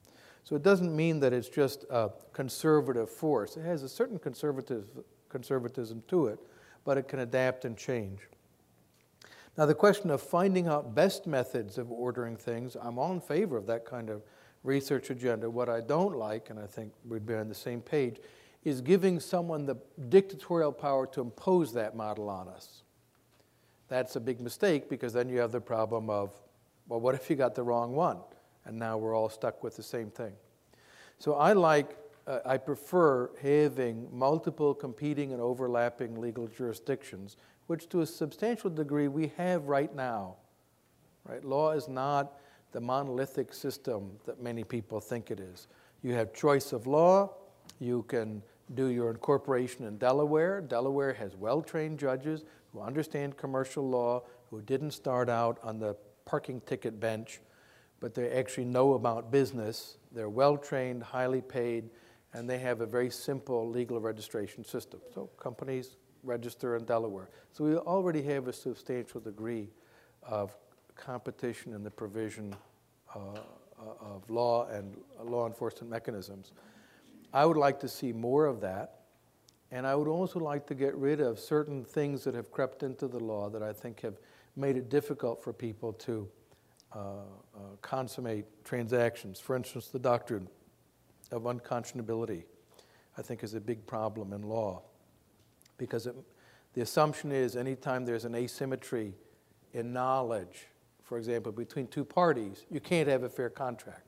So 0.44 0.56
it 0.56 0.64
doesn't 0.64 0.94
mean 0.94 1.20
that 1.22 1.34
it's 1.34 1.50
just 1.50 1.86
a 1.90 2.10
conservative 2.34 3.10
force. 3.10 3.58
It 3.58 3.64
has 3.64 3.84
a 3.84 3.90
certain 3.90 4.20
conservative, 4.20 4.86
conservatism 5.30 6.04
to 6.10 6.28
it, 6.28 6.40
but 6.84 6.98
it 6.98 7.08
can 7.08 7.20
adapt 7.20 7.64
and 7.64 7.78
change. 7.78 8.20
Now, 9.58 9.66
the 9.66 9.76
question 9.76 10.10
of 10.10 10.22
finding 10.22 10.68
out 10.68 10.96
best 10.96 11.28
methods 11.28 11.78
of 11.78 11.92
ordering 11.92 12.38
things, 12.38 12.76
I'm 12.80 12.98
all 12.98 13.12
in 13.12 13.22
favor 13.22 13.58
of 13.58 13.66
that 13.68 13.86
kind 13.86 14.10
of 14.10 14.24
research 14.64 15.10
agenda. 15.10 15.50
What 15.50 15.70
I 15.70 15.82
don't 15.82 16.16
like, 16.16 16.50
and 16.50 16.60
I 16.60 16.68
think 16.68 16.94
we'd 17.08 17.26
be 17.26 17.34
on 17.34 17.50
the 17.50 17.56
same 17.56 17.82
page, 17.82 18.18
is 18.64 18.82
giving 18.82 19.20
someone 19.20 19.66
the 19.66 19.76
dictatorial 20.10 20.72
power 20.72 21.08
to 21.08 21.22
impose 21.22 21.74
that 21.74 21.96
model 21.96 22.30
on 22.30 22.48
us. 22.48 22.84
That's 23.88 24.16
a 24.16 24.20
big 24.20 24.40
mistake 24.40 24.90
because 24.90 25.14
then 25.14 25.30
you 25.30 25.40
have 25.40 25.52
the 25.52 25.62
problem 25.62 26.10
of, 26.10 26.34
well, 26.88 27.00
what 27.00 27.16
if 27.16 27.30
you 27.30 27.36
got 27.36 27.56
the 27.56 27.64
wrong 27.64 27.94
one? 27.94 28.18
And 28.66 28.78
now 28.78 28.98
we're 28.98 29.16
all 29.16 29.30
stuck 29.30 29.64
with 29.64 29.76
the 29.76 29.84
same 29.84 30.12
thing. 30.12 30.34
So 31.18 31.34
I 31.34 31.54
like, 31.54 31.98
uh, 32.28 32.40
I 32.46 32.58
prefer 32.58 33.32
having 33.42 34.08
multiple 34.12 34.74
competing 34.74 35.34
and 35.34 35.42
overlapping 35.42 36.22
legal 36.22 36.48
jurisdictions 36.48 37.38
which 37.72 37.88
to 37.88 38.02
a 38.02 38.06
substantial 38.06 38.70
degree 38.70 39.08
we 39.08 39.32
have 39.38 39.70
right 39.70 39.96
now. 39.96 40.36
Right? 41.24 41.42
Law 41.42 41.72
is 41.72 41.88
not 41.88 42.34
the 42.72 42.82
monolithic 42.82 43.54
system 43.54 44.12
that 44.26 44.42
many 44.42 44.64
people 44.64 45.00
think 45.00 45.32
it 45.32 45.40
is. 45.40 45.68
You 46.02 46.14
have 46.14 46.34
choice 46.34 46.74
of 46.74 46.88
law, 46.88 47.34
you 47.80 48.04
can 48.04 48.42
do 48.74 48.88
your 48.88 49.12
incorporation 49.12 49.86
in 49.86 49.98
Delaware. 49.98 50.62
Delaware 50.62 51.14
has 51.14 51.36
well 51.36 51.62
trained 51.62 52.00
judges 52.00 52.44
who 52.72 52.82
understand 52.82 53.38
commercial 53.38 53.88
law, 53.88 54.24
who 54.50 54.62
didn't 54.62 54.92
start 54.92 55.30
out 55.30 55.60
on 55.64 55.80
the 55.80 55.96
parking 56.26 56.62
ticket 56.62 57.00
bench, 57.00 57.42
but 58.00 58.14
they 58.14 58.32
actually 58.32 58.66
know 58.66 58.94
about 58.94 59.32
business. 59.32 59.98
They're 60.12 60.30
well 60.30 60.58
trained, 60.58 61.04
highly 61.04 61.42
paid, 61.42 61.90
and 62.34 62.50
they 62.50 62.60
have 62.60 62.82
a 62.82 62.86
very 62.86 63.10
simple 63.10 63.70
legal 63.70 64.00
registration 64.00 64.64
system. 64.64 65.02
So 65.14 65.30
companies 65.38 65.98
register 66.24 66.76
in 66.76 66.86
Delaware. 66.86 67.30
So 67.52 67.64
we 67.64 67.76
already 67.76 68.22
have 68.24 68.48
a 68.48 68.54
substantial 68.54 69.20
degree 69.20 69.70
of 70.24 70.56
competition 71.02 71.74
in 71.74 71.84
the 71.84 71.92
provision 71.92 72.56
uh, 73.14 73.20
of 74.00 74.30
law 74.30 74.68
and 74.68 74.96
law 75.24 75.48
enforcement 75.48 75.90
mechanisms. 75.90 76.54
I 77.34 77.46
would 77.46 77.58
like 77.58 77.80
to 77.82 77.88
see 77.88 78.14
more 78.14 78.46
of 78.46 78.62
that. 78.62 79.00
And 79.72 79.88
I 79.88 79.96
would 79.96 80.10
also 80.10 80.40
like 80.40 80.68
to 80.68 80.76
get 80.76 80.94
rid 80.96 81.22
of 81.22 81.40
certain 81.40 81.84
things 81.86 82.26
that 82.26 82.36
have 82.36 82.52
crept 82.52 82.84
into 82.84 83.08
the 83.08 83.20
law 83.20 83.50
that 83.50 83.64
I 83.64 83.72
think 83.72 84.02
have 84.02 84.20
made 84.56 84.76
it 84.76 84.90
difficult 84.90 85.42
for 85.42 85.54
people 85.54 85.94
to 85.94 86.28
uh, 86.94 86.98
uh, 87.00 87.60
consummate 87.82 88.46
transactions. 88.66 89.40
For 89.40 89.56
instance, 89.56 89.88
the 89.88 90.00
doctrine 90.00 90.50
of 91.32 91.44
unconscionability, 91.44 92.44
I 93.18 93.22
think, 93.22 93.44
is 93.44 93.54
a 93.54 93.62
big 93.62 93.88
problem 93.88 94.34
in 94.34 94.42
law 94.42 94.82
because 95.78 96.06
it, 96.06 96.16
the 96.74 96.82
assumption 96.82 97.32
is 97.32 97.56
anytime 97.56 98.04
there's 98.06 98.26
an 98.26 98.36
asymmetry 98.36 99.14
in 99.74 99.94
knowledge, 99.94 100.68
for 101.12 101.18
example, 101.18 101.52
between 101.52 101.88
two 101.88 102.06
parties, 102.06 102.66
you 102.72 102.80
can't 102.80 103.10
have 103.10 103.24
a 103.24 103.30
fair 103.30 103.50
contract. 103.50 104.08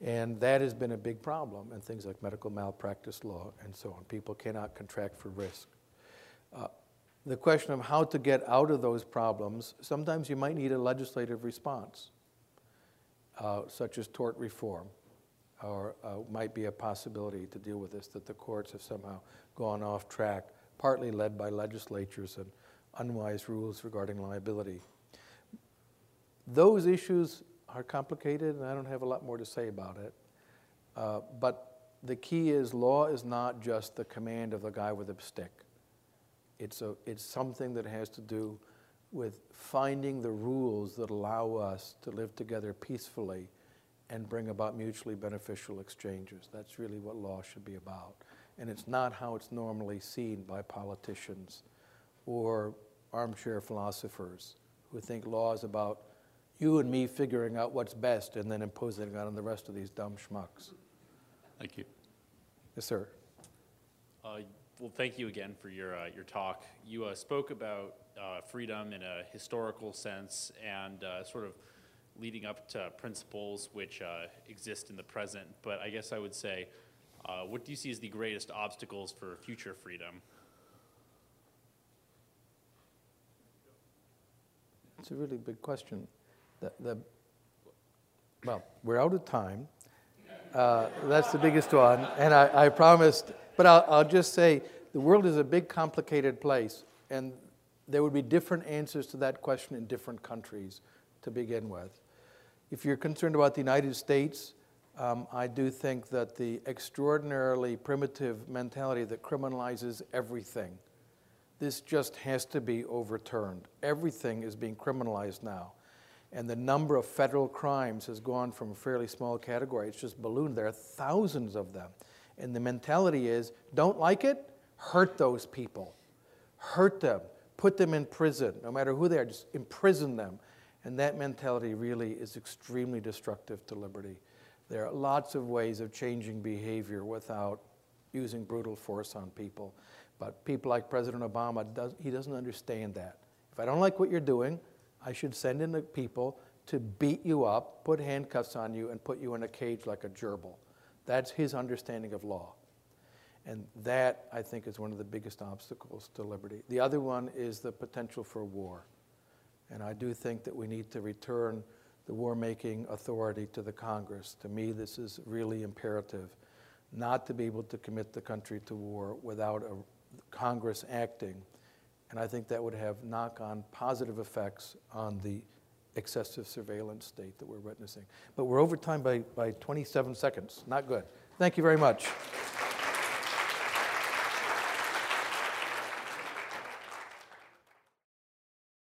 And 0.00 0.40
that 0.40 0.60
has 0.60 0.74
been 0.74 0.90
a 0.90 0.96
big 0.96 1.22
problem 1.22 1.70
in 1.72 1.80
things 1.80 2.04
like 2.04 2.20
medical 2.20 2.50
malpractice 2.50 3.22
law 3.22 3.52
and 3.62 3.76
so 3.76 3.94
on. 3.96 4.02
People 4.06 4.34
cannot 4.34 4.74
contract 4.74 5.16
for 5.16 5.28
risk. 5.28 5.68
Uh, 6.52 6.66
the 7.26 7.36
question 7.36 7.72
of 7.72 7.80
how 7.80 8.02
to 8.02 8.18
get 8.18 8.42
out 8.48 8.72
of 8.72 8.82
those 8.82 9.04
problems, 9.04 9.74
sometimes 9.80 10.28
you 10.28 10.34
might 10.34 10.56
need 10.56 10.72
a 10.72 10.78
legislative 10.78 11.44
response, 11.44 12.10
uh, 13.38 13.60
such 13.68 13.98
as 13.98 14.08
tort 14.08 14.36
reform 14.38 14.88
or 15.62 15.94
uh, 16.02 16.16
might 16.28 16.56
be 16.56 16.64
a 16.64 16.72
possibility 16.72 17.46
to 17.46 17.60
deal 17.60 17.78
with 17.78 17.92
this, 17.92 18.08
that 18.08 18.26
the 18.26 18.34
courts 18.34 18.72
have 18.72 18.82
somehow 18.82 19.20
gone 19.54 19.80
off 19.80 20.08
track, 20.08 20.48
partly 20.76 21.12
led 21.12 21.38
by 21.38 21.50
legislatures 21.50 22.36
and 22.36 22.50
unwise 22.98 23.48
rules 23.48 23.84
regarding 23.84 24.20
liability. 24.20 24.80
Those 26.46 26.86
issues 26.86 27.42
are 27.68 27.82
complicated, 27.82 28.56
and 28.56 28.64
I 28.64 28.74
don't 28.74 28.86
have 28.86 29.02
a 29.02 29.06
lot 29.06 29.24
more 29.24 29.38
to 29.38 29.44
say 29.44 29.68
about 29.68 29.96
it. 29.96 30.12
Uh, 30.96 31.20
but 31.40 31.90
the 32.02 32.16
key 32.16 32.50
is 32.50 32.74
law 32.74 33.06
is 33.06 33.24
not 33.24 33.62
just 33.62 33.96
the 33.96 34.04
command 34.04 34.52
of 34.52 34.62
the 34.62 34.70
guy 34.70 34.92
with 34.92 35.08
a 35.08 35.16
stick. 35.20 35.52
It's, 36.58 36.82
a, 36.82 36.94
it's 37.06 37.24
something 37.24 37.74
that 37.74 37.86
has 37.86 38.08
to 38.10 38.20
do 38.20 38.58
with 39.12 39.40
finding 39.52 40.20
the 40.22 40.30
rules 40.30 40.96
that 40.96 41.10
allow 41.10 41.54
us 41.54 41.96
to 42.02 42.10
live 42.10 42.34
together 42.34 42.72
peacefully 42.72 43.48
and 44.10 44.28
bring 44.28 44.48
about 44.48 44.76
mutually 44.76 45.14
beneficial 45.14 45.80
exchanges. 45.80 46.48
That's 46.52 46.78
really 46.78 46.98
what 46.98 47.16
law 47.16 47.42
should 47.42 47.64
be 47.64 47.76
about. 47.76 48.14
and 48.58 48.70
it's 48.70 48.86
not 48.86 49.12
how 49.12 49.34
it's 49.34 49.50
normally 49.50 49.98
seen 49.98 50.42
by 50.42 50.62
politicians 50.62 51.62
or 52.26 52.74
armchair 53.12 53.60
philosophers 53.60 54.56
who 54.90 55.00
think 55.00 55.26
law 55.26 55.52
is 55.52 55.64
about 55.64 56.02
you 56.62 56.78
and 56.78 56.90
me 56.90 57.06
figuring 57.06 57.56
out 57.56 57.72
what's 57.72 57.92
best 57.92 58.36
and 58.36 58.50
then 58.50 58.62
imposing 58.62 59.08
it 59.08 59.16
on 59.16 59.34
the 59.34 59.42
rest 59.42 59.68
of 59.68 59.74
these 59.74 59.90
dumb 59.90 60.14
schmucks. 60.16 60.70
Thank 61.58 61.76
you. 61.76 61.84
Yes, 62.76 62.86
sir. 62.86 63.08
Uh, 64.24 64.38
Well, 64.78 64.92
thank 64.96 65.18
you 65.18 65.28
again 65.28 65.54
for 65.60 65.68
your, 65.68 65.96
uh, 65.96 66.06
your 66.14 66.24
talk. 66.24 66.64
You 66.86 67.04
uh, 67.04 67.14
spoke 67.14 67.50
about 67.50 67.94
uh, 68.20 68.40
freedom 68.40 68.92
in 68.92 69.02
a 69.02 69.22
historical 69.32 69.92
sense 69.92 70.50
and 70.64 71.04
uh, 71.04 71.24
sort 71.24 71.44
of 71.44 71.52
leading 72.18 72.46
up 72.46 72.68
to 72.68 72.90
principles 72.96 73.68
which 73.72 74.02
uh, 74.02 74.26
exist 74.48 74.90
in 74.90 74.96
the 74.96 75.02
present. 75.02 75.46
But 75.62 75.80
I 75.80 75.90
guess 75.90 76.12
I 76.12 76.18
would 76.18 76.34
say, 76.34 76.68
uh, 77.24 77.42
what 77.42 77.64
do 77.64 77.70
you 77.70 77.76
see 77.76 77.90
as 77.90 78.00
the 78.00 78.08
greatest 78.08 78.50
obstacles 78.50 79.12
for 79.12 79.36
future 79.36 79.74
freedom? 79.74 80.20
It's 84.98 85.10
a 85.10 85.14
really 85.14 85.36
big 85.36 85.60
question. 85.62 86.06
The, 86.62 86.72
the, 86.78 86.98
well, 88.44 88.62
we're 88.84 89.00
out 89.00 89.12
of 89.12 89.24
time. 89.24 89.66
Uh, 90.54 90.86
that's 91.04 91.32
the 91.32 91.38
biggest 91.38 91.72
one. 91.72 92.06
And 92.16 92.32
I, 92.32 92.66
I 92.66 92.68
promised, 92.68 93.32
but 93.56 93.66
I'll, 93.66 93.84
I'll 93.88 94.08
just 94.08 94.32
say 94.32 94.62
the 94.92 95.00
world 95.00 95.26
is 95.26 95.36
a 95.36 95.42
big, 95.42 95.68
complicated 95.68 96.40
place, 96.40 96.84
and 97.10 97.32
there 97.88 98.04
would 98.04 98.12
be 98.12 98.22
different 98.22 98.64
answers 98.66 99.08
to 99.08 99.16
that 99.16 99.42
question 99.42 99.76
in 99.76 99.86
different 99.86 100.22
countries 100.22 100.82
to 101.22 101.32
begin 101.32 101.68
with. 101.68 102.00
If 102.70 102.84
you're 102.84 102.96
concerned 102.96 103.34
about 103.34 103.54
the 103.54 103.60
United 103.60 103.96
States, 103.96 104.54
um, 104.96 105.26
I 105.32 105.48
do 105.48 105.68
think 105.68 106.10
that 106.10 106.36
the 106.36 106.60
extraordinarily 106.66 107.76
primitive 107.76 108.48
mentality 108.48 109.02
that 109.04 109.22
criminalizes 109.22 110.00
everything 110.12 110.78
this 111.62 111.80
just 111.80 112.16
has 112.16 112.44
to 112.44 112.60
be 112.60 112.84
overturned. 112.86 113.68
Everything 113.84 114.42
is 114.42 114.56
being 114.56 114.74
criminalized 114.74 115.44
now. 115.44 115.74
And 116.32 116.48
the 116.48 116.56
number 116.56 116.96
of 116.96 117.04
federal 117.04 117.46
crimes 117.46 118.06
has 118.06 118.18
gone 118.18 118.52
from 118.52 118.72
a 118.72 118.74
fairly 118.74 119.06
small 119.06 119.38
category, 119.38 119.88
it's 119.88 120.00
just 120.00 120.20
ballooned. 120.20 120.56
There 120.56 120.66
are 120.66 120.72
thousands 120.72 121.56
of 121.56 121.72
them. 121.72 121.90
And 122.38 122.56
the 122.56 122.60
mentality 122.60 123.28
is 123.28 123.52
don't 123.74 123.98
like 123.98 124.24
it, 124.24 124.50
hurt 124.76 125.18
those 125.18 125.46
people. 125.46 125.94
Hurt 126.56 127.00
them. 127.00 127.20
Put 127.56 127.76
them 127.76 127.94
in 127.94 128.06
prison, 128.06 128.54
no 128.62 128.72
matter 128.72 128.94
who 128.94 129.08
they 129.08 129.18
are, 129.18 129.24
just 129.24 129.46
imprison 129.52 130.16
them. 130.16 130.38
And 130.84 130.98
that 130.98 131.16
mentality 131.16 131.74
really 131.74 132.12
is 132.12 132.36
extremely 132.36 133.00
destructive 133.00 133.64
to 133.66 133.74
liberty. 133.74 134.16
There 134.68 134.86
are 134.86 134.92
lots 134.92 135.34
of 135.34 135.48
ways 135.48 135.80
of 135.80 135.92
changing 135.92 136.40
behavior 136.40 137.04
without 137.04 137.60
using 138.12 138.42
brutal 138.44 138.74
force 138.74 139.14
on 139.14 139.30
people. 139.30 139.74
But 140.18 140.44
people 140.44 140.70
like 140.70 140.88
President 140.88 141.22
Obama, 141.22 141.72
does, 141.74 141.94
he 142.00 142.10
doesn't 142.10 142.34
understand 142.34 142.94
that. 142.94 143.18
If 143.52 143.60
I 143.60 143.64
don't 143.64 143.80
like 143.80 144.00
what 144.00 144.10
you're 144.10 144.20
doing, 144.20 144.58
I 145.04 145.12
should 145.12 145.34
send 145.34 145.62
in 145.62 145.72
the 145.72 145.82
people 145.82 146.38
to 146.66 146.78
beat 146.78 147.24
you 147.24 147.44
up, 147.44 147.84
put 147.84 148.00
handcuffs 148.00 148.56
on 148.56 148.74
you, 148.74 148.90
and 148.90 149.02
put 149.02 149.20
you 149.20 149.34
in 149.34 149.42
a 149.42 149.48
cage 149.48 149.86
like 149.86 150.04
a 150.04 150.08
gerbil. 150.08 150.54
That's 151.06 151.30
his 151.30 151.54
understanding 151.54 152.12
of 152.12 152.24
law. 152.24 152.54
And 153.44 153.66
that, 153.82 154.26
I 154.32 154.42
think, 154.42 154.68
is 154.68 154.78
one 154.78 154.92
of 154.92 154.98
the 154.98 155.04
biggest 155.04 155.42
obstacles 155.42 156.10
to 156.14 156.22
liberty. 156.22 156.62
The 156.68 156.78
other 156.78 157.00
one 157.00 157.30
is 157.34 157.58
the 157.58 157.72
potential 157.72 158.22
for 158.22 158.44
war. 158.44 158.86
And 159.70 159.82
I 159.82 159.94
do 159.94 160.14
think 160.14 160.44
that 160.44 160.54
we 160.54 160.68
need 160.68 160.90
to 160.92 161.00
return 161.00 161.64
the 162.06 162.14
war 162.14 162.36
making 162.36 162.86
authority 162.88 163.48
to 163.52 163.62
the 163.62 163.72
Congress. 163.72 164.36
To 164.40 164.48
me, 164.48 164.70
this 164.70 164.98
is 164.98 165.18
really 165.26 165.62
imperative 165.62 166.30
not 166.92 167.26
to 167.26 167.34
be 167.34 167.46
able 167.46 167.62
to 167.64 167.78
commit 167.78 168.12
the 168.12 168.20
country 168.20 168.60
to 168.66 168.74
war 168.74 169.16
without 169.22 169.62
a 169.62 169.74
Congress 170.30 170.84
acting. 170.90 171.34
And 172.12 172.20
I 172.20 172.26
think 172.26 172.46
that 172.48 172.62
would 172.62 172.74
have 172.74 173.02
knock 173.02 173.40
on 173.40 173.64
positive 173.72 174.18
effects 174.18 174.76
on 174.92 175.18
the 175.24 175.40
excessive 175.96 176.46
surveillance 176.46 177.06
state 177.06 177.38
that 177.38 177.48
we're 177.48 177.58
witnessing. 177.58 178.04
But 178.36 178.44
we're 178.44 178.60
over 178.60 178.76
time 178.76 179.02
by, 179.02 179.20
by 179.34 179.52
27 179.52 180.14
seconds. 180.14 180.62
Not 180.66 180.86
good. 180.86 181.04
Thank 181.38 181.56
you 181.56 181.62
very 181.62 181.78
much. 181.78 182.08